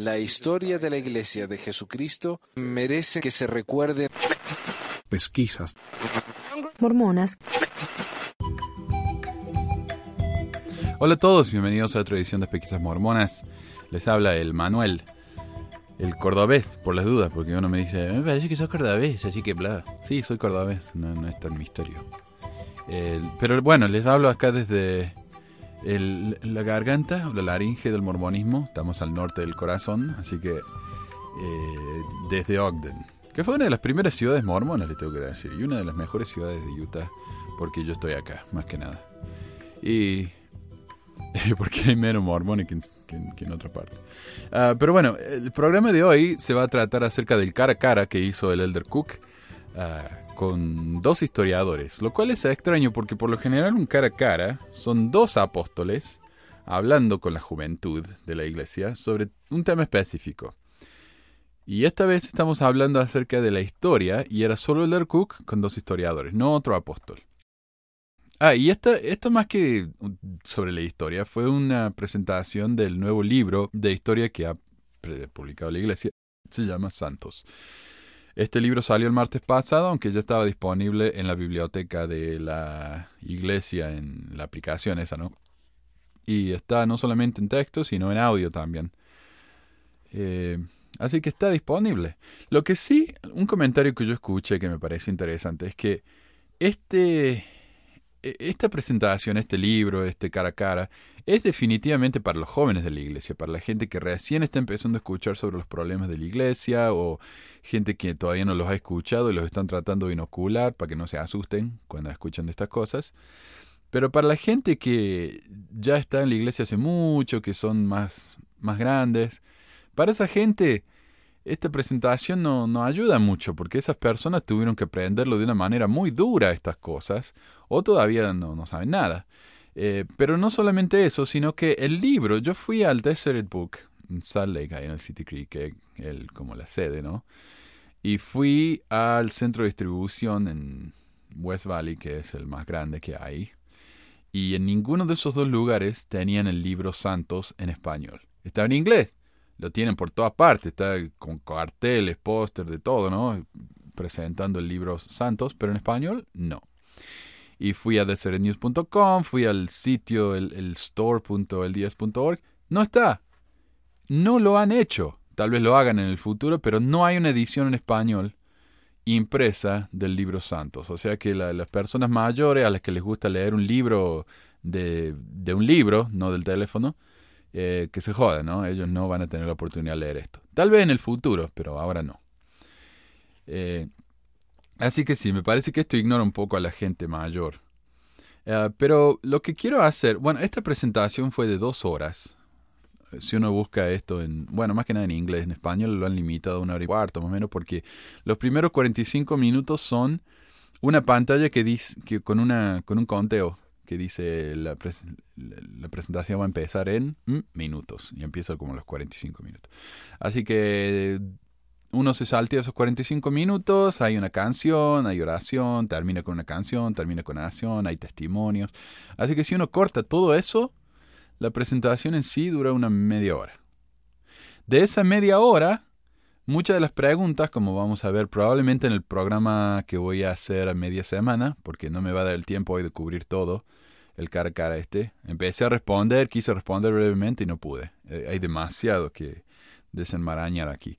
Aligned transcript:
La 0.00 0.16
historia 0.16 0.78
de 0.78 0.88
la 0.88 0.96
Iglesia 0.96 1.46
de 1.46 1.58
Jesucristo 1.58 2.40
merece 2.54 3.20
que 3.20 3.30
se 3.30 3.46
recuerde. 3.46 4.08
Pesquisas. 5.10 5.76
Mormonas. 6.78 7.36
Hola 11.00 11.14
a 11.14 11.18
todos, 11.18 11.50
bienvenidos 11.50 11.96
a 11.96 12.00
otra 12.00 12.16
edición 12.16 12.40
de 12.40 12.46
Pesquisas 12.46 12.80
Mormonas. 12.80 13.44
Les 13.90 14.08
habla 14.08 14.36
el 14.36 14.54
Manuel, 14.54 15.02
el 15.98 16.16
cordobés, 16.16 16.78
por 16.82 16.94
las 16.94 17.04
dudas, 17.04 17.30
porque 17.34 17.54
uno 17.54 17.68
me 17.68 17.76
dice, 17.78 18.10
me 18.10 18.22
parece 18.22 18.48
que 18.48 18.56
sos 18.56 18.70
cordobés, 18.70 19.22
así 19.26 19.42
que 19.42 19.52
bla. 19.52 19.84
Sí, 20.08 20.22
soy 20.22 20.38
cordobés, 20.38 20.90
no, 20.94 21.14
no 21.14 21.28
es 21.28 21.38
tan 21.38 21.58
misterio. 21.58 22.06
El- 22.88 23.28
pero 23.38 23.60
bueno, 23.60 23.86
les 23.86 24.06
hablo 24.06 24.30
acá 24.30 24.50
desde 24.50 25.14
la 25.82 26.62
garganta 26.62 27.28
o 27.28 27.32
la 27.32 27.42
laringe 27.42 27.90
del 27.90 28.02
mormonismo. 28.02 28.64
Estamos 28.68 29.02
al 29.02 29.14
norte 29.14 29.40
del 29.40 29.54
corazón, 29.54 30.16
así 30.18 30.38
que 30.38 30.56
eh, 30.56 32.02
desde 32.30 32.58
Ogden, 32.58 33.06
que 33.32 33.44
fue 33.44 33.54
una 33.54 33.64
de 33.64 33.70
las 33.70 33.80
primeras 33.80 34.14
ciudades 34.14 34.44
mormonas, 34.44 34.88
le 34.88 34.94
tengo 34.94 35.12
que 35.12 35.20
decir, 35.20 35.52
y 35.58 35.62
una 35.62 35.76
de 35.76 35.84
las 35.84 35.94
mejores 35.94 36.28
ciudades 36.28 36.60
de 36.64 36.82
Utah, 36.82 37.10
porque 37.58 37.84
yo 37.84 37.92
estoy 37.92 38.12
acá, 38.12 38.44
más 38.52 38.64
que 38.66 38.78
nada. 38.78 39.00
Y 39.82 40.28
porque 41.58 41.82
hay 41.88 41.96
menos 41.96 42.22
mormones 42.22 42.66
que 42.66 42.78
en 43.44 43.52
otra 43.52 43.72
parte. 43.72 43.96
Ah, 44.52 44.74
pero 44.78 44.92
bueno, 44.92 45.16
el 45.16 45.52
programa 45.52 45.92
de 45.92 46.02
hoy 46.02 46.36
se 46.38 46.54
va 46.54 46.64
a 46.64 46.68
tratar 46.68 47.04
acerca 47.04 47.36
del 47.36 47.52
cara 47.52 47.72
a 47.72 47.76
cara 47.76 48.06
que 48.06 48.20
hizo 48.20 48.52
el 48.52 48.60
Elder 48.60 48.84
Cook 48.84 49.14
ah, 49.76 50.08
con 50.40 51.02
dos 51.02 51.20
historiadores, 51.20 52.00
lo 52.00 52.14
cual 52.14 52.30
es 52.30 52.46
extraño 52.46 52.94
porque 52.94 53.14
por 53.14 53.28
lo 53.28 53.36
general 53.36 53.74
un 53.74 53.84
cara 53.84 54.06
a 54.06 54.10
cara 54.10 54.58
son 54.70 55.10
dos 55.10 55.36
apóstoles 55.36 56.18
hablando 56.64 57.20
con 57.20 57.34
la 57.34 57.40
juventud 57.40 58.06
de 58.24 58.34
la 58.34 58.46
iglesia 58.46 58.96
sobre 58.96 59.28
un 59.50 59.64
tema 59.64 59.82
específico. 59.82 60.54
Y 61.66 61.84
esta 61.84 62.06
vez 62.06 62.24
estamos 62.24 62.62
hablando 62.62 63.00
acerca 63.00 63.42
de 63.42 63.50
la 63.50 63.60
historia 63.60 64.24
y 64.30 64.44
era 64.44 64.56
solo 64.56 64.84
Elder 64.84 65.06
Cook 65.06 65.44
con 65.44 65.60
dos 65.60 65.76
historiadores, 65.76 66.32
no 66.32 66.54
otro 66.54 66.74
apóstol. 66.74 67.20
Ah, 68.38 68.54
y 68.54 68.70
esto 68.70 69.30
más 69.30 69.46
que 69.46 69.90
sobre 70.42 70.72
la 70.72 70.80
historia 70.80 71.26
fue 71.26 71.50
una 71.50 71.90
presentación 71.90 72.76
del 72.76 72.98
nuevo 72.98 73.22
libro 73.22 73.68
de 73.74 73.92
historia 73.92 74.30
que 74.30 74.46
ha 74.46 74.56
publicado 75.34 75.70
la 75.70 75.80
iglesia. 75.80 76.10
Se 76.50 76.62
llama 76.62 76.90
Santos. 76.90 77.44
Este 78.36 78.60
libro 78.60 78.82
salió 78.82 79.06
el 79.06 79.12
martes 79.12 79.42
pasado, 79.42 79.88
aunque 79.88 80.12
ya 80.12 80.20
estaba 80.20 80.44
disponible 80.44 81.12
en 81.16 81.26
la 81.26 81.34
biblioteca 81.34 82.06
de 82.06 82.38
la 82.38 83.10
iglesia, 83.22 83.90
en 83.90 84.30
la 84.36 84.44
aplicación 84.44 84.98
esa, 84.98 85.16
¿no? 85.16 85.32
Y 86.26 86.52
está 86.52 86.86
no 86.86 86.96
solamente 86.96 87.40
en 87.40 87.48
texto, 87.48 87.84
sino 87.84 88.12
en 88.12 88.18
audio 88.18 88.50
también. 88.50 88.92
Eh, 90.12 90.58
así 90.98 91.20
que 91.20 91.28
está 91.28 91.50
disponible. 91.50 92.16
Lo 92.50 92.62
que 92.62 92.76
sí, 92.76 93.12
un 93.32 93.46
comentario 93.46 93.94
que 93.94 94.06
yo 94.06 94.14
escuché 94.14 94.58
que 94.58 94.68
me 94.68 94.78
parece 94.78 95.10
interesante 95.10 95.66
es 95.66 95.74
que 95.74 96.02
este, 96.58 97.44
e- 98.22 98.36
esta 98.38 98.68
presentación, 98.68 99.36
este 99.36 99.58
libro, 99.58 100.04
este 100.04 100.30
cara 100.30 100.50
a 100.50 100.52
cara, 100.52 100.90
es 101.26 101.42
definitivamente 101.42 102.20
para 102.20 102.38
los 102.38 102.48
jóvenes 102.48 102.84
de 102.84 102.90
la 102.90 103.00
iglesia, 103.00 103.34
para 103.34 103.52
la 103.52 103.60
gente 103.60 103.88
que 103.88 104.00
recién 104.00 104.42
está 104.42 104.58
empezando 104.58 104.96
a 104.96 105.00
escuchar 105.00 105.36
sobre 105.36 105.56
los 105.56 105.66
problemas 105.66 106.08
de 106.08 106.18
la 106.18 106.24
iglesia 106.24 106.92
o 106.92 107.20
gente 107.62 107.96
que 107.96 108.14
todavía 108.14 108.44
no 108.44 108.54
los 108.54 108.68
ha 108.68 108.74
escuchado 108.74 109.30
y 109.30 109.34
los 109.34 109.44
están 109.44 109.66
tratando 109.66 110.06
de 110.06 110.14
inocular 110.14 110.74
para 110.74 110.88
que 110.88 110.96
no 110.96 111.06
se 111.06 111.18
asusten 111.18 111.78
cuando 111.88 112.10
escuchan 112.10 112.46
de 112.46 112.50
estas 112.50 112.68
cosas. 112.68 113.12
Pero 113.90 114.10
para 114.10 114.28
la 114.28 114.36
gente 114.36 114.78
que 114.78 115.42
ya 115.78 115.96
está 115.96 116.22
en 116.22 116.28
la 116.28 116.36
iglesia 116.36 116.62
hace 116.62 116.76
mucho, 116.76 117.42
que 117.42 117.54
son 117.54 117.86
más, 117.86 118.38
más 118.60 118.78
grandes, 118.78 119.42
para 119.94 120.12
esa 120.12 120.28
gente 120.28 120.84
esta 121.44 121.70
presentación 121.70 122.42
no, 122.42 122.66
no 122.66 122.84
ayuda 122.84 123.18
mucho 123.18 123.54
porque 123.54 123.78
esas 123.78 123.96
personas 123.96 124.44
tuvieron 124.44 124.76
que 124.76 124.84
aprenderlo 124.84 125.38
de 125.38 125.44
una 125.44 125.54
manera 125.54 125.88
muy 125.88 126.10
dura 126.10 126.52
estas 126.52 126.76
cosas 126.76 127.34
o 127.68 127.82
todavía 127.82 128.32
no, 128.32 128.54
no 128.54 128.66
saben 128.66 128.90
nada. 128.90 129.26
Eh, 129.74 130.04
pero 130.16 130.36
no 130.36 130.50
solamente 130.50 131.06
eso, 131.06 131.26
sino 131.26 131.54
que 131.54 131.72
el 131.78 132.00
libro, 132.00 132.38
yo 132.38 132.54
fui 132.54 132.82
al 132.82 133.00
Desert 133.00 133.48
Book 133.48 133.78
Salt 134.22 134.54
Lake, 134.54 134.74
ahí 134.74 134.84
en 134.84 134.90
el 134.92 135.00
City 135.00 135.24
Creek, 135.24 135.48
que 135.48 135.74
el- 135.96 136.30
como 136.32 136.54
la 136.54 136.66
sede, 136.66 137.02
¿no? 137.02 137.24
Y 138.02 138.18
fui 138.18 138.82
al 138.88 139.30
centro 139.30 139.62
de 139.62 139.68
distribución 139.68 140.48
en 140.48 140.94
West 141.36 141.66
Valley, 141.66 141.96
que 141.96 142.18
es 142.18 142.34
el 142.34 142.46
más 142.46 142.66
grande 142.66 143.00
que 143.00 143.16
hay. 143.16 143.50
Y 144.32 144.54
en 144.54 144.64
ninguno 144.66 145.06
de 145.06 145.14
esos 145.14 145.34
dos 145.34 145.48
lugares 145.48 146.06
tenían 146.06 146.46
el 146.46 146.62
libro 146.62 146.92
Santos 146.92 147.54
en 147.58 147.68
español. 147.68 148.20
Estaba 148.44 148.66
en 148.66 148.72
inglés. 148.72 149.16
Lo 149.58 149.70
tienen 149.70 149.96
por 149.96 150.10
todas 150.10 150.32
partes. 150.32 150.68
Está 150.68 150.96
con 151.18 151.38
carteles, 151.40 152.16
póster, 152.16 152.64
de 152.66 152.78
todo, 152.78 153.10
¿no? 153.10 153.44
Presentando 153.94 154.58
el 154.60 154.68
libro 154.68 154.98
Santos, 154.98 155.54
pero 155.54 155.72
en 155.72 155.76
español 155.76 156.26
no. 156.32 156.62
Y 157.58 157.74
fui 157.74 157.98
a 157.98 158.06
desertnews.com, 158.06 159.22
fui 159.24 159.44
al 159.44 159.68
sitio, 159.68 160.34
el, 160.34 160.54
el 160.54 160.72
store.el10.org. 160.72 162.40
No 162.70 162.82
está. 162.82 163.20
No 164.10 164.40
lo 164.40 164.58
han 164.58 164.72
hecho. 164.72 165.20
Tal 165.36 165.50
vez 165.50 165.62
lo 165.62 165.76
hagan 165.76 166.00
en 166.00 166.06
el 166.08 166.18
futuro, 166.18 166.58
pero 166.58 166.80
no 166.80 167.04
hay 167.06 167.16
una 167.16 167.28
edición 167.30 167.68
en 167.68 167.74
español 167.74 168.34
impresa 169.04 169.88
del 169.92 170.16
libro 170.16 170.40
Santos. 170.40 170.90
O 170.90 170.98
sea 170.98 171.16
que 171.16 171.32
la- 171.32 171.52
las 171.52 171.70
personas 171.70 172.10
mayores 172.10 172.66
a 172.66 172.70
las 172.70 172.80
que 172.80 172.90
les 172.90 173.04
gusta 173.04 173.28
leer 173.28 173.54
un 173.54 173.64
libro 173.64 174.26
de, 174.64 175.14
de 175.16 175.54
un 175.54 175.64
libro, 175.64 176.08
no 176.12 176.32
del 176.32 176.42
teléfono, 176.42 176.96
eh, 177.52 177.88
que 177.92 178.00
se 178.00 178.12
jodan, 178.12 178.46
¿no? 178.46 178.66
Ellos 178.66 178.88
no 178.88 179.06
van 179.08 179.22
a 179.22 179.28
tener 179.28 179.46
la 179.46 179.52
oportunidad 179.52 179.94
de 179.94 180.00
leer 180.00 180.16
esto. 180.16 180.40
Tal 180.54 180.70
vez 180.70 180.82
en 180.82 180.90
el 180.90 180.98
futuro, 180.98 181.50
pero 181.54 181.78
ahora 181.78 182.02
no. 182.02 182.20
Eh, 183.46 183.86
así 184.78 185.04
que 185.04 185.14
sí, 185.14 185.32
me 185.32 185.44
parece 185.44 185.70
que 185.70 185.82
esto 185.82 185.96
ignora 185.96 186.22
un 186.24 186.32
poco 186.32 186.56
a 186.56 186.60
la 186.60 186.72
gente 186.72 187.06
mayor. 187.06 187.60
Eh, 188.44 188.70
pero 188.76 189.20
lo 189.22 189.40
que 189.40 189.54
quiero 189.54 189.82
hacer, 189.82 190.16
bueno, 190.18 190.40
esta 190.40 190.62
presentación 190.62 191.30
fue 191.30 191.46
de 191.46 191.58
dos 191.58 191.84
horas. 191.84 192.36
Si 193.20 193.36
uno 193.36 193.50
busca 193.52 193.90
esto 193.90 194.22
en, 194.22 194.46
bueno, 194.46 194.74
más 194.74 194.84
que 194.84 194.94
nada 194.94 195.04
en 195.04 195.10
inglés, 195.10 195.44
en 195.44 195.52
español 195.52 195.98
lo 195.98 196.06
han 196.06 196.16
limitado 196.16 196.58
a 196.58 196.60
una 196.60 196.74
hora 196.74 196.84
y 196.84 196.86
cuarto, 196.86 197.20
más 197.20 197.28
o 197.28 197.32
menos, 197.32 197.50
porque 197.50 197.84
los 198.24 198.38
primeros 198.38 198.70
45 198.70 199.36
minutos 199.36 199.80
son 199.80 200.22
una 200.80 201.02
pantalla 201.02 201.50
que 201.50 201.64
dice, 201.64 201.94
que 202.04 202.20
con, 202.20 202.40
una, 202.40 202.82
con 202.84 202.98
un 202.98 203.06
conteo 203.06 203.58
que 203.86 203.98
dice 203.98 204.54
la, 204.56 204.76
la- 205.36 205.88
presentación 205.88 206.40
va 206.40 206.44
a 206.44 206.46
empezar 206.46 206.88
en 206.88 207.16
mm, 207.26 207.38
minutos 207.54 208.12
y 208.16 208.22
empieza 208.22 208.56
como 208.56 208.74
los 208.74 208.84
45 208.84 209.42
minutos. 209.42 209.70
Así 210.20 210.44
que 210.44 211.20
uno 211.92 212.14
se 212.14 212.24
saltea 212.24 212.60
esos 212.60 212.72
45 212.72 213.30
minutos, 213.32 214.00
hay 214.00 214.16
una 214.16 214.30
canción, 214.30 215.06
hay 215.08 215.20
oración, 215.20 215.88
termina 215.88 216.22
con 216.22 216.34
una 216.34 216.44
canción, 216.44 216.94
termina 216.94 217.22
con 217.24 217.36
oración, 217.38 217.86
hay 217.86 217.96
testimonios. 217.96 218.70
Así 219.16 219.34
que 219.34 219.42
si 219.42 219.56
uno 219.56 219.70
corta 219.70 220.02
todo 220.04 220.34
eso, 220.36 220.72
la 221.40 221.50
presentación 221.50 222.14
en 222.14 222.22
sí 222.22 222.50
dura 222.50 222.72
una 222.72 222.90
media 222.90 223.34
hora. 223.34 223.54
De 224.66 224.82
esa 224.82 225.02
media 225.02 225.40
hora, 225.40 225.84
muchas 226.44 226.74
de 226.74 226.80
las 226.80 226.92
preguntas, 226.92 227.50
como 227.50 227.74
vamos 227.74 228.04
a 228.04 228.10
ver 228.10 228.28
probablemente 228.28 228.86
en 228.86 228.92
el 228.92 229.02
programa 229.02 229.82
que 229.86 229.96
voy 229.96 230.22
a 230.22 230.30
hacer 230.30 230.68
a 230.68 230.74
media 230.74 231.02
semana, 231.02 231.56
porque 231.62 231.90
no 231.90 232.02
me 232.02 232.12
va 232.12 232.20
a 232.20 232.24
dar 232.24 232.34
el 232.34 232.44
tiempo 232.44 232.74
hoy 232.74 232.82
de 232.82 232.90
cubrir 232.90 233.24
todo, 233.24 233.64
el 234.16 234.28
cara 234.28 234.50
a 234.50 234.52
cara 234.52 234.76
este, 234.76 235.14
empecé 235.26 235.64
a 235.64 235.70
responder, 235.70 236.28
quise 236.28 236.52
responder 236.52 236.92
brevemente 236.92 237.44
y 237.44 237.46
no 237.46 237.56
pude. 237.56 237.90
Eh, 238.04 238.26
hay 238.28 238.38
demasiado 238.38 239.10
que 239.10 239.42
desenmarañar 239.92 240.68
aquí. 240.68 240.98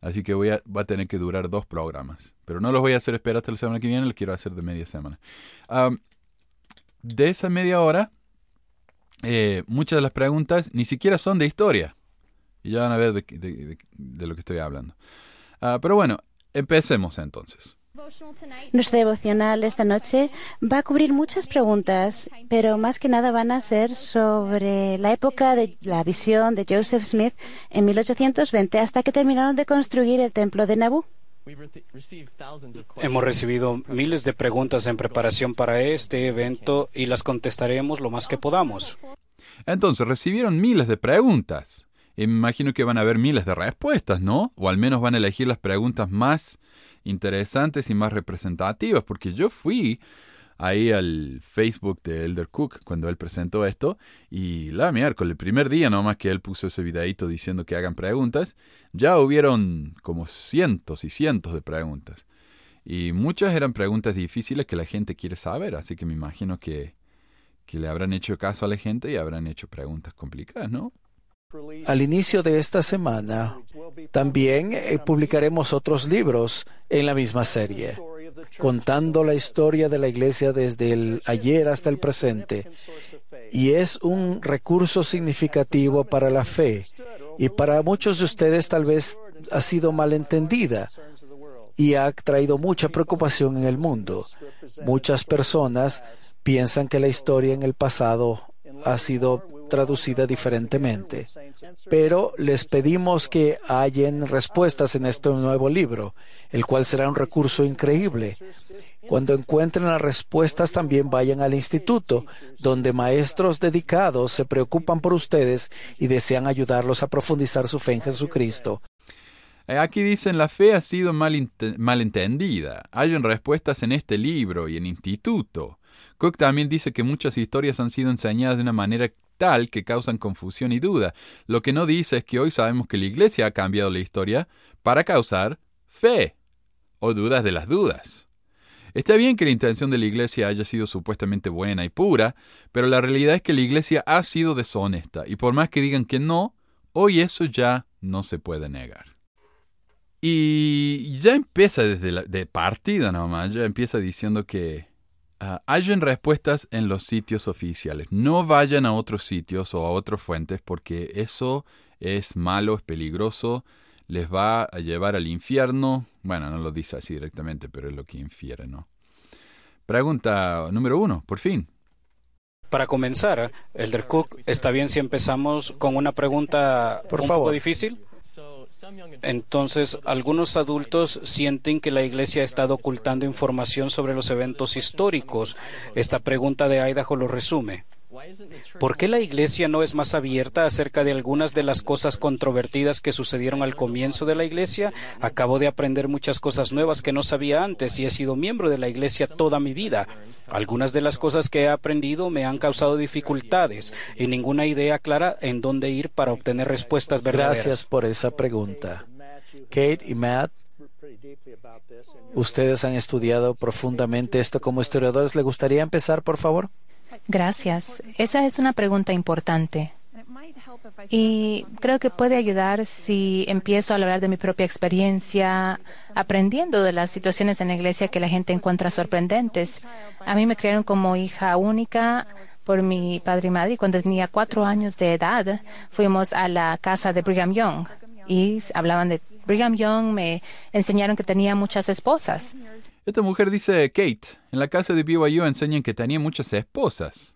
Así 0.00 0.22
que 0.22 0.32
voy 0.32 0.48
a, 0.48 0.62
va 0.64 0.80
a 0.80 0.86
tener 0.86 1.06
que 1.06 1.18
durar 1.18 1.50
dos 1.50 1.66
programas. 1.66 2.34
Pero 2.46 2.60
no 2.60 2.72
los 2.72 2.80
voy 2.80 2.94
a 2.94 2.96
hacer 2.96 3.14
esperar 3.14 3.36
hasta 3.36 3.52
la 3.52 3.58
semana 3.58 3.78
que 3.78 3.88
viene, 3.88 4.06
los 4.06 4.14
quiero 4.14 4.32
hacer 4.32 4.52
de 4.52 4.62
media 4.62 4.86
semana. 4.86 5.20
De 7.02 7.28
esa 7.28 7.50
media 7.50 7.80
hora, 7.82 8.10
eh, 9.22 9.62
muchas 9.66 9.96
de 9.96 10.02
las 10.02 10.10
preguntas 10.12 10.70
ni 10.72 10.84
siquiera 10.84 11.18
son 11.18 11.38
de 11.38 11.46
historia. 11.46 11.96
Y 12.62 12.70
ya 12.72 12.82
van 12.82 12.92
a 12.92 12.96
ver 12.96 13.12
de, 13.12 13.22
de- 13.22 14.26
lo 14.26 14.34
que 14.34 14.40
estoy 14.40 14.58
hablando. 14.58 14.94
Ah, 15.60 15.78
pero 15.82 15.96
bueno, 15.96 16.18
empecemos 16.54 17.18
entonces. 17.18 17.78
Nuestra 18.72 18.98
devocional 19.00 19.64
esta 19.64 19.84
noche 19.84 20.30
va 20.62 20.78
a 20.78 20.82
cubrir 20.82 21.12
muchas 21.12 21.46
preguntas, 21.46 22.30
pero 22.48 22.78
más 22.78 22.98
que 22.98 23.08
nada 23.10 23.32
van 23.32 23.50
a 23.50 23.60
ser 23.60 23.94
sobre 23.94 24.96
la 24.98 25.12
época 25.12 25.54
de 25.54 25.76
la 25.82 26.02
visión 26.02 26.54
de 26.54 26.64
Joseph 26.68 27.04
Smith 27.04 27.34
en 27.68 27.84
1820 27.84 28.78
hasta 28.78 29.02
que 29.02 29.12
terminaron 29.12 29.56
de 29.56 29.66
construir 29.66 30.20
el 30.20 30.32
templo 30.32 30.66
de 30.66 30.76
Nabú. 30.76 31.04
Hemos 32.96 33.24
recibido 33.24 33.82
miles 33.88 34.24
de 34.24 34.32
preguntas 34.32 34.86
en 34.86 34.96
preparación 34.96 35.54
para 35.54 35.80
este 35.82 36.28
evento 36.28 36.88
y 36.94 37.06
las 37.06 37.22
contestaremos 37.22 38.00
lo 38.00 38.10
más 38.10 38.28
que 38.28 38.38
podamos. 38.38 38.98
Entonces, 39.66 40.06
recibieron 40.06 40.60
miles 40.60 40.86
de 40.88 40.96
preguntas. 40.96 41.88
Y 42.16 42.26
me 42.26 42.34
imagino 42.34 42.74
que 42.74 42.84
van 42.84 42.98
a 42.98 43.00
haber 43.00 43.18
miles 43.18 43.44
de 43.44 43.54
respuestas, 43.54 44.20
¿no? 44.20 44.52
O 44.54 44.68
al 44.68 44.76
menos 44.76 45.00
van 45.00 45.14
a 45.14 45.18
elegir 45.18 45.48
las 45.48 45.58
preguntas 45.58 46.10
más 46.10 46.58
interesantes 47.04 47.90
y 47.90 47.94
más 47.94 48.12
representativas, 48.12 49.02
porque 49.02 49.32
yo 49.32 49.50
fui 49.50 49.98
ahí 50.58 50.90
al 50.90 51.40
Facebook 51.42 52.00
de 52.02 52.24
Elder 52.24 52.48
Cook 52.48 52.80
cuando 52.84 53.08
él 53.08 53.16
presentó 53.16 53.66
esto 53.66 53.98
y 54.30 54.70
la 54.70 54.92
miércoles, 54.92 55.32
el 55.32 55.36
primer 55.36 55.68
día 55.68 55.90
nomás 55.90 56.16
que 56.16 56.30
él 56.30 56.40
puso 56.40 56.66
ese 56.66 56.82
videito 56.82 57.26
diciendo 57.26 57.64
que 57.64 57.76
hagan 57.76 57.94
preguntas, 57.94 58.56
ya 58.92 59.18
hubieron 59.18 59.94
como 60.02 60.26
cientos 60.26 61.04
y 61.04 61.10
cientos 61.10 61.54
de 61.54 61.62
preguntas. 61.62 62.26
Y 62.84 63.12
muchas 63.12 63.54
eran 63.54 63.72
preguntas 63.72 64.14
difíciles 64.14 64.66
que 64.66 64.76
la 64.76 64.84
gente 64.84 65.14
quiere 65.14 65.36
saber, 65.36 65.76
así 65.76 65.94
que 65.94 66.04
me 66.04 66.14
imagino 66.14 66.58
que, 66.58 66.94
que 67.66 67.78
le 67.78 67.88
habrán 67.88 68.12
hecho 68.12 68.36
caso 68.38 68.64
a 68.64 68.68
la 68.68 68.76
gente 68.76 69.10
y 69.10 69.16
habrán 69.16 69.46
hecho 69.46 69.68
preguntas 69.68 70.14
complicadas, 70.14 70.70
¿no? 70.70 70.92
Al 71.86 72.02
inicio 72.02 72.42
de 72.42 72.58
esta 72.58 72.82
semana, 72.82 73.58
también 74.10 74.72
eh, 74.72 74.98
publicaremos 75.04 75.72
otros 75.72 76.08
libros 76.08 76.64
en 76.88 77.06
la 77.06 77.14
misma 77.14 77.44
serie, 77.44 77.98
contando 78.58 79.24
la 79.24 79.34
historia 79.34 79.88
de 79.88 79.98
la 79.98 80.08
Iglesia 80.08 80.52
desde 80.52 80.92
el 80.92 81.22
ayer 81.26 81.68
hasta 81.68 81.90
el 81.90 81.98
presente. 81.98 82.68
Y 83.50 83.72
es 83.72 83.96
un 84.02 84.40
recurso 84.42 85.04
significativo 85.04 86.04
para 86.04 86.30
la 86.30 86.44
fe. 86.44 86.86
Y 87.38 87.48
para 87.48 87.82
muchos 87.82 88.18
de 88.18 88.24
ustedes 88.24 88.68
tal 88.68 88.84
vez 88.84 89.18
ha 89.50 89.60
sido 89.60 89.92
malentendida 89.92 90.88
y 91.76 91.94
ha 91.94 92.12
traído 92.12 92.58
mucha 92.58 92.88
preocupación 92.88 93.56
en 93.58 93.64
el 93.64 93.78
mundo. 93.78 94.26
Muchas 94.84 95.24
personas 95.24 96.02
piensan 96.42 96.88
que 96.88 97.00
la 97.00 97.08
historia 97.08 97.54
en 97.54 97.62
el 97.62 97.74
pasado 97.74 98.42
ha 98.84 98.98
sido 98.98 99.44
traducida 99.72 100.26
diferentemente. 100.26 101.26
Pero 101.88 102.34
les 102.36 102.66
pedimos 102.66 103.26
que 103.30 103.56
hallen 103.66 104.28
respuestas 104.28 104.96
en 104.96 105.06
este 105.06 105.30
nuevo 105.30 105.70
libro, 105.70 106.14
el 106.50 106.66
cual 106.66 106.84
será 106.84 107.08
un 107.08 107.14
recurso 107.14 107.64
increíble. 107.64 108.36
Cuando 109.08 109.32
encuentren 109.32 109.86
las 109.86 110.02
respuestas, 110.02 110.72
también 110.72 111.08
vayan 111.08 111.40
al 111.40 111.54
instituto, 111.54 112.26
donde 112.58 112.92
maestros 112.92 113.60
dedicados 113.60 114.30
se 114.32 114.44
preocupan 114.44 115.00
por 115.00 115.14
ustedes 115.14 115.70
y 115.98 116.06
desean 116.06 116.46
ayudarlos 116.46 117.02
a 117.02 117.06
profundizar 117.06 117.66
su 117.66 117.78
fe 117.78 117.94
en 117.94 118.02
Jesucristo. 118.02 118.82
Eh, 119.68 119.78
aquí 119.78 120.02
dicen, 120.02 120.36
la 120.36 120.50
fe 120.50 120.74
ha 120.74 120.82
sido 120.82 121.14
malentendida. 121.14 122.82
Hayan 122.90 123.22
respuestas 123.22 123.82
en 123.82 123.92
este 123.92 124.18
libro 124.18 124.68
y 124.68 124.76
en 124.76 124.84
instituto. 124.84 125.78
Cook 126.22 126.36
también 126.36 126.68
dice 126.68 126.92
que 126.92 127.02
muchas 127.02 127.36
historias 127.36 127.80
han 127.80 127.90
sido 127.90 128.08
enseñadas 128.08 128.56
de 128.56 128.62
una 128.62 128.72
manera 128.72 129.10
que 129.70 129.84
causan 129.84 130.18
confusión 130.18 130.72
y 130.72 130.80
duda. 130.80 131.14
Lo 131.46 131.62
que 131.62 131.72
no 131.72 131.86
dice 131.86 132.18
es 132.18 132.24
que 132.24 132.38
hoy 132.38 132.50
sabemos 132.50 132.86
que 132.86 132.96
la 132.96 133.06
Iglesia 133.06 133.46
ha 133.46 133.50
cambiado 133.50 133.90
la 133.90 133.98
historia 133.98 134.48
para 134.82 135.04
causar 135.04 135.58
fe 135.88 136.36
o 136.98 137.14
dudas 137.14 137.42
de 137.42 137.52
las 137.52 137.66
dudas. 137.68 138.28
Está 138.94 139.16
bien 139.16 139.36
que 139.36 139.44
la 139.44 139.50
intención 139.50 139.90
de 139.90 139.98
la 139.98 140.04
Iglesia 140.04 140.48
haya 140.48 140.64
sido 140.64 140.86
supuestamente 140.86 141.48
buena 141.48 141.84
y 141.84 141.88
pura, 141.88 142.34
pero 142.72 142.86
la 142.86 143.00
realidad 143.00 143.34
es 143.34 143.42
que 143.42 143.54
la 143.54 143.62
Iglesia 143.62 144.02
ha 144.06 144.22
sido 144.22 144.54
deshonesta 144.54 145.24
y 145.26 145.36
por 145.36 145.54
más 145.54 145.70
que 145.70 145.80
digan 145.80 146.04
que 146.04 146.20
no, 146.20 146.54
hoy 146.92 147.20
eso 147.20 147.44
ya 147.44 147.86
no 148.00 148.22
se 148.22 148.38
puede 148.38 148.68
negar. 148.68 149.16
Y 150.20 151.18
ya 151.18 151.34
empieza 151.34 151.82
desde 151.82 152.12
la 152.12 152.22
de 152.22 152.46
partida 152.46 153.10
nomás, 153.10 153.52
ya 153.52 153.64
empieza 153.64 153.98
diciendo 153.98 154.46
que 154.46 154.91
Uh, 155.42 155.58
hallen 155.66 156.00
respuestas 156.00 156.68
en 156.70 156.86
los 156.86 157.02
sitios 157.02 157.48
oficiales. 157.48 158.06
No 158.12 158.46
vayan 158.46 158.86
a 158.86 158.92
otros 158.92 159.24
sitios 159.24 159.74
o 159.74 159.84
a 159.84 159.90
otras 159.90 160.22
fuentes 160.22 160.60
porque 160.62 161.10
eso 161.16 161.66
es 161.98 162.36
malo, 162.36 162.76
es 162.76 162.82
peligroso, 162.82 163.64
les 164.06 164.32
va 164.32 164.62
a 164.62 164.78
llevar 164.78 165.16
al 165.16 165.26
infierno. 165.26 166.06
Bueno, 166.22 166.48
no 166.48 166.58
lo 166.58 166.70
dice 166.70 166.96
así 166.96 167.14
directamente, 167.14 167.68
pero 167.68 167.88
es 167.88 167.96
lo 167.96 168.04
que 168.04 168.18
infiere, 168.18 168.68
¿no? 168.68 168.86
Pregunta 169.84 170.68
número 170.70 170.96
uno, 170.98 171.24
por 171.26 171.40
fin. 171.40 171.66
Para 172.70 172.86
comenzar, 172.86 173.50
Elder 173.74 174.06
Cook, 174.06 174.38
¿está 174.46 174.70
bien 174.70 174.88
si 174.88 175.00
empezamos 175.00 175.72
con 175.72 175.96
una 175.96 176.12
pregunta 176.12 177.02
por 177.10 177.20
un 177.20 177.26
favor. 177.26 177.46
poco 177.46 177.50
difícil? 177.50 177.98
Entonces, 179.22 179.98
algunos 180.04 180.56
adultos 180.56 181.20
sienten 181.24 181.80
que 181.80 181.90
la 181.90 182.02
Iglesia 182.02 182.42
ha 182.42 182.44
estado 182.44 182.74
ocultando 182.74 183.26
información 183.26 183.90
sobre 183.90 184.14
los 184.14 184.30
eventos 184.30 184.76
históricos. 184.76 185.56
Esta 185.94 186.18
pregunta 186.18 186.68
de 186.68 186.90
Idaho 186.90 187.16
lo 187.16 187.28
resume. 187.28 187.84
¿Por 188.78 188.96
qué 188.96 189.08
la 189.08 189.20
Iglesia 189.20 189.68
no 189.68 189.82
es 189.82 189.94
más 189.94 190.14
abierta 190.14 190.64
acerca 190.64 191.04
de 191.04 191.12
algunas 191.12 191.54
de 191.54 191.62
las 191.62 191.82
cosas 191.82 192.16
controvertidas 192.16 193.00
que 193.00 193.12
sucedieron 193.12 193.62
al 193.62 193.74
comienzo 193.74 194.26
de 194.26 194.34
la 194.34 194.44
Iglesia? 194.44 194.92
Acabo 195.20 195.58
de 195.58 195.66
aprender 195.66 196.08
muchas 196.08 196.38
cosas 196.38 196.72
nuevas 196.72 197.00
que 197.00 197.12
no 197.12 197.22
sabía 197.22 197.64
antes 197.64 197.98
y 197.98 198.06
he 198.06 198.10
sido 198.10 198.36
miembro 198.36 198.68
de 198.70 198.78
la 198.78 198.88
Iglesia 198.88 199.26
toda 199.26 199.60
mi 199.60 199.72
vida. 199.72 200.06
Algunas 200.48 200.92
de 200.92 201.00
las 201.00 201.18
cosas 201.18 201.48
que 201.48 201.62
he 201.62 201.68
aprendido 201.68 202.28
me 202.28 202.44
han 202.44 202.58
causado 202.58 202.96
dificultades 202.96 203.94
y 204.16 204.26
ninguna 204.26 204.66
idea 204.66 204.98
clara 204.98 205.36
en 205.40 205.60
dónde 205.60 205.90
ir 205.90 206.10
para 206.10 206.32
obtener 206.32 206.68
respuestas 206.68 207.22
verdaderas. 207.22 207.64
Gracias 207.64 207.84
por 207.84 208.04
esa 208.04 208.30
pregunta. 208.30 209.06
Kate 209.70 210.00
y 210.06 210.14
Matt, 210.14 210.50
ustedes 212.34 212.84
han 212.84 212.94
estudiado 212.94 213.54
profundamente 213.54 214.40
esto 214.40 214.60
como 214.60 214.80
historiadores. 214.80 215.34
¿Le 215.34 215.42
gustaría 215.42 215.82
empezar, 215.82 216.22
por 216.22 216.36
favor? 216.36 216.70
Gracias. 217.28 218.02
Esa 218.18 218.46
es 218.46 218.58
una 218.58 218.72
pregunta 218.72 219.12
importante. 219.12 219.92
Y 221.08 221.66
creo 221.80 221.98
que 221.98 222.10
puede 222.10 222.36
ayudar 222.36 222.86
si 222.86 223.44
empiezo 223.48 223.92
a 223.92 223.96
hablar 223.96 224.20
de 224.20 224.28
mi 224.28 224.36
propia 224.36 224.66
experiencia, 224.66 225.80
aprendiendo 226.14 226.82
de 226.82 226.92
las 226.92 227.10
situaciones 227.10 227.60
en 227.60 227.68
la 227.68 227.74
iglesia 227.74 228.08
que 228.08 228.20
la 228.20 228.28
gente 228.28 228.52
encuentra 228.52 228.90
sorprendentes. 228.90 229.82
A 230.24 230.34
mí 230.34 230.46
me 230.46 230.56
criaron 230.56 230.82
como 230.82 231.16
hija 231.16 231.56
única 231.56 232.26
por 232.64 232.82
mi 232.82 233.20
padre 233.20 233.48
y 233.48 233.50
madre. 233.50 233.78
Cuando 233.78 234.02
tenía 234.02 234.28
cuatro 234.28 234.64
años 234.64 234.96
de 234.96 235.14
edad, 235.14 235.60
fuimos 235.90 236.32
a 236.32 236.48
la 236.48 236.78
casa 236.80 237.12
de 237.12 237.22
Brigham 237.22 237.52
Young 237.52 237.88
y 238.26 238.62
hablaban 238.74 239.08
de 239.08 239.20
Brigham 239.46 239.74
Young. 239.74 240.12
Me 240.12 240.42
enseñaron 240.72 241.16
que 241.16 241.24
tenía 241.24 241.54
muchas 241.54 241.88
esposas. 241.88 242.56
Esta 243.04 243.20
mujer 243.20 243.50
dice, 243.50 243.90
Kate, 243.90 244.28
en 244.52 244.60
la 244.60 244.68
casa 244.68 244.94
de 244.94 245.02
BYU 245.02 245.44
enseñan 245.44 245.82
que 245.82 245.92
tenía 245.92 246.20
muchas 246.20 246.52
esposas. 246.52 247.34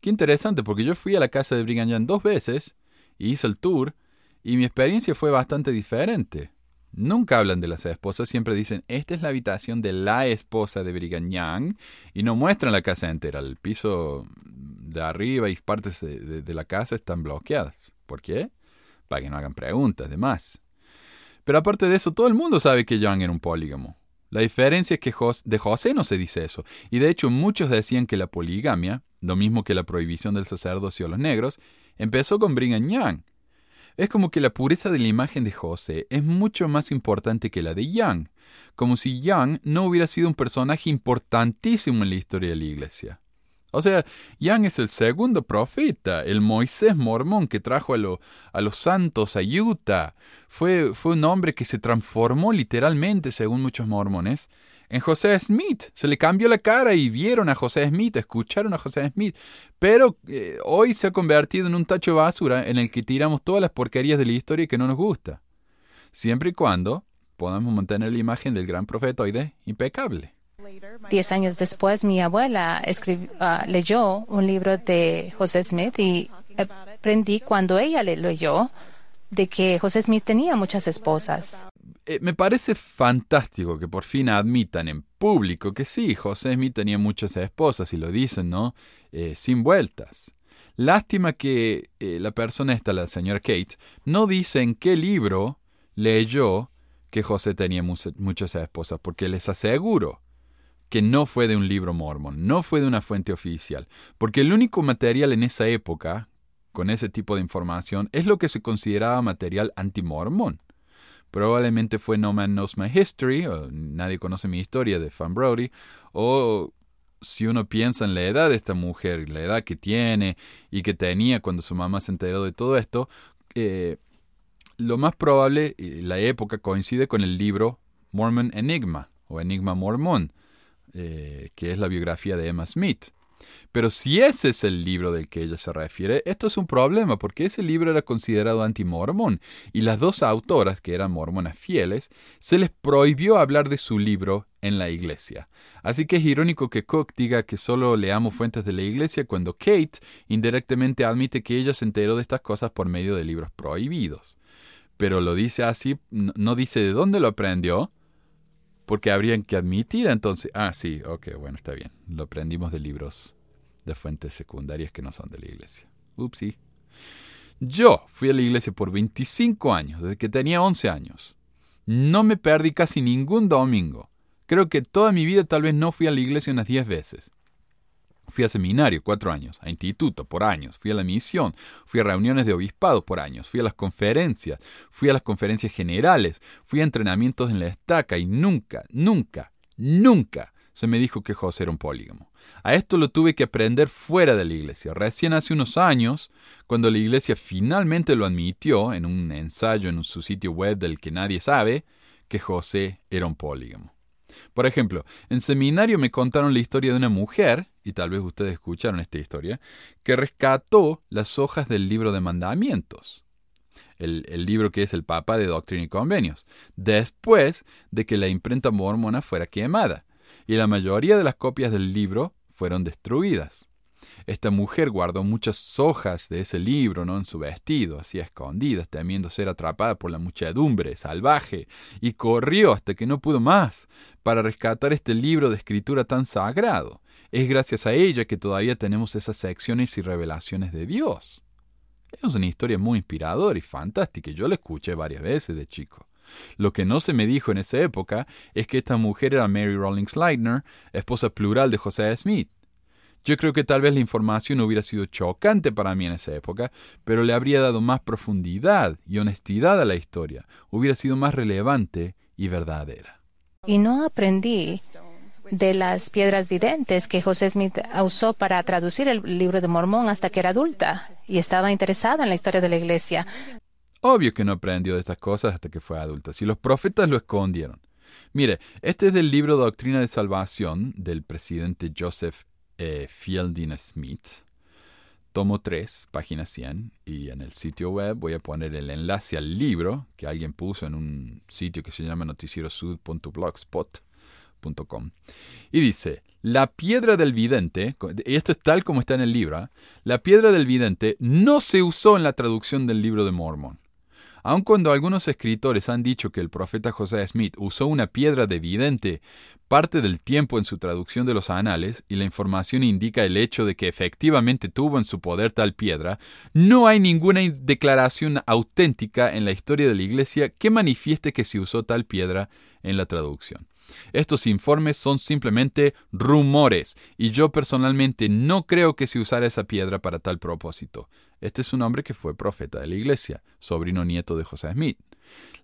Qué 0.00 0.08
interesante, 0.08 0.62
porque 0.62 0.82
yo 0.82 0.94
fui 0.94 1.14
a 1.14 1.20
la 1.20 1.28
casa 1.28 1.54
de 1.54 1.62
Brigham 1.62 1.88
Young 1.88 2.06
dos 2.06 2.22
veces 2.22 2.74
y 3.18 3.32
hice 3.32 3.46
el 3.46 3.58
tour, 3.58 3.94
y 4.42 4.56
mi 4.56 4.64
experiencia 4.64 5.14
fue 5.14 5.30
bastante 5.30 5.72
diferente. 5.72 6.52
Nunca 6.92 7.38
hablan 7.38 7.60
de 7.60 7.68
las 7.68 7.84
esposas, 7.84 8.30
siempre 8.30 8.54
dicen, 8.54 8.82
esta 8.88 9.14
es 9.14 9.20
la 9.20 9.28
habitación 9.28 9.82
de 9.82 9.92
la 9.92 10.26
esposa 10.26 10.82
de 10.82 10.92
Brigham 10.92 11.28
Young, 11.28 11.76
y 12.14 12.22
no 12.22 12.34
muestran 12.34 12.72
la 12.72 12.80
casa 12.80 13.10
entera. 13.10 13.40
El 13.40 13.56
piso 13.56 14.26
de 14.46 15.02
arriba 15.02 15.50
y 15.50 15.56
partes 15.56 16.00
de, 16.00 16.54
la 16.54 16.64
casa 16.64 16.94
están 16.94 17.22
bloqueadas. 17.22 17.92
¿Por 18.06 18.22
qué? 18.22 18.48
Para 19.06 19.20
que 19.20 19.28
no 19.28 19.36
hagan 19.36 19.52
preguntas, 19.52 20.06
además. 20.06 20.62
Pero 21.44 21.58
aparte 21.58 21.90
de 21.90 21.96
eso, 21.96 22.12
todo 22.12 22.26
el 22.26 22.34
mundo 22.34 22.58
sabe 22.58 22.86
que 22.86 22.98
Young 22.98 23.20
era 23.20 23.32
un 23.32 23.40
polígamo. 23.40 23.97
La 24.30 24.40
diferencia 24.40 24.94
es 24.94 25.00
que 25.00 25.14
de 25.44 25.58
José 25.58 25.94
no 25.94 26.04
se 26.04 26.18
dice 26.18 26.44
eso, 26.44 26.64
y 26.90 26.98
de 26.98 27.08
hecho 27.08 27.30
muchos 27.30 27.70
decían 27.70 28.06
que 28.06 28.16
la 28.16 28.26
poligamia, 28.26 29.02
lo 29.20 29.36
mismo 29.36 29.64
que 29.64 29.74
la 29.74 29.84
prohibición 29.84 30.34
del 30.34 30.44
sacerdocio 30.44 31.06
a 31.06 31.08
los 31.08 31.18
negros, 31.18 31.60
empezó 31.96 32.38
con 32.38 32.54
Brigham 32.54 32.88
Young. 32.88 33.20
Es 33.96 34.08
como 34.08 34.30
que 34.30 34.40
la 34.40 34.50
pureza 34.50 34.90
de 34.90 34.98
la 34.98 35.08
imagen 35.08 35.44
de 35.44 35.50
José 35.50 36.06
es 36.10 36.22
mucho 36.22 36.68
más 36.68 36.92
importante 36.92 37.50
que 37.50 37.62
la 37.62 37.74
de 37.74 37.90
Young, 37.90 38.28
como 38.76 38.96
si 38.96 39.20
Young 39.20 39.58
no 39.64 39.84
hubiera 39.84 40.06
sido 40.06 40.28
un 40.28 40.34
personaje 40.34 40.88
importantísimo 40.90 42.04
en 42.04 42.10
la 42.10 42.16
historia 42.16 42.50
de 42.50 42.56
la 42.56 42.64
iglesia. 42.64 43.20
O 43.70 43.82
sea, 43.82 44.04
Young 44.38 44.64
es 44.64 44.78
el 44.78 44.88
segundo 44.88 45.42
profeta, 45.42 46.24
el 46.24 46.40
Moisés 46.40 46.96
mormón 46.96 47.48
que 47.48 47.60
trajo 47.60 47.94
a, 47.94 47.98
a 48.52 48.60
los 48.60 48.76
santos 48.76 49.36
a 49.36 49.40
Utah. 49.40 50.14
Fue, 50.48 50.94
fue 50.94 51.12
un 51.12 51.24
hombre 51.24 51.54
que 51.54 51.64
se 51.64 51.78
transformó 51.78 52.52
literalmente, 52.52 53.30
según 53.30 53.60
muchos 53.60 53.86
mormones, 53.86 54.48
en 54.88 55.00
José 55.00 55.38
Smith. 55.38 55.84
Se 55.94 56.08
le 56.08 56.16
cambió 56.16 56.48
la 56.48 56.58
cara 56.58 56.94
y 56.94 57.10
vieron 57.10 57.48
a 57.48 57.54
José 57.54 57.86
Smith, 57.86 58.16
escucharon 58.16 58.72
a 58.72 58.78
José 58.78 59.10
Smith. 59.10 59.36
Pero 59.78 60.16
eh, 60.26 60.58
hoy 60.64 60.94
se 60.94 61.08
ha 61.08 61.10
convertido 61.10 61.66
en 61.66 61.74
un 61.74 61.84
tacho 61.84 62.12
de 62.12 62.16
basura 62.16 62.66
en 62.68 62.78
el 62.78 62.90
que 62.90 63.02
tiramos 63.02 63.42
todas 63.42 63.60
las 63.60 63.70
porquerías 63.70 64.18
de 64.18 64.26
la 64.26 64.32
historia 64.32 64.66
que 64.66 64.78
no 64.78 64.86
nos 64.86 64.96
gusta. 64.96 65.42
Siempre 66.10 66.50
y 66.50 66.52
cuando 66.52 67.04
podamos 67.36 67.72
mantener 67.72 68.12
la 68.12 68.18
imagen 68.18 68.54
del 68.54 68.66
gran 68.66 68.86
profetoide 68.86 69.54
impecable. 69.66 70.37
Diez 71.10 71.32
años 71.32 71.58
después, 71.58 72.04
mi 72.04 72.20
abuela 72.20 72.82
uh, 72.84 73.70
leyó 73.70 74.24
un 74.26 74.46
libro 74.46 74.78
de 74.78 75.32
José 75.36 75.64
Smith 75.64 75.98
y 75.98 76.30
aprendí 76.56 77.40
cuando 77.40 77.78
ella 77.78 78.02
le 78.02 78.16
leyó 78.16 78.70
de 79.30 79.48
que 79.48 79.78
José 79.78 80.02
Smith 80.02 80.24
tenía 80.24 80.56
muchas 80.56 80.86
esposas. 80.88 81.66
Eh, 82.06 82.18
me 82.22 82.32
parece 82.32 82.74
fantástico 82.74 83.78
que 83.78 83.86
por 83.86 84.02
fin 84.02 84.30
admitan 84.30 84.88
en 84.88 85.02
público 85.02 85.74
que 85.74 85.84
sí, 85.84 86.14
José 86.14 86.54
Smith 86.54 86.74
tenía 86.74 86.96
muchas 86.96 87.36
esposas 87.36 87.92
y 87.92 87.98
lo 87.98 88.10
dicen, 88.10 88.48
¿no? 88.48 88.74
Eh, 89.12 89.34
sin 89.36 89.62
vueltas. 89.62 90.32
Lástima 90.76 91.32
que 91.32 91.90
eh, 91.98 92.18
la 92.20 92.30
persona 92.30 92.72
esta, 92.72 92.92
la 92.92 93.08
señora 93.08 93.40
Kate, 93.40 93.76
no 94.04 94.26
dice 94.26 94.62
en 94.62 94.74
qué 94.74 94.96
libro 94.96 95.58
leyó 95.96 96.70
que 97.10 97.22
José 97.22 97.54
tenía 97.54 97.82
muchas 97.82 98.54
esposas, 98.54 99.00
porque 99.00 99.28
les 99.28 99.48
aseguro 99.48 100.20
que 100.88 101.02
no 101.02 101.26
fue 101.26 101.48
de 101.48 101.56
un 101.56 101.68
libro 101.68 101.92
mormón, 101.92 102.46
no 102.46 102.62
fue 102.62 102.80
de 102.80 102.86
una 102.86 103.00
fuente 103.00 103.32
oficial, 103.32 103.88
porque 104.16 104.40
el 104.40 104.52
único 104.52 104.82
material 104.82 105.32
en 105.32 105.42
esa 105.42 105.68
época, 105.68 106.28
con 106.72 106.90
ese 106.90 107.08
tipo 107.08 107.34
de 107.34 107.42
información, 107.42 108.08
es 108.12 108.26
lo 108.26 108.38
que 108.38 108.48
se 108.48 108.62
consideraba 108.62 109.20
material 109.22 109.72
antimormón. 109.76 110.60
Probablemente 111.30 111.98
fue 111.98 112.16
No 112.16 112.32
Man 112.32 112.52
Knows 112.52 112.78
My 112.78 112.90
History, 112.92 113.46
o 113.46 113.68
Nadie 113.70 114.18
conoce 114.18 114.48
mi 114.48 114.60
historia 114.60 114.98
de 114.98 115.10
Fan 115.10 115.34
Brody, 115.34 115.70
o 116.12 116.72
si 117.20 117.46
uno 117.46 117.68
piensa 117.68 118.04
en 118.04 118.14
la 118.14 118.22
edad 118.22 118.48
de 118.48 118.56
esta 118.56 118.74
mujer, 118.74 119.28
la 119.28 119.40
edad 119.40 119.64
que 119.64 119.76
tiene 119.76 120.36
y 120.70 120.82
que 120.82 120.94
tenía 120.94 121.40
cuando 121.40 121.62
su 121.62 121.74
mamá 121.74 122.00
se 122.00 122.12
enteró 122.12 122.44
de 122.44 122.52
todo 122.52 122.78
esto, 122.78 123.08
eh, 123.54 123.98
lo 124.78 124.96
más 124.96 125.14
probable, 125.16 125.74
la 125.78 126.18
época 126.18 126.58
coincide 126.58 127.08
con 127.08 127.22
el 127.22 127.36
libro 127.36 127.80
Mormon 128.12 128.50
Enigma 128.54 129.10
o 129.26 129.40
Enigma 129.40 129.74
Mormón, 129.74 130.32
eh, 130.94 131.50
que 131.54 131.72
es 131.72 131.78
la 131.78 131.88
biografía 131.88 132.36
de 132.36 132.48
Emma 132.48 132.66
Smith. 132.66 133.06
Pero 133.72 133.90
si 133.90 134.20
ese 134.20 134.50
es 134.50 134.64
el 134.64 134.84
libro 134.84 135.12
del 135.12 135.28
que 135.28 135.42
ella 135.42 135.58
se 135.58 135.72
refiere, 135.72 136.22
esto 136.26 136.46
es 136.46 136.56
un 136.56 136.66
problema, 136.66 137.18
porque 137.18 137.44
ese 137.44 137.62
libro 137.62 137.90
era 137.90 138.02
considerado 138.02 138.62
antimormón, 138.62 139.40
y 139.72 139.82
las 139.82 139.98
dos 139.98 140.22
autoras, 140.22 140.80
que 140.80 140.94
eran 140.94 141.12
mormonas 141.12 141.56
fieles, 141.56 142.10
se 142.38 142.58
les 142.58 142.70
prohibió 142.70 143.38
hablar 143.38 143.68
de 143.68 143.76
su 143.76 143.98
libro 143.98 144.46
en 144.60 144.78
la 144.78 144.90
iglesia. 144.90 145.48
Así 145.82 146.06
que 146.06 146.16
es 146.16 146.24
irónico 146.24 146.70
que 146.70 146.84
Cook 146.84 147.12
diga 147.16 147.44
que 147.44 147.56
solo 147.56 147.96
leamos 147.96 148.34
fuentes 148.34 148.64
de 148.64 148.72
la 148.72 148.82
iglesia 148.82 149.26
cuando 149.26 149.52
Kate 149.52 150.00
indirectamente 150.26 151.04
admite 151.04 151.42
que 151.42 151.56
ella 151.56 151.74
se 151.74 151.84
enteró 151.84 152.16
de 152.16 152.22
estas 152.22 152.40
cosas 152.40 152.70
por 152.70 152.88
medio 152.88 153.14
de 153.14 153.24
libros 153.24 153.50
prohibidos. 153.52 154.36
Pero 154.96 155.20
lo 155.20 155.34
dice 155.34 155.62
así, 155.62 155.98
no 156.10 156.56
dice 156.56 156.80
de 156.80 156.92
dónde 156.92 157.20
lo 157.20 157.28
aprendió, 157.28 157.92
porque 158.88 159.10
habrían 159.12 159.42
que 159.42 159.54
admitir 159.54 160.06
entonces, 160.06 160.50
ah, 160.54 160.72
sí, 160.72 161.02
ok, 161.04 161.36
bueno, 161.38 161.56
está 161.56 161.72
bien, 161.72 161.92
lo 162.08 162.22
aprendimos 162.22 162.72
de 162.72 162.80
libros 162.80 163.36
de 163.84 163.94
fuentes 163.94 164.32
secundarias 164.32 164.90
que 164.90 165.02
no 165.02 165.12
son 165.12 165.28
de 165.28 165.38
la 165.38 165.44
iglesia. 165.44 165.86
Upsi. 166.16 166.56
Yo 167.60 168.06
fui 168.08 168.30
a 168.30 168.32
la 168.32 168.40
iglesia 168.40 168.72
por 168.72 168.90
25 168.90 169.74
años, 169.74 170.00
desde 170.00 170.16
que 170.16 170.30
tenía 170.30 170.62
11 170.62 170.88
años. 170.88 171.36
No 171.84 172.22
me 172.22 172.38
perdí 172.38 172.72
casi 172.72 173.02
ningún 173.02 173.50
domingo. 173.50 174.08
Creo 174.46 174.70
que 174.70 174.80
toda 174.80 175.12
mi 175.12 175.26
vida 175.26 175.44
tal 175.44 175.62
vez 175.62 175.74
no 175.74 175.92
fui 175.92 176.06
a 176.06 176.10
la 176.10 176.20
iglesia 176.20 176.54
unas 176.54 176.66
10 176.66 176.88
veces. 176.88 177.30
Fui 178.28 178.44
a 178.44 178.48
seminario 178.48 179.02
cuatro 179.02 179.32
años, 179.32 179.58
a 179.62 179.70
instituto 179.70 180.24
por 180.24 180.42
años, 180.42 180.78
fui 180.78 180.90
a 180.90 180.94
la 180.94 181.04
misión, 181.04 181.54
fui 181.86 182.00
a 182.00 182.04
reuniones 182.04 182.46
de 182.46 182.52
obispado 182.52 183.04
por 183.04 183.20
años, 183.20 183.48
fui 183.48 183.60
a 183.60 183.62
las 183.62 183.74
conferencias, 183.74 184.60
fui 184.90 185.08
a 185.08 185.14
las 185.14 185.22
conferencias 185.22 185.72
generales, 185.72 186.40
fui 186.64 186.80
a 186.80 186.84
entrenamientos 186.84 187.50
en 187.50 187.60
la 187.60 187.68
estaca 187.68 188.18
y 188.18 188.26
nunca, 188.26 188.84
nunca, 188.90 189.52
nunca 189.76 190.52
se 190.74 190.86
me 190.86 190.98
dijo 190.98 191.22
que 191.22 191.34
José 191.34 191.64
era 191.64 191.72
un 191.72 191.78
polígamo. 191.78 192.30
A 192.62 192.74
esto 192.74 192.98
lo 192.98 193.08
tuve 193.08 193.34
que 193.34 193.44
aprender 193.44 193.88
fuera 193.88 194.36
de 194.36 194.44
la 194.44 194.54
iglesia. 194.54 194.94
Recién 194.94 195.32
hace 195.32 195.52
unos 195.52 195.76
años, 195.76 196.30
cuando 196.66 196.90
la 196.90 196.98
iglesia 196.98 197.34
finalmente 197.34 198.14
lo 198.14 198.26
admitió 198.26 198.92
en 198.92 199.04
un 199.04 199.32
ensayo 199.32 199.88
en 199.88 200.04
su 200.04 200.22
sitio 200.22 200.52
web 200.52 200.78
del 200.78 201.00
que 201.00 201.10
nadie 201.10 201.40
sabe, 201.40 201.84
que 202.28 202.38
José 202.38 203.00
era 203.10 203.26
un 203.26 203.34
polígamo. 203.34 203.97
Por 204.54 204.66
ejemplo, 204.66 205.04
en 205.28 205.40
seminario 205.40 205.98
me 205.98 206.10
contaron 206.10 206.52
la 206.52 206.58
historia 206.58 206.92
de 206.92 206.96
una 206.96 207.08
mujer, 207.08 207.68
y 207.84 207.92
tal 207.92 208.10
vez 208.10 208.20
ustedes 208.20 208.52
escucharon 208.52 209.00
esta 209.00 209.18
historia, 209.18 209.60
que 210.02 210.16
rescató 210.16 211.02
las 211.08 211.38
hojas 211.38 211.68
del 211.68 211.88
libro 211.88 212.12
de 212.12 212.20
mandamientos. 212.20 213.24
El, 213.96 214.24
el, 214.28 214.44
libro 214.44 214.70
que 214.70 214.84
es 214.84 214.94
el 214.94 215.02
Papa 215.02 215.38
de 215.38 215.46
Doctrina 215.46 215.82
y 215.82 215.88
Convenios, 215.88 216.46
después 216.76 217.64
de 217.90 218.06
que 218.06 218.16
la 218.16 218.28
imprenta 218.28 218.70
mormona 218.70 219.22
fuera 219.22 219.46
quemada 219.46 220.04
y 220.46 220.54
la 220.54 220.66
mayoría 220.68 221.16
de 221.16 221.24
las 221.24 221.34
copias 221.34 221.72
del 221.72 221.92
libro 221.92 222.34
fueron 222.52 222.84
destruidas. 222.84 223.68
Esta 224.28 224.50
mujer 224.50 224.90
guardó 224.90 225.24
muchas 225.24 225.78
hojas 225.78 226.28
de 226.28 226.42
ese 226.42 226.58
libro 226.58 227.06
¿no? 227.06 227.16
en 227.16 227.24
su 227.24 227.38
vestido, 227.38 227.98
así 227.98 228.18
escondidas, 228.18 228.86
temiendo 228.86 229.30
ser 229.30 229.48
atrapada 229.48 229.94
por 229.94 230.10
la 230.10 230.18
muchedumbre 230.18 230.94
salvaje, 230.98 231.66
y 232.02 232.12
corrió 232.12 232.74
hasta 232.74 232.92
que 232.92 233.06
no 233.06 233.20
pudo 233.22 233.40
más 233.40 233.88
para 234.22 234.42
rescatar 234.42 234.92
este 234.92 235.14
libro 235.14 235.48
de 235.48 235.56
escritura 235.56 236.04
tan 236.04 236.26
sagrado. 236.26 237.00
Es 237.32 237.48
gracias 237.48 237.86
a 237.86 237.94
ella 237.94 238.26
que 238.26 238.36
todavía 238.36 238.76
tenemos 238.76 239.16
esas 239.16 239.38
secciones 239.38 239.96
y 239.96 240.02
revelaciones 240.02 240.72
de 240.72 240.84
Dios. 240.84 241.42
Es 242.12 242.34
una 242.34 242.44
historia 242.44 242.76
muy 242.76 242.98
inspiradora 242.98 243.58
y 243.58 243.62
fantástica, 243.62 244.30
yo 244.30 244.46
la 244.46 244.56
escuché 244.56 244.94
varias 244.94 245.22
veces 245.22 245.56
de 245.56 245.66
chico. 245.66 246.06
Lo 246.58 246.74
que 246.74 246.84
no 246.84 247.00
se 247.00 247.14
me 247.14 247.26
dijo 247.26 247.50
en 247.50 247.56
esa 247.56 247.78
época 247.78 248.26
es 248.52 248.66
que 248.66 248.76
esta 248.76 248.98
mujer 248.98 249.32
era 249.32 249.48
Mary 249.48 249.74
Rawlings 249.74 250.16
Leitner, 250.16 250.64
esposa 250.92 251.30
plural 251.30 251.70
de 251.70 251.78
José 251.78 252.14
Smith. 252.14 252.50
Yo 253.28 253.36
creo 253.36 253.52
que 253.52 253.62
tal 253.62 253.82
vez 253.82 253.92
la 253.92 254.00
información 254.00 254.58
hubiera 254.62 254.82
sido 254.82 255.04
chocante 255.04 255.70
para 255.70 255.94
mí 255.94 256.06
en 256.06 256.12
esa 256.12 256.34
época, 256.34 256.72
pero 257.04 257.24
le 257.24 257.34
habría 257.34 257.60
dado 257.60 257.82
más 257.82 258.00
profundidad 258.00 258.98
y 259.06 259.18
honestidad 259.18 259.78
a 259.82 259.84
la 259.84 259.96
historia, 259.96 260.48
hubiera 260.70 260.94
sido 260.94 261.14
más 261.14 261.34
relevante 261.34 262.16
y 262.38 262.48
verdadera. 262.48 263.20
Y 263.66 263.76
no 263.76 264.06
aprendí 264.06 264.80
de 265.50 265.74
las 265.74 266.08
piedras 266.08 266.48
videntes 266.48 267.06
que 267.06 267.20
José 267.20 267.50
Smith 267.50 267.78
usó 268.02 268.32
para 268.32 268.62
traducir 268.62 269.08
el 269.08 269.20
libro 269.20 269.60
de 269.60 269.68
Mormón 269.68 270.08
hasta 270.08 270.30
que 270.30 270.40
era 270.40 270.48
adulta 270.48 271.10
y 271.26 271.36
estaba 271.36 271.70
interesada 271.70 272.22
en 272.22 272.30
la 272.30 272.34
historia 272.34 272.62
de 272.62 272.70
la 272.70 272.76
iglesia. 272.78 273.26
Obvio 274.00 274.32
que 274.32 274.46
no 274.46 274.52
aprendió 274.52 274.94
de 274.94 275.00
estas 275.00 275.18
cosas 275.18 275.52
hasta 275.52 275.68
que 275.68 275.82
fue 275.82 276.00
adulta. 276.00 276.32
Si 276.32 276.46
los 276.46 276.56
profetas 276.56 277.10
lo 277.10 277.18
escondieron. 277.18 277.78
Mire, 278.32 278.58
este 278.80 279.08
es 279.08 279.12
del 279.12 279.30
libro 279.30 279.58
Doctrina 279.58 280.00
de 280.00 280.08
Salvación 280.08 280.94
del 280.96 281.22
presidente 281.22 281.92
Joseph 281.94 282.47
eh, 282.78 283.06
Fielding 283.08 283.76
Smith. 283.78 284.26
Tomo 285.32 285.60
3, 285.60 286.08
página 286.10 286.46
100. 286.46 286.92
Y 287.04 287.28
en 287.30 287.42
el 287.42 287.52
sitio 287.52 287.90
web 287.90 288.16
voy 288.16 288.32
a 288.32 288.38
poner 288.38 288.74
el 288.74 288.88
enlace 288.90 289.36
al 289.36 289.58
libro 289.58 290.06
que 290.16 290.26
alguien 290.26 290.52
puso 290.52 290.86
en 290.86 290.94
un 290.94 291.42
sitio 291.48 291.82
que 291.82 291.92
se 291.92 292.04
llama 292.04 292.24
noticierosud.blogspot.com. 292.24 295.10
Y 295.70 295.80
dice, 295.80 296.22
la 296.42 296.68
piedra 296.68 297.16
del 297.16 297.32
vidente, 297.32 297.96
y 298.24 298.36
esto 298.36 298.52
es 298.52 298.58
tal 298.58 298.84
como 298.84 299.00
está 299.00 299.14
en 299.14 299.20
el 299.20 299.32
libro, 299.32 299.58
¿eh? 299.58 299.68
la 300.04 300.18
piedra 300.18 300.52
del 300.52 300.66
vidente 300.66 301.16
no 301.20 301.60
se 301.60 301.82
usó 301.82 302.16
en 302.16 302.22
la 302.22 302.32
traducción 302.32 302.86
del 302.86 303.02
libro 303.02 303.24
de 303.24 303.32
Mormon. 303.32 303.80
Aun 304.42 304.62
cuando 304.62 304.92
algunos 304.92 305.28
escritores 305.28 305.88
han 305.88 306.02
dicho 306.02 306.30
que 306.30 306.40
el 306.40 306.48
profeta 306.48 306.92
José 306.92 307.26
Smith 307.26 307.54
usó 307.58 307.86
una 307.86 308.06
piedra 308.06 308.46
de 308.46 308.60
vidente 308.60 309.20
parte 309.68 310.00
del 310.00 310.20
tiempo 310.20 310.58
en 310.58 310.64
su 310.64 310.78
traducción 310.78 311.26
de 311.26 311.34
los 311.34 311.50
anales, 311.50 312.02
y 312.08 312.16
la 312.16 312.24
información 312.24 312.82
indica 312.82 313.24
el 313.24 313.36
hecho 313.36 313.64
de 313.66 313.76
que 313.76 313.86
efectivamente 313.86 314.68
tuvo 314.68 314.98
en 314.98 315.04
su 315.04 315.20
poder 315.20 315.52
tal 315.52 315.74
piedra, 315.74 316.18
no 316.54 316.86
hay 316.86 316.98
ninguna 316.98 317.40
declaración 317.40 318.40
auténtica 318.46 319.36
en 319.36 319.44
la 319.44 319.52
historia 319.52 319.86
de 319.86 319.94
la 319.94 320.02
Iglesia 320.02 320.48
que 320.48 320.70
manifieste 320.70 321.32
que 321.32 321.44
se 321.44 321.60
usó 321.60 321.82
tal 321.82 322.06
piedra 322.06 322.48
en 322.82 322.96
la 322.96 323.06
traducción. 323.06 323.68
Estos 324.12 324.46
informes 324.46 324.96
son 324.96 325.18
simplemente 325.18 325.94
rumores, 326.12 326.96
y 327.16 327.30
yo 327.30 327.50
personalmente 327.50 328.28
no 328.28 328.66
creo 328.66 328.96
que 328.96 329.06
se 329.06 329.18
usara 329.18 329.46
esa 329.46 329.64
piedra 329.64 329.98
para 329.98 330.18
tal 330.18 330.38
propósito. 330.38 331.08
Este 331.40 331.62
es 331.62 331.72
un 331.72 331.82
hombre 331.82 332.02
que 332.02 332.14
fue 332.14 332.36
profeta 332.36 332.80
de 332.80 332.88
la 332.88 332.94
iglesia, 332.94 333.42
sobrino 333.58 334.04
nieto 334.04 334.36
de 334.36 334.44
José 334.44 334.72
Smith. 334.72 334.98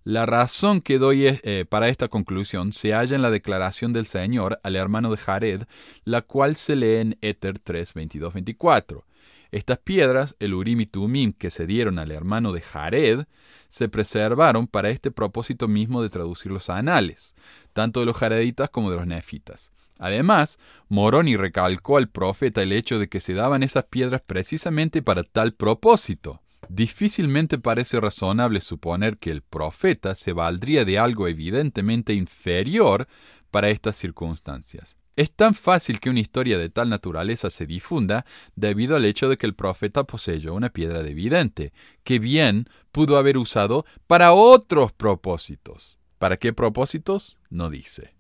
La 0.04 0.26
razón 0.26 0.82
que 0.82 0.98
doy 0.98 1.26
eh, 1.26 1.64
para 1.66 1.88
esta 1.88 2.08
conclusión 2.08 2.74
se 2.74 2.92
halla 2.92 3.16
en 3.16 3.22
la 3.22 3.30
declaración 3.30 3.94
del 3.94 4.06
Señor 4.06 4.60
al 4.62 4.76
hermano 4.76 5.10
de 5.10 5.16
Jared, 5.16 5.62
la 6.04 6.20
cual 6.20 6.56
se 6.56 6.76
lee 6.76 6.96
en 6.96 7.18
Éter 7.22 7.58
3, 7.58 7.94
22, 7.94 8.34
24. 8.34 9.04
Estas 9.50 9.78
piedras, 9.78 10.36
el 10.40 10.52
Urim 10.52 10.82
y 10.82 10.86
Tumim 10.86 11.32
que 11.32 11.50
se 11.50 11.66
dieron 11.66 11.98
al 11.98 12.10
hermano 12.10 12.52
de 12.52 12.60
Jared, 12.60 13.24
se 13.68 13.88
preservaron 13.88 14.66
para 14.66 14.90
este 14.90 15.10
propósito 15.10 15.68
mismo 15.68 16.02
de 16.02 16.10
traducir 16.10 16.52
los 16.52 16.68
anales, 16.68 17.34
tanto 17.72 18.00
de 18.00 18.06
los 18.06 18.16
jareditas 18.16 18.68
como 18.68 18.90
de 18.90 18.96
los 18.96 19.06
nefitas. 19.06 19.72
Además, 19.98 20.58
Moroni 20.88 21.36
recalcó 21.36 21.96
al 21.96 22.08
profeta 22.08 22.62
el 22.62 22.72
hecho 22.72 22.98
de 22.98 23.08
que 23.08 23.20
se 23.20 23.32
daban 23.32 23.62
esas 23.62 23.84
piedras 23.84 24.20
precisamente 24.20 25.02
para 25.02 25.22
tal 25.22 25.54
propósito. 25.54 26.42
Difícilmente 26.74 27.56
parece 27.56 28.00
razonable 28.00 28.60
suponer 28.60 29.18
que 29.18 29.30
el 29.30 29.42
profeta 29.42 30.16
se 30.16 30.32
valdría 30.32 30.84
de 30.84 30.98
algo 30.98 31.28
evidentemente 31.28 32.14
inferior 32.14 33.06
para 33.52 33.68
estas 33.68 33.94
circunstancias. 33.96 34.96
Es 35.14 35.30
tan 35.30 35.54
fácil 35.54 36.00
que 36.00 36.10
una 36.10 36.18
historia 36.18 36.58
de 36.58 36.70
tal 36.70 36.88
naturaleza 36.88 37.48
se 37.48 37.66
difunda 37.66 38.26
debido 38.56 38.96
al 38.96 39.04
hecho 39.04 39.28
de 39.28 39.38
que 39.38 39.46
el 39.46 39.54
profeta 39.54 40.02
poseyó 40.02 40.52
una 40.52 40.70
piedra 40.70 41.04
de 41.04 41.14
vidente, 41.14 41.72
que 42.02 42.18
bien 42.18 42.68
pudo 42.90 43.18
haber 43.18 43.38
usado 43.38 43.86
para 44.08 44.32
otros 44.32 44.90
propósitos. 44.90 46.00
¿Para 46.18 46.38
qué 46.38 46.52
propósitos? 46.52 47.38
No 47.50 47.70
dice. 47.70 48.16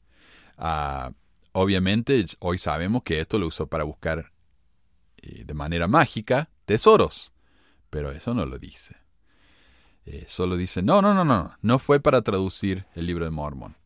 Ah, 0.56 1.10
obviamente, 1.50 2.24
hoy 2.38 2.58
sabemos 2.58 3.02
que 3.02 3.18
esto 3.18 3.36
lo 3.40 3.48
usó 3.48 3.66
para 3.66 3.82
buscar 3.82 4.30
eh, 5.22 5.42
de 5.44 5.54
manera 5.54 5.88
mágica 5.88 6.50
tesoros, 6.66 7.33
pero 7.94 8.10
eso 8.10 8.34
no 8.34 8.44
lo 8.44 8.58
dice. 8.58 8.96
Eh, 10.04 10.24
solo 10.26 10.56
dice, 10.56 10.82
no, 10.82 11.00
no, 11.00 11.14
no, 11.14 11.24
no, 11.24 11.56
no 11.62 11.78
fue 11.78 12.00
para 12.00 12.22
traducir 12.22 12.86
el 12.96 13.06
libro 13.06 13.24
de 13.24 13.30
Mormon. 13.30 13.76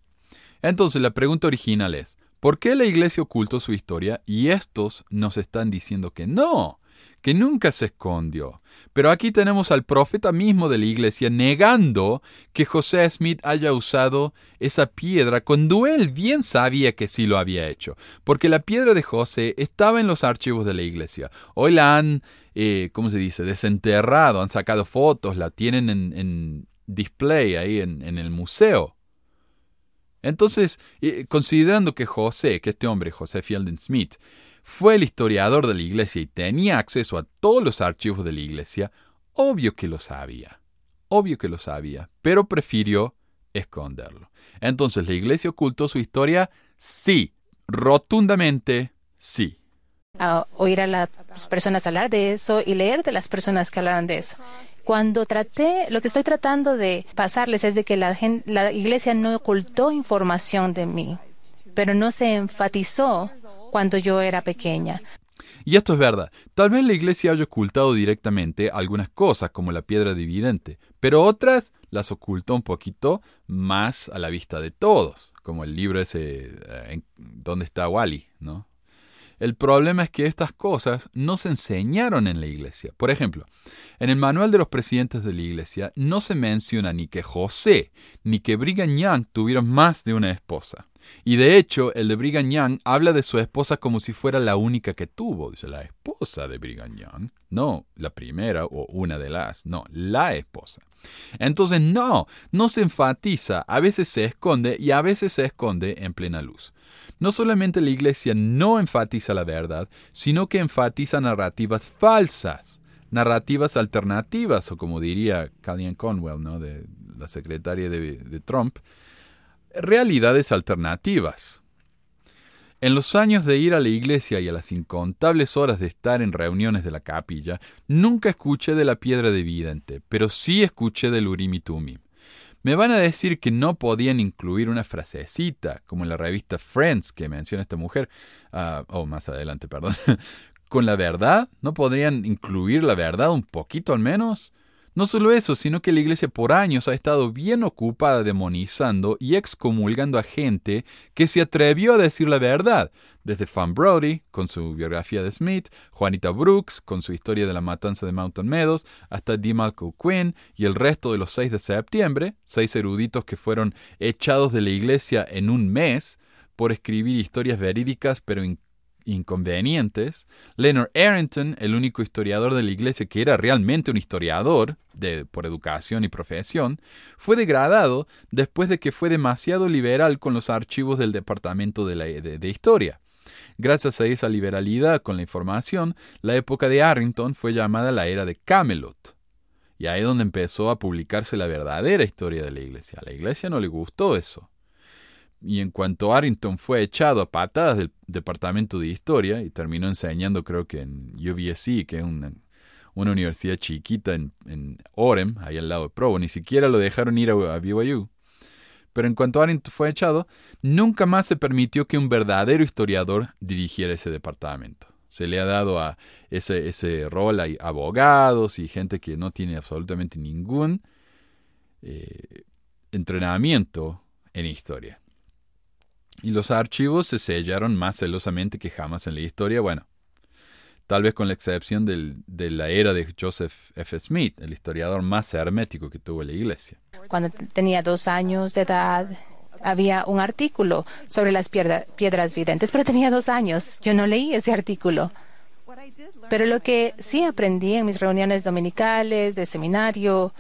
Entonces 0.63 1.03
la 1.03 1.11
pregunta 1.11 1.47
original 1.47 1.95
es, 1.95 2.17
¿Por 2.41 2.59
qué 2.59 2.77
la 2.77 2.85
iglesia 2.85 3.23
ocultó 3.23 3.59
su 3.59 3.73
historia 3.73 4.23
y 4.25 4.49
estos 4.49 5.05
nos 5.11 5.37
están 5.37 5.71
diciendo 5.71 6.13
que 6.13 6.29
no, 6.29 6.79
que 7.21 7.35
nunca 7.35 7.73
se 7.73 7.87
escondió? 7.87 8.63
Pero 8.93 9.11
aquí 9.11 9.33
tenemos 9.33 9.73
al 9.73 9.83
profeta 9.83 10.31
mismo 10.31 10.69
de 10.69 10.79
la 10.79 10.85
iglesia 10.85 11.31
negando 11.31 12.23
que 12.53 12.65
José 12.65 13.11
Smith 13.11 13.41
haya 13.43 13.73
usado 13.73 14.35
esa 14.61 14.87
piedra 14.87 15.41
cuando 15.41 15.89
él 15.89 16.11
bien 16.11 16.45
sabía 16.45 16.95
que 16.95 17.09
sí 17.09 17.27
lo 17.27 17.39
había 17.39 17.69
hecho, 17.69 17.97
porque 18.23 18.49
la 18.49 18.61
piedra 18.61 18.95
de 18.95 19.03
José 19.03 19.55
estaba 19.59 20.01
en 20.01 20.07
los 20.07 20.23
archivos 20.23 20.65
de 20.65 20.75
la 20.75 20.83
iglesia. 20.83 21.33
Hoy 21.57 21.73
la 21.73 21.97
han, 21.97 22.23
eh, 22.61 22.91
¿cómo 22.93 23.09
se 23.09 23.19
dice?, 23.19 23.45
desenterrado, 23.45 24.43
han 24.43 24.49
sacado 24.49 24.85
fotos, 24.85 25.37
la 25.37 25.51
tienen 25.51 25.89
en, 25.89 26.67
display 26.87 27.55
ahí 27.55 27.79
en, 27.79 28.03
el 28.03 28.31
museo. 28.31 28.97
Entonces, 30.23 30.81
eh, 31.01 31.27
considerando 31.29 31.95
que 31.95 32.05
José, 32.05 32.61
que 32.61 32.71
este 32.71 32.89
hombre, 32.89 33.13
José 33.13 33.43
Fielding 33.43 33.79
Smith, 33.79 34.17
fue 34.65 34.97
el 34.97 35.05
historiador 35.05 35.69
de 35.69 35.75
la 35.75 35.83
iglesia 35.83 36.21
y 36.21 36.27
tenía 36.27 36.81
acceso 36.81 37.17
a 37.17 37.29
todos 37.39 37.63
los 37.63 37.81
archivos 37.81 38.25
de 38.25 38.33
la 38.33 38.41
iglesia, 38.41 38.91
obvio 39.35 39.77
que 39.77 39.87
lo 39.87 40.01
sabía, 40.01 40.61
obvio 41.07 41.39
que 41.39 41.49
lo 41.49 41.59
sabía, 41.59 42.11
pero 42.23 42.49
prefirió 42.49 43.15
esconderlo. 43.53 44.33
Entonces, 44.61 45.07
¿la 45.07 45.15
iglesia 45.15 45.51
ocultó 45.51 45.87
su 45.87 46.01
historia? 46.01 46.51
Sí, 46.77 47.35
rotundamente 47.69 48.91
sí. 49.17 49.58
A 50.19 50.47
oír 50.57 50.81
a 50.81 50.87
las 50.87 51.09
personas 51.49 51.87
hablar 51.87 52.11
de 52.11 52.33
eso 52.33 52.63
y 52.65 52.75
leer 52.75 53.03
de 53.03 53.13
las 53.13 53.29
personas 53.29 53.71
que 53.71 53.79
hablaron 53.79 54.07
de 54.07 54.19
eso. 54.19 54.37
Cuando 54.85 55.27
traté, 55.27 55.87
lo 55.91 56.01
que 56.01 56.09
estoy 56.09 56.23
tratando 56.23 56.77
de 56.77 57.07
pasarles 57.15 57.63
es 57.65 57.75
de 57.75 57.85
que 57.85 57.97
la, 57.97 58.17
la 58.47 58.73
iglesia 58.73 59.15
no 59.15 59.37
ocultó 59.37 59.93
información 59.93 60.73
de 60.73 60.87
mí, 60.87 61.19
pero 61.75 61.95
no 61.95 62.11
se 62.11 62.35
enfatizó 62.35 63.31
cuando 63.71 63.99
yo 63.99 64.21
era 64.21 64.43
pequeña. 64.43 65.03
Y 65.65 65.77
esto 65.77 65.93
es 65.93 65.99
verdad. 65.99 66.33
Tal 66.55 66.71
vez 66.71 66.83
la 66.83 66.95
iglesia 66.95 67.33
haya 67.33 67.45
ocultado 67.45 67.93
directamente 67.93 68.71
algunas 68.71 69.11
cosas, 69.11 69.51
como 69.51 69.71
la 69.71 69.83
piedra 69.83 70.15
dividente, 70.15 70.79
pero 70.99 71.23
otras 71.23 71.75
las 71.91 72.11
ocultó 72.11 72.55
un 72.55 72.63
poquito 72.63 73.21
más 73.47 74.09
a 74.09 74.19
la 74.19 74.31
vista 74.31 74.61
de 74.61 74.71
todos, 74.71 75.35
como 75.43 75.65
el 75.65 75.77
libro 75.77 76.01
ese 76.01 76.53
eh, 76.67 77.03
donde 77.19 77.67
está 77.67 77.87
Wally, 77.87 78.27
¿no? 78.41 78.67
El 79.39 79.55
problema 79.55 80.03
es 80.03 80.11
que 80.11 80.27
estas 80.27 80.53
cosas 80.53 81.09
no 81.13 81.37
se 81.37 81.51
enseñaron 81.51 82.27
en 82.27 82.41
la 82.41 82.47
iglesia. 82.47 82.93
Por 82.97 83.11
ejemplo, 83.11 83.47
en 83.99 84.11
el 84.11 84.17
manual 84.17 84.51
de 84.51 84.59
los 84.59 84.69
presidentes 84.69 85.23
de 85.23 85.33
la 85.33 85.43
iglesia 85.43 85.93
no 85.95 86.21
se 86.21 86.35
menciona 86.35 86.93
ni 86.93 87.09
que 87.09 87.23
José 87.23 87.93
ni 88.25 88.41
que 88.41 88.57
Brigham 88.57 88.97
Young 88.97 89.27
tuvieron 89.33 89.69
más 89.69 90.05
de 90.05 90.15
una 90.15 90.31
esposa. 90.31 90.89
Y 91.25 91.37
de 91.37 91.57
hecho, 91.57 91.95
el 91.95 92.09
de 92.09 92.17
Brigham 92.17 92.51
Young 92.51 92.79
habla 92.85 93.13
de 93.13 93.23
su 93.23 93.39
esposa 93.39 93.77
como 93.77 94.01
si 94.01 94.13
fuera 94.13 94.39
la 94.39 94.57
única 94.57 94.95
que 94.95 95.07
tuvo. 95.07 95.51
Dice, 95.51 95.69
la 95.69 95.83
esposa 95.83 96.49
de 96.49 96.59
Brigham 96.59 96.97
Young. 96.97 97.31
No 97.51 97.87
la 97.97 98.11
primera 98.11 98.67
o 98.67 98.87
una 98.91 99.19
de 99.19 99.31
las, 99.31 99.65
no, 99.65 99.85
la 99.91 100.35
esposa. 100.35 100.83
Entonces, 101.39 101.81
no, 101.81 102.27
no 102.51 102.69
se 102.69 102.83
enfatiza, 102.83 103.63
a 103.63 103.81
veces 103.81 104.09
se 104.09 104.25
esconde 104.25 104.77
y 104.79 104.91
a 104.91 105.01
veces 105.01 105.33
se 105.33 105.47
esconde 105.47 105.97
en 105.99 106.13
plena 106.13 106.43
luz. 106.43 106.73
No 107.19 107.33
solamente 107.33 107.81
la 107.81 107.91
Iglesia 107.91 108.35
no 108.35 108.79
enfatiza 108.79 109.35
la 109.35 109.45
verdad, 109.45 109.89
sino 110.13 110.49
que 110.49 110.59
enfatiza 110.59 111.21
narrativas 111.21 111.87
falsas, 111.87 112.81
narrativas 113.11 113.77
alternativas, 113.77 114.71
o 114.71 114.77
como 114.77 115.01
diría 115.01 115.51
Kellyanne 115.63 115.97
Conwell, 115.97 116.41
¿no? 116.41 116.59
de 116.59 116.87
la 117.17 117.29
secretaria 117.29 117.91
de 117.91 118.41
Trump, 118.45 118.79
realidades 119.75 120.53
alternativas. 120.53 121.63
En 122.81 122.95
los 122.95 123.17
años 123.17 123.45
de 123.45 123.57
ir 123.57 123.75
a 123.75 123.81
la 123.81 123.89
iglesia 123.89 124.39
y 124.39 124.49
a 124.49 124.53
las 124.53 124.71
incontables 124.71 125.57
horas 125.57 125.81
de 125.81 125.89
estar 125.89 126.23
en 126.23 126.33
reuniones 126.33 126.85
de 126.85 126.93
la 126.93 127.01
capilla, 127.01 127.61
nunca 127.89 128.29
escuché 128.29 128.77
de 128.77 128.85
la 128.85 128.95
piedra 128.97 129.33
de 129.33 129.43
vidente, 129.43 130.01
pero 130.09 130.29
sí 130.29 130.63
escuché 130.63 131.11
del 131.11 131.27
Urim 131.27 131.55
y. 131.55 131.99
Me 132.69 132.75
van 132.75 132.91
a 132.91 132.99
decir 132.99 133.41
que 133.41 133.51
no 133.51 133.77
podían 133.77 134.21
incluir 134.21 134.69
una 134.69 134.85
frasecita, 134.85 135.81
como 135.87 136.03
en 136.03 136.11
la 136.11 136.19
revista 136.19 136.59
Friends 136.59 137.15
que 137.15 137.27
menciona 137.27 137.63
esta 137.63 137.77
mujer, 137.77 138.11
ah, 138.53 138.85
o 138.89 139.01
oh, 139.01 139.07
más 139.07 139.27
adelante, 139.31 139.69
perdón, 139.69 139.95
con 140.69 140.85
la 140.85 140.95
verdad, 140.95 141.49
¿no 141.63 141.73
podrían 141.73 142.27
incluir 142.27 142.85
la 142.85 142.95
verdad 142.95 143.31
un 143.31 143.43
poquito 143.43 143.95
al 143.95 144.01
menos? 144.01 144.53
No 144.99 145.07
solo 145.07 145.31
eso, 145.31 145.55
sino 145.55 145.81
que 145.81 145.93
la 145.93 146.01
iglesia 146.01 146.27
por 146.27 146.51
años 146.51 146.89
ha 146.89 146.93
estado 146.93 147.31
bien 147.31 147.63
ocupada 147.63 148.25
demonizando 148.25 149.17
y 149.21 149.37
excomulgando 149.37 150.19
a 150.19 150.25
gente 150.25 150.85
que 151.15 151.29
se 151.29 151.41
atrevió 151.41 151.95
a 151.95 151.99
decir 151.99 152.29
la 152.29 152.41
verdad, 152.41 152.91
desde 153.23 153.47
Fan 153.47 153.75
Brody, 153.75 154.23
con 154.33 154.49
su 154.49 154.75
biografía 154.75 155.23
de 155.23 155.31
Smith, 155.31 155.69
Juanita 155.93 156.31
Brooks, 156.31 156.81
con 156.81 157.01
su 157.03 157.13
historia 157.13 157.47
de 157.47 157.53
la 157.53 157.61
matanza 157.61 158.07
de 158.07 158.13
Mountain 158.13 158.49
Meadows, 158.49 158.87
hasta 159.09 159.37
D. 159.37 159.55
Malcolm 159.55 159.93
Quinn 160.03 160.35
y 160.57 160.65
el 160.65 160.75
resto 160.75 161.13
de 161.13 161.19
los 161.19 161.31
6 161.31 161.53
de 161.53 161.61
septiembre, 161.61 162.35
seis 162.45 162.75
eruditos 162.75 163.25
que 163.25 163.37
fueron 163.37 163.77
echados 164.01 164.53
de 164.53 164.63
la 164.63 164.71
iglesia 164.71 165.25
en 165.31 165.49
un 165.49 165.73
mes 165.73 166.19
por 166.57 166.73
escribir 166.73 167.21
historias 167.21 167.61
verídicas 167.61 168.21
pero 168.21 168.43
inconvenientes, 169.09 170.29
Leonard 170.57 170.91
Arrington, 170.95 171.57
el 171.59 171.75
único 171.75 172.03
historiador 172.03 172.55
de 172.55 172.63
la 172.63 172.71
iglesia 172.71 173.07
que 173.07 173.23
era 173.23 173.37
realmente 173.37 173.91
un 173.91 173.97
historiador 173.97 174.77
de, 174.93 175.25
por 175.25 175.47
educación 175.47 176.05
y 176.05 176.09
profesión, 176.09 176.81
fue 177.17 177.37
degradado 177.37 178.07
después 178.31 178.69
de 178.69 178.79
que 178.79 178.93
fue 178.93 179.09
demasiado 179.09 179.69
liberal 179.69 180.19
con 180.19 180.35
los 180.35 180.51
archivos 180.51 180.99
del 180.99 181.13
Departamento 181.13 181.87
de, 181.87 182.21
de 182.21 182.49
Historia. 182.49 183.01
Gracias 183.57 184.01
a 184.01 184.07
esa 184.07 184.29
liberalidad 184.29 185.03
con 185.03 185.17
la 185.17 185.23
información, 185.23 185.97
la 186.23 186.37
época 186.37 186.69
de 186.69 186.83
Arrington 186.83 187.35
fue 187.35 187.53
llamada 187.53 187.93
la 187.93 188.07
era 188.07 188.25
de 188.25 188.37
Camelot. 188.37 189.17
Y 189.79 189.87
ahí 189.87 190.01
es 190.01 190.07
donde 190.07 190.23
empezó 190.23 190.71
a 190.71 190.79
publicarse 190.79 191.37
la 191.37 191.47
verdadera 191.47 192.05
historia 192.05 192.43
de 192.43 192.51
la 192.51 192.61
iglesia. 192.61 192.99
A 193.01 193.05
la 193.05 193.13
iglesia 193.13 193.49
no 193.49 193.61
le 193.61 193.69
gustó 193.69 194.17
eso. 194.17 194.51
Y 195.41 195.61
en 195.61 195.71
cuanto 195.71 196.15
Arrington 196.15 196.59
fue 196.59 196.83
echado 196.83 197.21
a 197.21 197.31
patadas 197.31 197.79
del 197.79 197.93
departamento 198.07 198.79
de 198.79 198.89
historia 198.89 199.43
y 199.43 199.51
terminó 199.51 199.87
enseñando, 199.87 200.43
creo 200.43 200.67
que 200.67 200.81
en 200.81 201.15
UBSC, 201.15 201.87
que 201.87 201.99
es 201.99 202.03
una, 202.03 202.33
universidad 202.95 203.57
chiquita 203.57 204.15
en, 204.15 204.33
Orem, 204.95 205.37
ahí 205.39 205.57
al 205.57 205.69
lado 205.69 205.85
de 205.85 205.91
Provo, 205.91 206.19
ni 206.19 206.29
siquiera 206.29 206.69
lo 206.69 206.79
dejaron 206.79 207.17
ir 207.17 207.31
a, 207.31 207.55
a 207.55 207.61
BYU. 207.61 208.09
Pero 208.93 209.07
en 209.07 209.15
cuanto 209.15 209.41
Arrington 209.41 209.73
fue 209.73 209.91
echado, 209.91 210.27
nunca 210.61 211.07
más 211.07 211.27
se 211.27 211.37
permitió 211.37 211.87
que 211.87 211.99
un 211.99 212.09
verdadero 212.09 212.65
historiador 212.65 213.35
dirigiera 213.39 213.95
ese 213.95 214.11
departamento. 214.11 214.89
Se 215.09 215.29
le 215.29 215.39
ha 215.39 215.45
dado 215.45 215.79
a 215.79 215.97
ese, 216.31 216.69
ese 216.69 217.09
rol 217.09 217.39
a 217.39 217.47
abogados 217.61 218.59
y 218.59 218.67
gente 218.67 218.99
que 218.99 219.17
no 219.17 219.31
tiene 219.31 219.57
absolutamente 219.57 220.19
ningún 220.19 220.83
eh, 221.83 222.43
entrenamiento 222.91 224.03
en 224.33 224.47
historia. 224.47 225.01
Y 226.23 226.31
los 226.31 226.51
archivos 226.51 227.07
se 227.07 227.19
sellaron 227.19 227.77
más 227.77 227.97
celosamente 227.97 228.59
que 228.59 228.71
jamás 228.71 229.07
en 229.07 229.15
la 229.15 229.21
historia, 229.21 229.61
bueno, 229.61 229.87
tal 230.87 231.03
vez 231.03 231.15
con 231.15 231.29
la 231.29 231.35
excepción 231.35 231.85
de 231.85 232.51
la 232.51 232.69
era 232.69 232.93
de 232.93 233.15
Joseph 233.19 233.53
F. 233.77 234.01
Smith, 234.01 234.41
el 234.41 234.53
historiador 234.53 235.03
más 235.03 235.33
hermético 235.35 235.91
que 235.91 235.99
tuvo 235.99 236.23
la 236.23 236.33
iglesia. 236.33 236.79
Cuando 237.09 237.31
tenía 237.53 237.83
dos 237.83 238.09
años 238.09 238.55
de 238.55 238.63
edad, 238.63 239.09
había 239.63 240.05
un 240.07 240.19
artículo 240.19 240.87
sobre 241.09 241.31
las 241.31 241.49
piedras 241.49 242.35
videntes, 242.35 242.71
pero 242.71 242.85
tenía 242.85 243.11
dos 243.11 243.29
años. 243.29 243.79
Yo 243.83 243.95
no 243.95 244.07
leí 244.07 244.35
ese 244.35 244.53
artículo. 244.53 245.13
Pero 246.31 246.47
lo 246.47 246.61
que 246.61 246.95
sí 246.99 247.25
aprendí 247.25 247.75
en 247.75 247.87
mis 247.87 248.01
reuniones 248.01 248.43
dominicales, 248.43 249.35
de 249.35 249.47
seminario, 249.47 250.33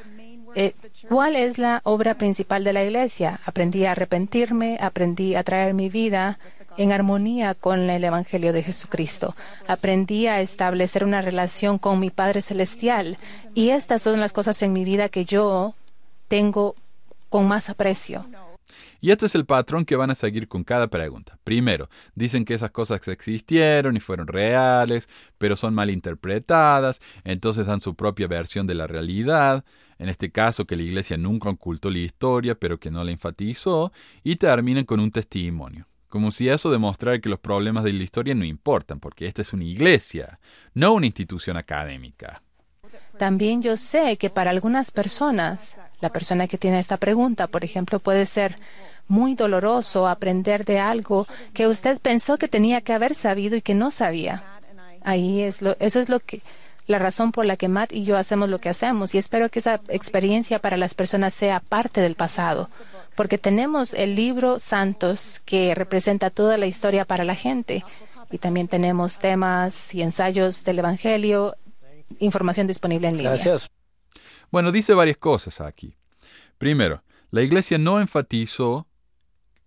eh, 0.59 0.75
¿Cuál 1.09 1.37
es 1.37 1.57
la 1.59 1.81
obra 1.85 2.15
principal 2.15 2.65
de 2.65 2.73
la 2.73 2.85
Iglesia? 2.85 3.41
Aprendí 3.45 3.85
a 3.85 3.93
arrepentirme, 3.93 4.79
aprendí 4.81 5.37
a 5.37 5.45
traer 5.45 5.73
mi 5.73 5.89
vida 5.89 6.39
en 6.77 6.93
armonía 6.93 7.55
con 7.55 7.91
el 7.91 8.03
Evangelio 8.03 8.53
de 8.53 8.65
Jesucristo. 8.65 9.37
Aprendí 9.67 10.27
a 10.27 10.41
establecer 10.41 11.05
una 11.05 11.23
relación 11.23 11.79
con 11.79 12.01
mi 12.01 12.11
Padre 12.11 12.43
Celestial. 12.43 13.19
Y 13.55 13.71
estas 13.71 14.03
son 14.03 14.19
las 14.19 14.33
cosas 14.33 14.61
en 14.63 14.73
mi 14.73 14.85
vida 14.85 15.09
que 15.09 15.25
yo 15.25 15.75
tengo 16.27 16.75
con 17.29 17.47
más 17.47 17.69
aprecio. 17.69 18.27
Y 19.01 19.13
este 19.13 19.27
es 19.27 19.37
el 19.37 19.47
patrón 19.47 19.85
que 19.85 19.95
van 19.95 20.11
a 20.11 20.17
seguir 20.17 20.49
con 20.49 20.65
cada 20.65 20.89
pregunta. 20.89 21.39
Primero, 21.45 21.89
dicen 22.17 22.45
que 22.45 22.55
esas 22.55 22.73
cosas 22.73 23.07
existieron 23.07 23.97
y 23.97 24.01
fueron 24.01 24.27
reales, 24.27 25.09
pero 25.39 25.55
son 25.55 25.73
mal 25.73 25.89
interpretadas, 25.89 27.01
entonces 27.23 27.67
dan 27.67 27.81
su 27.81 27.95
propia 27.95 28.27
versión 28.27 28.67
de 28.67 28.75
la 28.75 28.89
realidad 28.89 29.65
en 29.99 30.09
este 30.09 30.31
caso 30.31 30.67
que 30.67 30.77
la 30.77 30.83
iglesia 30.83 31.17
nunca 31.17 31.49
ocultó 31.49 31.91
la 31.91 31.99
historia, 31.99 32.55
pero 32.55 32.79
que 32.79 32.91
no 32.91 33.05
la 33.05 33.11
enfatizó, 33.11 33.93
y 34.23 34.37
terminan 34.37 34.85
con 34.85 35.01
un 35.01 35.11
testimonio. 35.11 35.87
Como 36.09 36.31
si 36.31 36.49
eso 36.49 36.71
demostrara 36.71 37.19
que 37.19 37.29
los 37.29 37.39
problemas 37.39 37.85
de 37.85 37.93
la 37.93 38.03
historia 38.03 38.35
no 38.35 38.45
importan, 38.45 39.01
porque 39.01 39.27
esta 39.27 39.43
es 39.43 39.53
una 39.53 39.65
iglesia, 39.65 40.39
no 40.75 40.95
una 40.95 41.07
institución 41.07 41.57
académica. 41.57 42.43
También 43.19 43.61
yo 43.63 43.77
sé 43.77 44.17
que 44.17 44.31
para 44.31 44.51
algunas 44.51 44.91
personas, 44.91 45.77
la 46.01 46.11
persona 46.11 46.47
que 46.47 46.57
tiene 46.57 46.79
esta 46.79 46.97
pregunta, 46.97 47.49
por 47.49 47.65
ejemplo, 47.65 47.99
puede 47.99 48.25
ser, 48.27 48.57
muy 49.09 49.35
doloroso 49.35 50.07
aprender 50.07 50.65
de 50.65 50.79
algo 50.79 51.27
que 51.55 51.67
usted 51.67 51.99
pensó 51.99 52.39
que 52.39 52.47
tenía 52.47 52.83
que 52.83 52.93
haber 52.93 53.15
sabido 53.15 53.57
y 53.57 53.63
que 53.63 53.75
no 53.75 53.91
sabía. 53.91 54.45
Ahí 55.03 55.41
es 55.41 55.63
lo, 55.63 55.77
eso 55.81 56.01
es 56.01 56.09
lo 56.09 56.21
que 56.21 56.43
la 56.89 56.99
razón 56.99 57.33
por 57.33 57.47
la 57.47 57.57
que 57.57 57.69
Matt 57.69 57.93
y 57.93 58.05
yo 58.05 58.17
hacemos 58.17 58.49
lo 58.49 58.61
que 58.61 58.71
hacemos 58.71 59.15
y 59.15 59.19
espero 59.19 59.51
que 59.51 59.61
esa 59.61 59.81
experiencia 59.89 60.59
para 60.59 60.77
las 60.77 60.95
personas 60.95 61.35
sea 61.35 61.61
parte 61.61 62.01
del 62.01 62.15
pasado, 62.15 62.71
porque 63.15 63.37
tenemos 63.37 63.93
el 63.93 64.17
libro 64.17 64.59
Santos 64.59 65.41
que 65.45 65.75
representa 65.75 66.31
toda 66.31 66.57
la 66.57 66.67
historia 66.67 67.05
para 67.05 67.25
la 67.25 67.35
gente 67.35 67.85
y 68.31 68.39
también 68.39 68.69
tenemos 68.69 69.19
temas 69.19 69.95
y 69.95 70.03
ensayos 70.03 70.65
del 70.65 70.79
Evangelio, 70.81 71.55
información 72.21 72.67
disponible 72.67 73.09
en 73.09 73.19
línea. 73.19 73.33
Gracias. 73.33 73.71
Bueno, 74.51 74.73
dice 74.73 74.95
varias 74.95 75.19
cosas 75.19 75.61
aquí. 75.61 75.95
Primero, 76.57 77.03
la 77.31 77.43
iglesia 77.43 77.77
no 77.77 78.01
enfatizó 78.01 78.87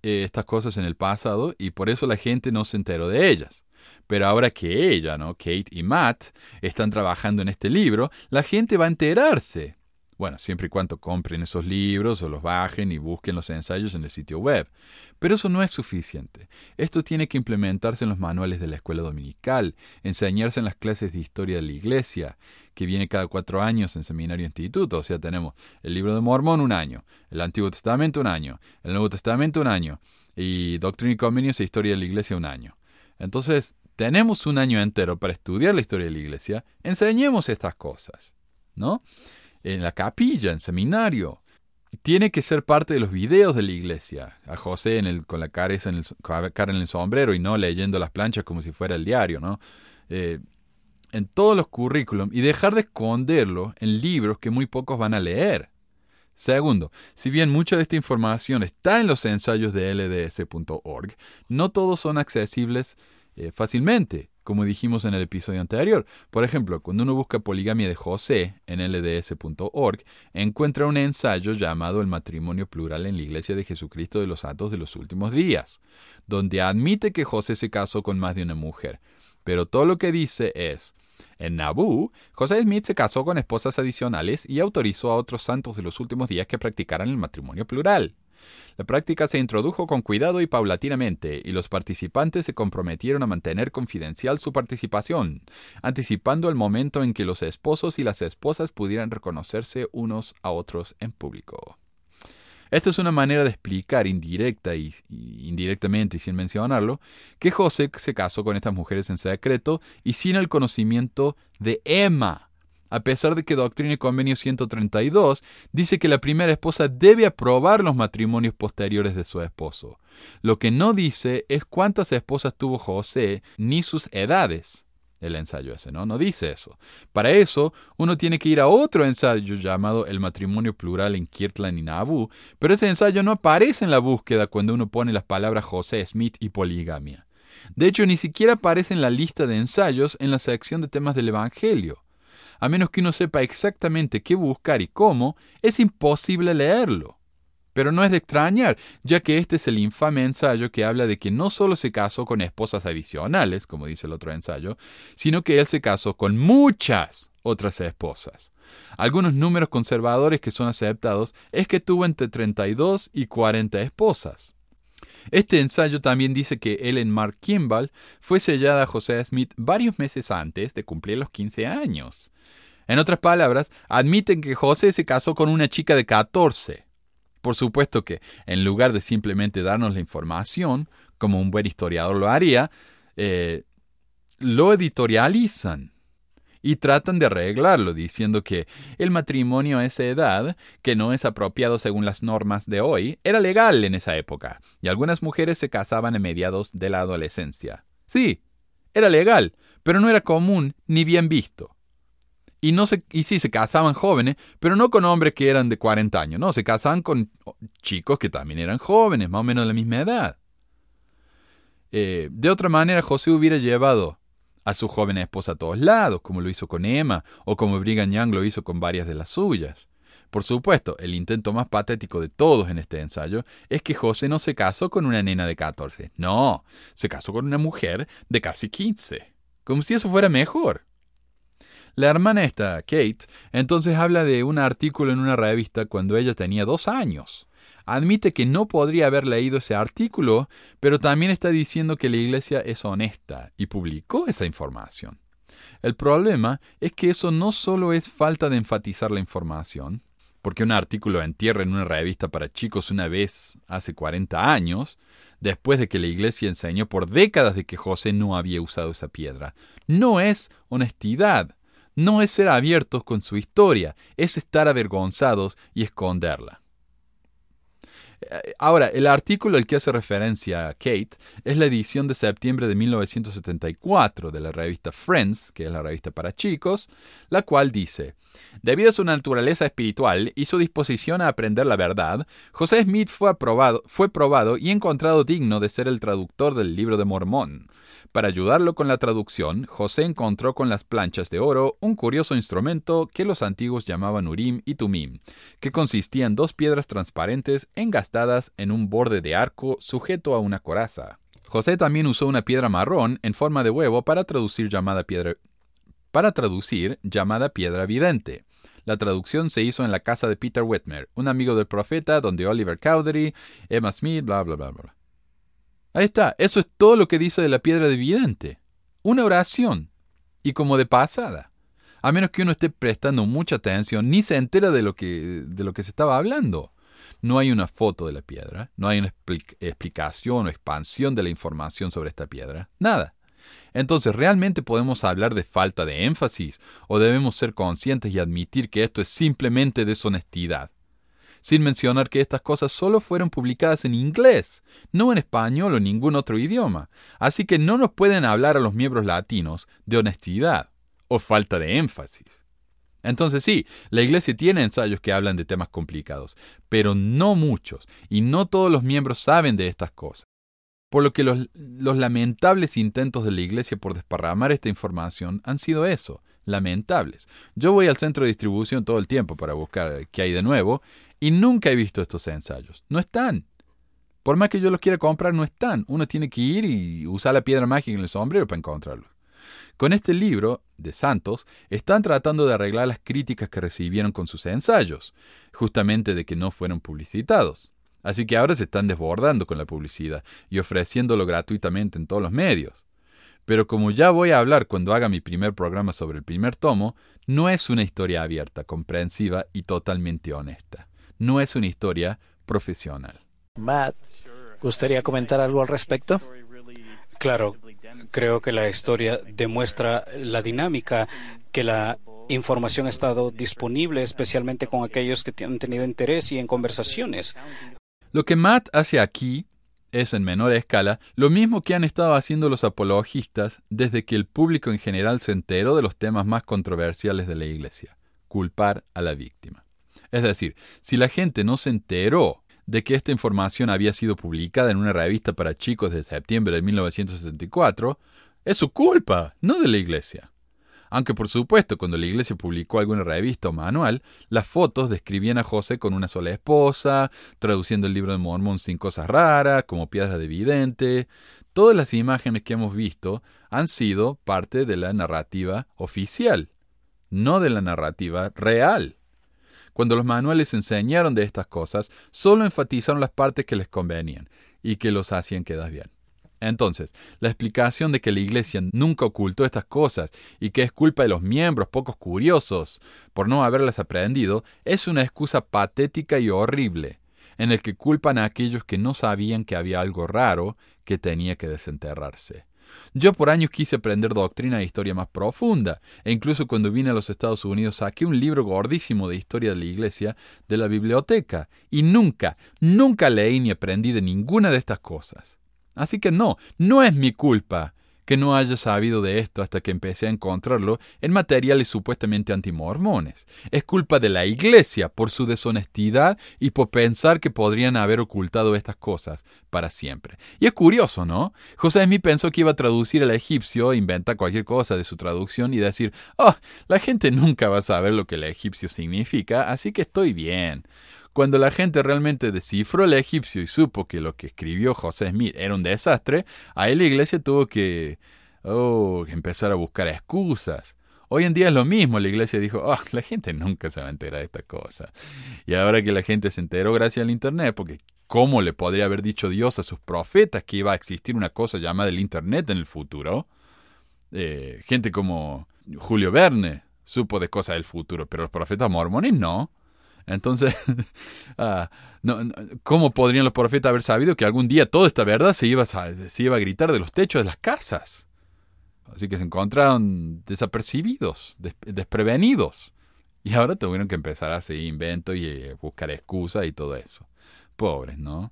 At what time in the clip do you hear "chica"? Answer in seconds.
175.69-175.95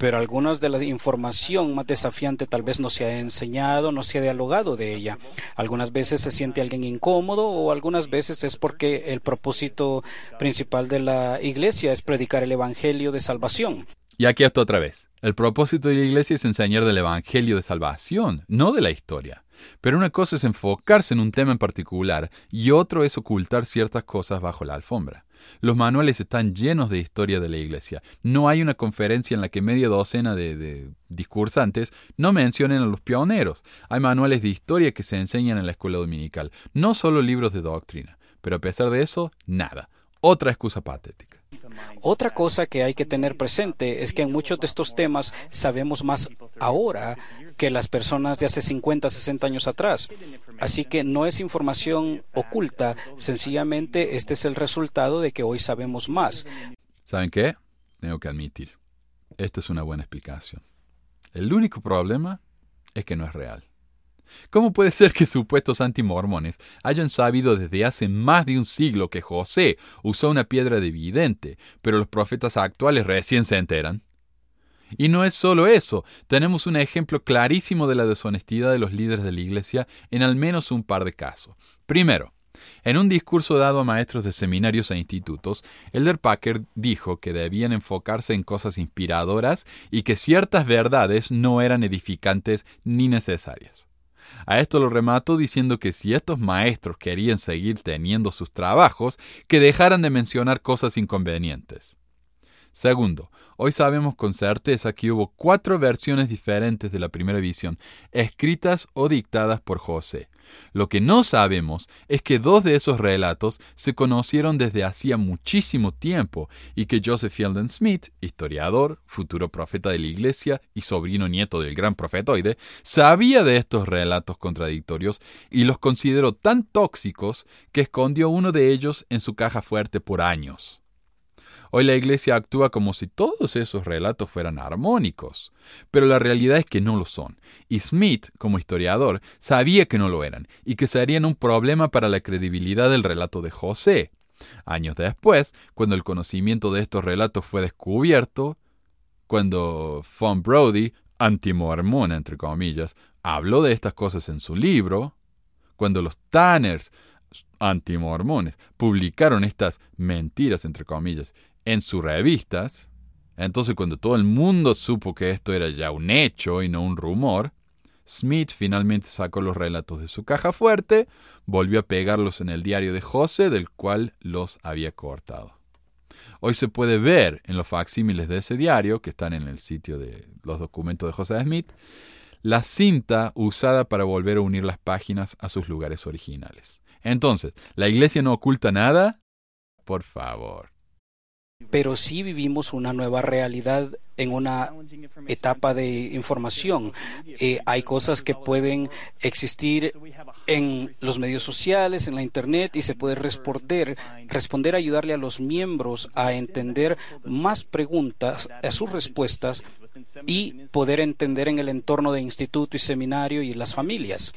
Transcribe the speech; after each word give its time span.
Pero 0.00 0.16
algunas 0.16 0.60
de 0.60 0.70
la 0.70 0.82
información 0.82 1.74
más 1.74 1.86
desafiante 1.86 2.46
tal 2.46 2.62
vez 2.62 2.80
no 2.80 2.88
se 2.88 3.04
ha 3.04 3.18
enseñado, 3.18 3.92
no 3.92 4.02
se 4.02 4.16
ha 4.16 4.22
dialogado 4.22 4.78
de 4.78 4.94
ella. 4.94 5.18
Algunas 5.56 5.92
veces 5.92 6.22
se 6.22 6.32
siente 6.32 6.62
alguien 6.62 6.84
incómodo 6.84 7.46
o 7.46 7.70
algunas 7.70 8.08
veces 8.08 8.42
es 8.42 8.56
porque 8.56 9.12
el 9.12 9.20
propósito 9.20 10.02
principal 10.38 10.88
de 10.88 11.00
la 11.00 11.38
iglesia 11.42 11.92
es 11.92 12.00
predicar 12.00 12.42
el 12.42 12.52
evangelio 12.52 13.12
de 13.12 13.20
salvación. 13.20 13.86
Y 14.16 14.24
aquí 14.24 14.42
está 14.42 14.62
otra 14.62 14.78
vez. 14.78 15.06
El 15.20 15.34
propósito 15.34 15.90
de 15.90 15.96
la 15.96 16.04
iglesia 16.06 16.36
es 16.36 16.46
enseñar 16.46 16.86
del 16.86 16.96
evangelio 16.96 17.56
de 17.56 17.62
salvación, 17.62 18.46
no 18.48 18.72
de 18.72 18.80
la 18.80 18.90
historia. 18.90 19.44
Pero 19.82 19.98
una 19.98 20.08
cosa 20.08 20.36
es 20.36 20.44
enfocarse 20.44 21.12
en 21.12 21.20
un 21.20 21.30
tema 21.30 21.52
en 21.52 21.58
particular 21.58 22.30
y 22.50 22.70
otro 22.70 23.04
es 23.04 23.18
ocultar 23.18 23.66
ciertas 23.66 24.04
cosas 24.04 24.40
bajo 24.40 24.64
la 24.64 24.76
alfombra. 24.76 25.26
Los 25.60 25.76
manuales 25.76 26.20
están 26.20 26.54
llenos 26.54 26.90
de 26.90 26.98
historia 26.98 27.40
de 27.40 27.48
la 27.48 27.56
Iglesia. 27.56 28.02
No 28.22 28.48
hay 28.48 28.62
una 28.62 28.74
conferencia 28.74 29.34
en 29.34 29.40
la 29.40 29.48
que 29.48 29.62
media 29.62 29.88
docena 29.88 30.34
de, 30.34 30.90
discursantes 31.08 31.92
no 32.16 32.32
mencionen 32.32 32.82
a 32.82 32.86
los 32.86 33.00
pioneros. 33.00 33.62
Hay 33.88 34.00
manuales 34.00 34.42
de 34.42 34.48
historia 34.48 34.92
que 34.92 35.02
se 35.02 35.18
enseñan 35.18 35.58
en 35.58 35.66
la 35.66 35.72
escuela 35.72 35.98
dominical, 35.98 36.52
no 36.72 36.94
solo 36.94 37.22
libros 37.22 37.52
de 37.52 37.62
doctrina. 37.62 38.18
Pero 38.40 38.56
a 38.56 38.60
pesar 38.60 38.90
de 38.90 39.02
eso, 39.02 39.32
nada. 39.46 39.90
Otra 40.20 40.50
excusa 40.50 40.80
patética. 40.80 41.39
Otra 42.02 42.30
cosa 42.30 42.66
que 42.66 42.82
hay 42.82 42.94
que 42.94 43.04
tener 43.04 43.36
presente 43.36 44.02
es 44.02 44.12
que 44.12 44.22
en 44.22 44.32
muchos 44.32 44.58
de 44.58 44.66
estos 44.66 44.94
temas 44.94 45.32
sabemos 45.50 46.04
más 46.04 46.30
ahora 46.58 47.16
que 47.56 47.70
las 47.70 47.88
personas 47.88 48.38
de 48.38 48.46
hace 48.46 48.62
50, 48.62 49.10
60 49.10 49.46
años 49.46 49.66
atrás. 49.66 50.08
Así 50.58 50.84
que 50.84 51.04
no 51.04 51.26
es 51.26 51.40
información 51.40 52.24
oculta, 52.34 52.96
sencillamente 53.18 54.16
este 54.16 54.34
es 54.34 54.44
el 54.44 54.54
resultado 54.54 55.20
de 55.20 55.32
que 55.32 55.42
hoy 55.42 55.58
sabemos 55.58 56.08
más. 56.08 56.46
¿Saben 57.04 57.28
qué? 57.28 57.54
Tengo 58.00 58.18
que 58.18 58.28
admitir, 58.28 58.78
esta 59.36 59.60
es 59.60 59.68
una 59.68 59.82
buena 59.82 60.02
explicación. 60.02 60.62
El 61.34 61.52
único 61.52 61.80
problema 61.80 62.40
es 62.94 63.04
que 63.04 63.16
no 63.16 63.26
es 63.26 63.32
real. 63.32 63.69
¿Cómo 64.50 64.72
puede 64.72 64.90
ser 64.90 65.12
que 65.12 65.26
supuestos 65.26 65.80
antimormones 65.80 66.58
hayan 66.82 67.10
sabido 67.10 67.56
desde 67.56 67.84
hace 67.84 68.08
más 68.08 68.46
de 68.46 68.58
un 68.58 68.64
siglo 68.64 69.08
que 69.08 69.20
José 69.20 69.78
usó 70.02 70.30
una 70.30 70.44
piedra 70.44 70.80
de 70.80 70.90
vidente, 70.90 71.58
pero 71.82 71.98
los 71.98 72.08
profetas 72.08 72.56
actuales 72.56 73.06
recién 73.06 73.44
se 73.44 73.58
enteran? 73.58 74.02
Y 74.98 75.08
no 75.08 75.24
es 75.24 75.34
solo 75.34 75.66
eso, 75.66 76.04
tenemos 76.26 76.66
un 76.66 76.76
ejemplo 76.76 77.22
clarísimo 77.22 77.86
de 77.86 77.94
la 77.94 78.06
deshonestidad 78.06 78.72
de 78.72 78.78
los 78.78 78.92
líderes 78.92 79.24
de 79.24 79.32
la 79.32 79.40
Iglesia 79.40 79.88
en 80.10 80.22
al 80.22 80.36
menos 80.36 80.72
un 80.72 80.82
par 80.82 81.04
de 81.04 81.12
casos. 81.12 81.54
Primero, 81.86 82.32
en 82.82 82.96
un 82.96 83.08
discurso 83.08 83.56
dado 83.56 83.80
a 83.80 83.84
maestros 83.84 84.24
de 84.24 84.32
seminarios 84.32 84.90
e 84.90 84.98
institutos, 84.98 85.64
Elder 85.92 86.18
Packer 86.18 86.62
dijo 86.74 87.18
que 87.18 87.32
debían 87.32 87.72
enfocarse 87.72 88.34
en 88.34 88.42
cosas 88.42 88.78
inspiradoras 88.78 89.66
y 89.90 90.02
que 90.02 90.16
ciertas 90.16 90.66
verdades 90.66 91.30
no 91.30 91.60
eran 91.62 91.82
edificantes 91.84 92.66
ni 92.84 93.08
necesarias. 93.08 93.89
A 94.50 94.58
esto 94.58 94.80
lo 94.80 94.88
remato 94.88 95.36
diciendo 95.36 95.78
que 95.78 95.92
si 95.92 96.12
estos 96.12 96.36
maestros 96.36 96.96
querían 96.98 97.38
seguir 97.38 97.84
teniendo 97.84 98.32
sus 98.32 98.50
trabajos, 98.50 99.16
que 99.46 99.60
dejaran 99.60 100.02
de 100.02 100.10
mencionar 100.10 100.60
cosas 100.60 100.96
inconvenientes. 100.96 101.96
Segundo, 102.72 103.30
hoy 103.62 103.72
sabemos 103.72 104.14
con 104.14 104.32
certeza 104.32 104.94
que 104.94 105.12
hubo 105.12 105.34
cuatro 105.36 105.78
versiones 105.78 106.30
diferentes 106.30 106.90
de 106.90 106.98
la 106.98 107.10
primera 107.10 107.40
visión, 107.40 107.78
escritas 108.10 108.88
o 108.94 109.06
dictadas 109.06 109.60
por 109.60 109.76
José. 109.76 110.30
Lo 110.72 110.88
que 110.88 111.02
no 111.02 111.24
sabemos 111.24 111.86
es 112.08 112.22
que 112.22 112.38
dos 112.38 112.64
de 112.64 112.74
esos 112.74 112.98
relatos 112.98 113.60
se 113.74 113.94
conocieron 113.94 114.56
desde 114.56 114.82
hacía 114.82 115.18
muchísimo 115.18 115.92
tiempo 115.92 116.48
y 116.74 116.86
que 116.86 117.02
Joseph 117.04 117.34
Fielding 117.34 117.68
Smith, 117.68 118.06
historiador, 118.22 119.02
futuro 119.04 119.50
profeta 119.50 119.90
de 119.90 119.98
la 119.98 120.06
Iglesia 120.06 120.62
y 120.72 120.80
sobrino 120.80 121.28
nieto 121.28 121.60
del 121.60 121.74
gran 121.74 121.94
profetoide, 121.94 122.56
sabía 122.82 123.44
de 123.44 123.58
estos 123.58 123.86
relatos 123.86 124.38
contradictorios 124.38 125.20
y 125.50 125.64
los 125.64 125.78
consideró 125.78 126.32
tan 126.32 126.64
tóxicos 126.64 127.46
que 127.72 127.82
escondió 127.82 128.30
uno 128.30 128.52
de 128.52 128.72
ellos 128.72 129.04
en 129.10 129.20
su 129.20 129.34
caja 129.34 129.60
fuerte 129.60 130.00
por 130.00 130.22
años. 130.22 130.79
Hoy 131.72 131.84
la 131.84 131.94
Iglesia 131.94 132.34
actúa 132.34 132.70
como 132.70 132.92
si 132.92 133.06
todos 133.06 133.54
esos 133.54 133.84
relatos 133.84 134.28
fueran 134.28 134.58
armónicos, 134.58 135.52
pero 135.92 136.06
la 136.06 136.18
realidad 136.18 136.58
es 136.58 136.64
que 136.64 136.80
no 136.80 136.96
lo 136.96 137.04
son, 137.04 137.40
y 137.68 137.78
Smith, 137.78 138.30
como 138.38 138.58
historiador, 138.58 139.20
sabía 139.38 139.86
que 139.86 139.98
no 139.98 140.08
lo 140.08 140.24
eran, 140.24 140.48
y 140.64 140.74
que 140.74 140.88
serían 140.88 141.24
un 141.24 141.36
problema 141.36 141.88
para 141.88 142.08
la 142.08 142.20
credibilidad 142.20 142.90
del 142.90 143.04
relato 143.04 143.40
de 143.40 143.52
José. 143.52 144.10
Años 144.64 144.96
después, 144.96 145.54
cuando 145.74 145.94
el 145.94 146.02
conocimiento 146.02 146.72
de 146.72 146.80
estos 146.80 147.04
relatos 147.04 147.44
fue 147.44 147.60
descubierto, 147.60 148.58
cuando 149.28 150.04
Von 150.18 150.42
Brody, 150.42 150.92
antimormón 151.18 152.10
entre 152.10 152.36
comillas, 152.36 152.96
habló 153.22 153.62
de 153.62 153.72
estas 153.72 153.94
cosas 153.94 154.28
en 154.28 154.40
su 154.40 154.56
libro, 154.56 155.14
cuando 155.76 156.02
los 156.02 156.18
Tanners, 156.30 156.90
antimormones, 157.60 158.56
publicaron 158.76 159.44
estas 159.44 159.80
mentiras 159.96 160.64
entre 160.64 160.84
comillas 160.84 161.32
en 161.72 161.80
sus 161.80 162.02
revistas. 162.02 162.88
Entonces 163.36 163.74
cuando 163.74 163.96
todo 163.96 164.16
el 164.16 164.24
mundo 164.24 164.74
supo 164.74 165.14
que 165.14 165.30
esto 165.30 165.52
era 165.52 165.68
ya 165.68 165.90
un 165.90 166.10
hecho 166.10 166.62
y 166.62 166.68
no 166.68 166.82
un 166.82 166.96
rumor, 166.96 167.52
Smith 168.06 168.50
finalmente 168.54 169.06
sacó 169.06 169.40
los 169.40 169.56
relatos 169.56 170.00
de 170.00 170.08
su 170.08 170.24
caja 170.24 170.52
fuerte, 170.52 171.06
volvió 171.46 171.80
a 171.80 171.84
pegarlos 171.84 172.40
en 172.40 172.48
el 172.48 172.62
diario 172.62 172.92
de 172.92 173.00
José, 173.00 173.50
del 173.50 173.70
cual 173.70 174.14
los 174.20 174.58
había 174.62 174.90
cortado. 174.90 175.54
Hoy 176.40 176.54
se 176.54 176.68
puede 176.68 176.98
ver 176.98 177.40
en 177.44 177.56
los 177.56 177.68
facsímiles 177.68 178.28
de 178.28 178.38
ese 178.38 178.56
diario, 178.56 179.00
que 179.00 179.10
están 179.10 179.32
en 179.32 179.46
el 179.46 179.60
sitio 179.60 179.96
de 179.96 180.26
los 180.42 180.58
documentos 180.58 181.08
de 181.08 181.12
José 181.12 181.40
Smith, 181.40 181.70
la 182.42 182.62
cinta 182.62 183.32
usada 183.36 183.84
para 183.84 184.04
volver 184.04 184.38
a 184.38 184.40
unir 184.40 184.64
las 184.64 184.78
páginas 184.78 185.36
a 185.38 185.48
sus 185.48 185.68
lugares 185.68 186.06
originales. 186.06 186.82
Entonces, 187.02 187.52
¿la 187.74 187.88
iglesia 187.88 188.22
no 188.22 188.32
oculta 188.32 188.72
nada? 188.72 189.20
Por 189.84 190.02
favor 190.02 190.70
pero 191.68 191.96
sí 191.96 192.22
vivimos 192.22 192.72
una 192.72 192.92
nueva 192.92 193.20
realidad 193.22 193.90
en 194.16 194.32
una 194.32 194.70
etapa 195.28 195.74
de 195.74 195.88
información. 195.88 196.92
Eh, 197.26 197.60
hay 197.64 197.82
cosas 197.82 198.22
que 198.22 198.34
pueden 198.34 198.88
existir 199.20 199.92
en 200.46 200.92
los 201.00 201.18
medios 201.18 201.42
sociales, 201.42 202.06
en 202.06 202.14
la 202.14 202.22
Internet, 202.22 202.76
y 202.76 202.82
se 202.82 202.94
puede 202.94 203.14
responder, 203.14 203.96
responder, 204.26 204.74
ayudarle 204.74 205.14
a 205.14 205.18
los 205.18 205.40
miembros 205.40 206.10
a 206.14 206.32
entender 206.32 206.98
más 207.24 207.64
preguntas, 207.64 208.48
a 208.62 208.72
sus 208.72 208.90
respuestas 208.90 209.62
y 210.26 210.52
poder 210.72 211.00
entender 211.00 211.48
en 211.48 211.58
el 211.58 211.68
entorno 211.68 212.12
de 212.12 212.20
instituto 212.20 212.76
y 212.76 212.80
seminario 212.80 213.42
y 213.42 213.54
las 213.54 213.74
familias. 213.74 214.32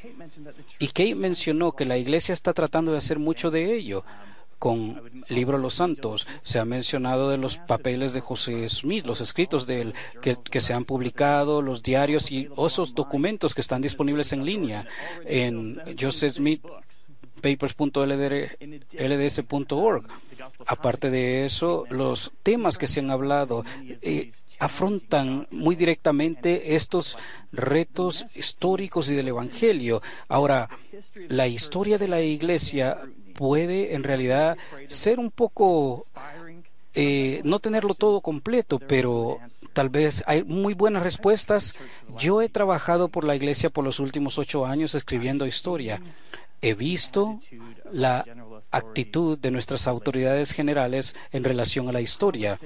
Y 0.80 0.88
Kate 0.88 1.16
mencionó 1.16 1.74
que 1.74 1.86
la 1.86 1.98
Iglesia 1.98 2.34
está 2.34 2.54
tratando 2.54 2.92
de 2.92 2.98
hacer 3.00 3.20
mucho 3.20 3.52
de 3.52 3.74
ello 3.74 4.06
con 4.64 5.02
Libro 5.28 5.58
Los 5.58 5.74
Santos. 5.74 6.26
Se 6.42 6.58
ha 6.58 6.64
mencionado 6.64 7.30
de 7.30 7.36
los 7.38 7.58
papeles 7.58 8.14
de 8.14 8.22
José 8.22 8.70
Smith, 8.70 9.06
los 9.06 9.20
escritos 9.20 9.68
de 9.68 9.82
él 9.82 9.94
que, 10.22 10.62
se 10.62 10.74
han 10.74 10.86
publicado, 10.86 11.62
los 11.62 11.84
diarios 11.84 12.32
y 12.32 12.48
esos 12.58 12.96
documentos 12.96 13.54
que 13.54 13.60
están 13.60 13.82
disponibles 13.82 14.32
en 14.32 14.46
línea 14.46 14.88
en 15.26 15.82
Joseph 16.00 16.36
Smith 16.36 16.62
papers.lds.org. 17.42 18.08
Aparte 20.66 21.12
de 21.12 21.44
eso, 21.44 21.84
los 21.90 22.32
temas 22.42 22.78
que 22.78 22.88
se 22.88 23.02
han 23.02 23.12
hablado 23.12 23.66
eh, 24.02 24.32
afrontan 24.60 25.46
muy 25.52 25.76
directamente 25.76 26.76
estos 26.76 27.18
retos 27.52 28.26
históricos 28.34 29.10
y 29.10 29.16
del 29.16 29.28
Evangelio. 29.28 30.02
Ahora, 30.30 30.70
la 31.28 31.50
historia 31.50 31.98
de 31.98 32.08
la 32.08 32.22
Iglesia 32.22 33.02
puede 33.34 33.96
en 33.96 34.04
realidad 34.04 34.58
ser 34.88 35.20
un 35.20 35.32
poco 35.32 36.04
eh, 36.96 37.42
no 37.44 37.60
tenerlo 37.60 37.96
todo 37.96 38.22
completo, 38.22 38.80
pero 38.80 39.40
tal 39.74 39.90
vez 39.90 40.24
hay 40.28 40.44
muy 40.44 40.76
buenas 40.76 41.04
respuestas. 41.04 41.76
Yo 42.18 42.42
he 42.42 42.50
trabajado 42.50 43.10
por 43.10 43.24
la 43.24 43.36
iglesia 43.36 43.72
por 43.72 43.84
los 43.84 44.00
últimos 44.00 44.38
ocho 44.38 44.66
años 44.66 44.94
escribiendo 44.94 45.48
historia. 45.48 46.00
He 46.62 46.76
visto 46.76 47.40
la 47.92 48.24
actitud 48.74 49.38
de 49.38 49.52
nuestras 49.52 49.88
autoridades 49.88 50.52
generales 50.52 51.16
en 51.32 51.44
relación 51.44 51.88
a 51.88 51.94
la 51.94 52.02
historia. 52.02 52.58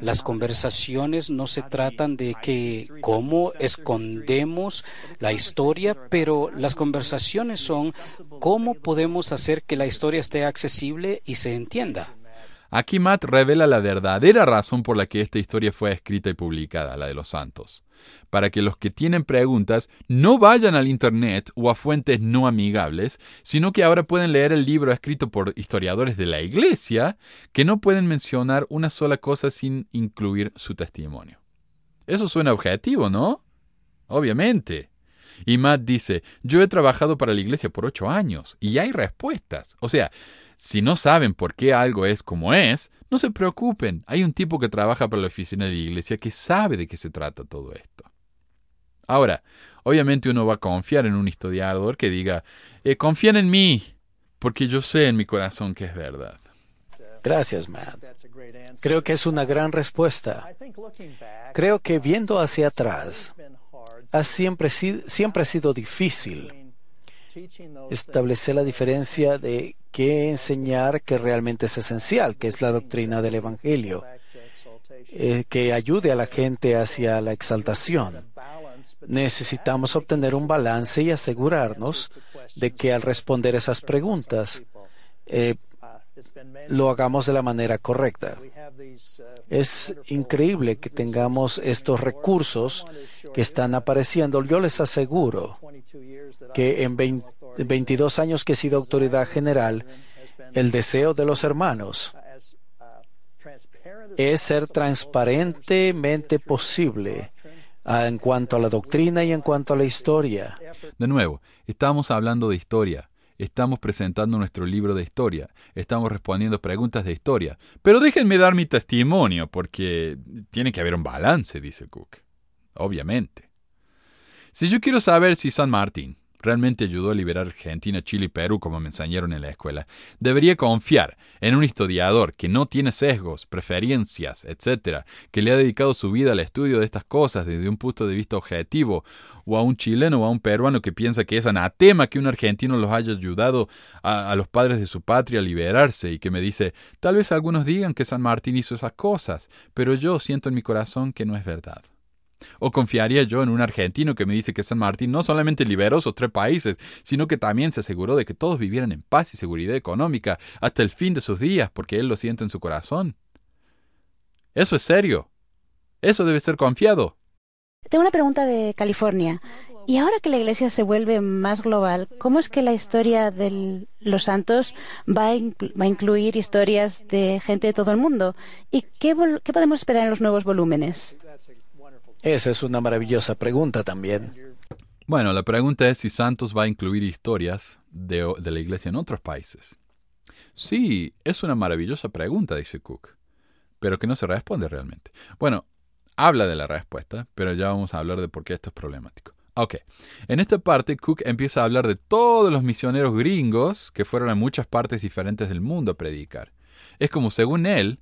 Las 0.00 0.22
conversaciones 0.22 1.30
no 1.30 1.46
se 1.46 1.62
tratan 1.62 2.16
de 2.16 2.36
que 2.40 2.88
cómo 3.00 3.52
escondemos 3.58 4.84
la 5.18 5.32
historia, 5.32 5.96
pero 6.08 6.50
las 6.54 6.74
conversaciones 6.74 7.60
son 7.60 7.92
cómo 8.38 8.74
podemos 8.74 9.32
hacer 9.32 9.62
que 9.62 9.76
la 9.76 9.86
historia 9.86 10.20
esté 10.20 10.44
accesible 10.44 11.22
y 11.24 11.36
se 11.36 11.54
entienda. 11.54 12.14
Aquí 12.70 12.98
Matt 12.98 13.24
revela 13.24 13.66
la 13.66 13.78
verdadera 13.78 14.44
razón 14.44 14.82
por 14.82 14.96
la 14.96 15.06
que 15.06 15.20
esta 15.20 15.38
historia 15.38 15.72
fue 15.72 15.92
escrita 15.92 16.30
y 16.30 16.34
publicada, 16.34 16.96
la 16.96 17.06
de 17.06 17.14
los 17.14 17.28
santos, 17.28 17.84
para 18.30 18.50
que 18.50 18.62
los 18.62 18.76
que 18.76 18.90
tienen 18.90 19.24
preguntas 19.24 19.88
no 20.08 20.38
vayan 20.38 20.74
al 20.74 20.88
Internet 20.88 21.50
o 21.54 21.70
a 21.70 21.74
fuentes 21.74 22.20
no 22.20 22.46
amigables, 22.46 23.18
sino 23.42 23.72
que 23.72 23.84
ahora 23.84 24.02
pueden 24.02 24.32
leer 24.32 24.52
el 24.52 24.64
libro 24.64 24.92
escrito 24.92 25.30
por 25.30 25.52
historiadores 25.56 26.16
de 26.16 26.26
la 26.26 26.42
Iglesia 26.42 27.16
que 27.52 27.64
no 27.64 27.80
pueden 27.80 28.06
mencionar 28.06 28.66
una 28.68 28.90
sola 28.90 29.16
cosa 29.16 29.50
sin 29.50 29.88
incluir 29.92 30.52
su 30.56 30.74
testimonio. 30.74 31.38
Eso 32.06 32.28
suena 32.28 32.52
objetivo, 32.52 33.08
¿no? 33.08 33.44
Obviamente. 34.06 34.90
Y 35.46 35.58
Matt 35.58 35.82
dice, 35.82 36.22
yo 36.42 36.62
he 36.62 36.68
trabajado 36.68 37.18
para 37.18 37.34
la 37.34 37.40
iglesia 37.40 37.70
por 37.70 37.86
ocho 37.86 38.08
años 38.08 38.56
y 38.60 38.78
hay 38.78 38.92
respuestas. 38.92 39.76
O 39.80 39.88
sea, 39.88 40.12
si 40.56 40.82
no 40.82 40.96
saben 40.96 41.34
por 41.34 41.54
qué 41.54 41.74
algo 41.74 42.06
es 42.06 42.22
como 42.22 42.54
es, 42.54 42.90
no 43.14 43.18
se 43.18 43.30
preocupen. 43.30 44.02
Hay 44.08 44.24
un 44.24 44.32
tipo 44.32 44.58
que 44.58 44.68
trabaja 44.68 45.06
para 45.06 45.22
la 45.22 45.28
oficina 45.28 45.66
de 45.66 45.70
la 45.70 45.76
iglesia 45.76 46.18
que 46.18 46.32
sabe 46.32 46.76
de 46.76 46.88
qué 46.88 46.96
se 46.96 47.10
trata 47.10 47.44
todo 47.44 47.72
esto. 47.72 48.02
Ahora, 49.06 49.44
obviamente 49.84 50.28
uno 50.28 50.44
va 50.46 50.54
a 50.54 50.56
confiar 50.56 51.06
en 51.06 51.14
un 51.14 51.28
historiador 51.28 51.96
que 51.96 52.10
diga, 52.10 52.42
eh, 52.82 52.96
confían 52.96 53.36
en 53.36 53.50
mí, 53.50 53.84
porque 54.40 54.66
yo 54.66 54.82
sé 54.82 55.06
en 55.06 55.16
mi 55.16 55.26
corazón 55.26 55.74
que 55.74 55.84
es 55.84 55.94
verdad. 55.94 56.40
Gracias, 57.22 57.68
Matt. 57.68 58.02
Creo 58.82 59.04
que 59.04 59.12
es 59.12 59.26
una 59.26 59.44
gran 59.44 59.70
respuesta. 59.70 60.48
Creo 61.52 61.78
que 61.78 62.00
viendo 62.00 62.40
hacia 62.40 62.66
atrás, 62.66 63.32
ha 64.10 64.24
siempre, 64.24 64.70
siempre 64.70 65.42
ha 65.42 65.44
sido 65.44 65.72
difícil 65.72 66.63
establecer 67.90 68.54
la 68.54 68.64
diferencia 68.64 69.38
de 69.38 69.76
qué 69.90 70.30
enseñar 70.30 71.02
que 71.02 71.18
realmente 71.18 71.66
es 71.66 71.78
esencial, 71.78 72.36
que 72.36 72.48
es 72.48 72.62
la 72.62 72.72
doctrina 72.72 73.22
del 73.22 73.36
Evangelio, 73.36 74.04
eh, 75.10 75.44
que 75.48 75.72
ayude 75.72 76.12
a 76.12 76.16
la 76.16 76.26
gente 76.26 76.76
hacia 76.76 77.20
la 77.20 77.32
exaltación. 77.32 78.32
Necesitamos 79.06 79.96
obtener 79.96 80.34
un 80.34 80.46
balance 80.46 81.02
y 81.02 81.10
asegurarnos 81.10 82.10
de 82.56 82.72
que 82.72 82.92
al 82.92 83.02
responder 83.02 83.54
esas 83.54 83.80
preguntas 83.80 84.62
eh, 85.26 85.54
lo 86.68 86.90
hagamos 86.90 87.26
de 87.26 87.32
la 87.32 87.42
manera 87.42 87.78
correcta. 87.78 88.36
Es 89.48 89.94
increíble 90.06 90.76
que 90.76 90.90
tengamos 90.90 91.58
estos 91.58 92.00
recursos 92.00 92.84
que 93.32 93.40
están 93.40 93.74
apareciendo. 93.74 94.42
Yo 94.44 94.60
les 94.60 94.80
aseguro 94.80 95.58
que 96.52 96.82
en 96.82 96.96
22 96.96 98.18
años 98.18 98.44
que 98.44 98.52
he 98.52 98.56
sido 98.56 98.78
autoridad 98.78 99.26
general, 99.26 99.84
el 100.52 100.70
deseo 100.70 101.14
de 101.14 101.24
los 101.24 101.44
hermanos 101.44 102.14
es 104.16 104.40
ser 104.40 104.66
transparentemente 104.68 106.38
posible 106.38 107.32
ah, 107.84 108.06
en 108.06 108.18
cuanto 108.18 108.56
a 108.56 108.58
la 108.58 108.68
doctrina 108.68 109.24
y 109.24 109.32
en 109.32 109.40
cuanto 109.40 109.74
a 109.74 109.76
la 109.76 109.84
historia. 109.84 110.56
De 110.98 111.06
nuevo, 111.06 111.40
estamos 111.66 112.10
hablando 112.10 112.48
de 112.48 112.56
historia. 112.56 113.10
Estamos 113.44 113.78
presentando 113.78 114.38
nuestro 114.38 114.64
libro 114.64 114.94
de 114.94 115.02
historia, 115.02 115.50
estamos 115.74 116.10
respondiendo 116.10 116.62
preguntas 116.62 117.04
de 117.04 117.12
historia. 117.12 117.58
Pero 117.82 118.00
déjenme 118.00 118.38
dar 118.38 118.54
mi 118.54 118.64
testimonio, 118.64 119.48
porque 119.48 120.16
tiene 120.50 120.72
que 120.72 120.80
haber 120.80 120.94
un 120.94 121.02
balance, 121.02 121.60
dice 121.60 121.86
Cook. 121.86 122.20
Obviamente. 122.72 123.50
Si 124.50 124.70
yo 124.70 124.80
quiero 124.80 124.98
saber 124.98 125.36
si 125.36 125.50
San 125.50 125.68
Martín 125.68 126.16
realmente 126.44 126.84
ayudó 126.84 127.10
a 127.10 127.14
liberar 127.14 127.46
Argentina, 127.46 128.02
Chile 128.02 128.26
y 128.26 128.28
Perú 128.28 128.60
como 128.60 128.78
me 128.80 128.88
enseñaron 128.88 129.32
en 129.32 129.40
la 129.40 129.48
escuela, 129.48 129.86
debería 130.20 130.56
confiar 130.56 131.16
en 131.40 131.54
un 131.54 131.64
historiador 131.64 132.34
que 132.34 132.48
no 132.48 132.66
tiene 132.66 132.92
sesgos, 132.92 133.46
preferencias, 133.46 134.44
etc., 134.44 135.04
que 135.30 135.42
le 135.42 135.50
ha 135.50 135.56
dedicado 135.56 135.94
su 135.94 136.12
vida 136.12 136.32
al 136.32 136.40
estudio 136.40 136.78
de 136.78 136.84
estas 136.84 137.04
cosas 137.04 137.46
desde 137.46 137.68
un 137.68 137.76
punto 137.76 138.06
de 138.06 138.14
vista 138.14 138.36
objetivo, 138.36 139.04
o 139.46 139.58
a 139.58 139.62
un 139.62 139.76
chileno 139.76 140.22
o 140.22 140.24
a 140.24 140.30
un 140.30 140.40
peruano 140.40 140.80
que 140.80 140.92
piensa 140.92 141.24
que 141.24 141.36
es 141.36 141.46
anatema 141.46 142.06
que 142.06 142.18
un 142.18 142.26
argentino 142.26 142.76
los 142.78 142.90
haya 142.90 143.12
ayudado 143.12 143.68
a, 144.02 144.30
a 144.30 144.36
los 144.36 144.48
padres 144.48 144.78
de 144.78 144.86
su 144.86 145.02
patria 145.02 145.40
a 145.40 145.42
liberarse 145.42 146.12
y 146.12 146.18
que 146.18 146.30
me 146.30 146.40
dice, 146.40 146.72
tal 147.00 147.16
vez 147.16 147.32
algunos 147.32 147.64
digan 147.64 147.94
que 147.94 148.04
San 148.04 148.22
Martín 148.22 148.56
hizo 148.56 148.74
esas 148.74 148.92
cosas, 148.92 149.48
pero 149.74 149.94
yo 149.94 150.18
siento 150.18 150.48
en 150.48 150.54
mi 150.54 150.62
corazón 150.62 151.12
que 151.12 151.26
no 151.26 151.36
es 151.36 151.44
verdad. 151.44 151.82
¿O 152.58 152.70
confiaría 152.70 153.22
yo 153.22 153.42
en 153.42 153.48
un 153.48 153.60
argentino 153.60 154.14
que 154.14 154.26
me 154.26 154.34
dice 154.34 154.54
que 154.54 154.62
San 154.62 154.78
Martín 154.78 155.12
no 155.12 155.22
solamente 155.22 155.64
liberó 155.64 155.98
esos 155.98 156.14
tres 156.14 156.30
países, 156.30 156.76
sino 157.02 157.26
que 157.26 157.36
también 157.36 157.72
se 157.72 157.80
aseguró 157.80 158.16
de 158.16 158.24
que 158.24 158.34
todos 158.34 158.58
vivieran 158.58 158.92
en 158.92 159.02
paz 159.02 159.34
y 159.34 159.36
seguridad 159.36 159.76
económica 159.76 160.38
hasta 160.60 160.82
el 160.82 160.90
fin 160.90 161.14
de 161.14 161.20
sus 161.20 161.40
días 161.40 161.70
porque 161.72 161.98
él 161.98 162.08
lo 162.08 162.16
siente 162.16 162.44
en 162.44 162.50
su 162.50 162.60
corazón? 162.60 163.16
Eso 164.54 164.76
es 164.76 164.82
serio. 164.82 165.30
Eso 166.00 166.24
debe 166.24 166.40
ser 166.40 166.56
confiado. 166.56 167.16
Tengo 167.88 168.02
una 168.02 168.10
pregunta 168.10 168.46
de 168.46 168.74
California. 168.74 169.38
Y 169.86 169.98
ahora 169.98 170.18
que 170.22 170.30
la 170.30 170.38
Iglesia 170.38 170.70
se 170.70 170.82
vuelve 170.82 171.20
más 171.20 171.62
global, 171.62 172.08
¿cómo 172.18 172.38
es 172.38 172.48
que 172.48 172.62
la 172.62 172.72
historia 172.72 173.30
de 173.30 173.86
los 174.00 174.24
santos 174.24 174.74
va 175.06 175.28
a, 175.28 175.34
incluir 175.34 176.36
historias 176.36 177.06
de 177.08 177.40
gente 177.44 177.66
de 177.66 177.72
todo 177.74 177.90
el 177.90 177.98
mundo? 177.98 178.34
¿Y 178.70 178.82
qué 178.98 179.14
podemos 179.14 179.80
esperar 179.80 180.04
en 180.04 180.10
los 180.10 180.22
nuevos 180.22 180.44
volúmenes? 180.44 181.16
Esa 182.24 182.50
es 182.50 182.62
una 182.62 182.80
maravillosa 182.80 183.34
pregunta 183.34 183.84
también. 183.84 184.56
Bueno, 185.06 185.34
la 185.34 185.42
pregunta 185.42 185.86
es 185.90 185.98
si 185.98 186.08
Santos 186.08 186.56
va 186.56 186.62
a 186.62 186.68
incluir 186.68 187.02
historias 187.02 187.78
de, 187.90 188.34
la 188.42 188.60
iglesia 188.60 188.88
en 188.88 188.96
otros 188.96 189.20
países. 189.20 189.78
Sí, 190.54 191.14
es 191.22 191.42
una 191.42 191.54
maravillosa 191.54 192.08
pregunta, 192.08 192.56
dice 192.56 192.80
Cook, 192.80 193.10
pero 193.78 193.98
que 193.98 194.06
no 194.06 194.16
se 194.16 194.26
responde 194.26 194.70
realmente. 194.70 195.12
Bueno, 195.38 195.66
habla 196.16 196.46
de 196.46 196.56
la 196.56 196.66
respuesta, 196.66 197.28
pero 197.34 197.52
ya 197.52 197.68
vamos 197.68 197.92
a 197.92 197.98
hablar 197.98 198.22
de 198.22 198.30
por 198.30 198.42
qué 198.42 198.54
esto 198.54 198.70
es 198.70 198.74
problemático. 198.74 199.34
Ok, 199.52 199.74
en 200.26 200.40
esta 200.40 200.58
parte 200.58 200.96
Cook 200.96 201.20
empieza 201.26 201.60
a 201.60 201.64
hablar 201.64 201.86
de 201.86 201.96
todos 201.96 202.50
los 202.50 202.62
misioneros 202.62 203.14
gringos 203.14 203.90
que 203.90 204.06
fueron 204.06 204.30
a 204.30 204.34
muchas 204.34 204.66
partes 204.66 205.02
diferentes 205.02 205.50
del 205.50 205.60
mundo 205.60 205.92
a 205.92 205.98
predicar. 205.98 206.54
Es 206.98 207.10
como, 207.10 207.30
según 207.30 207.66
él, 207.66 208.00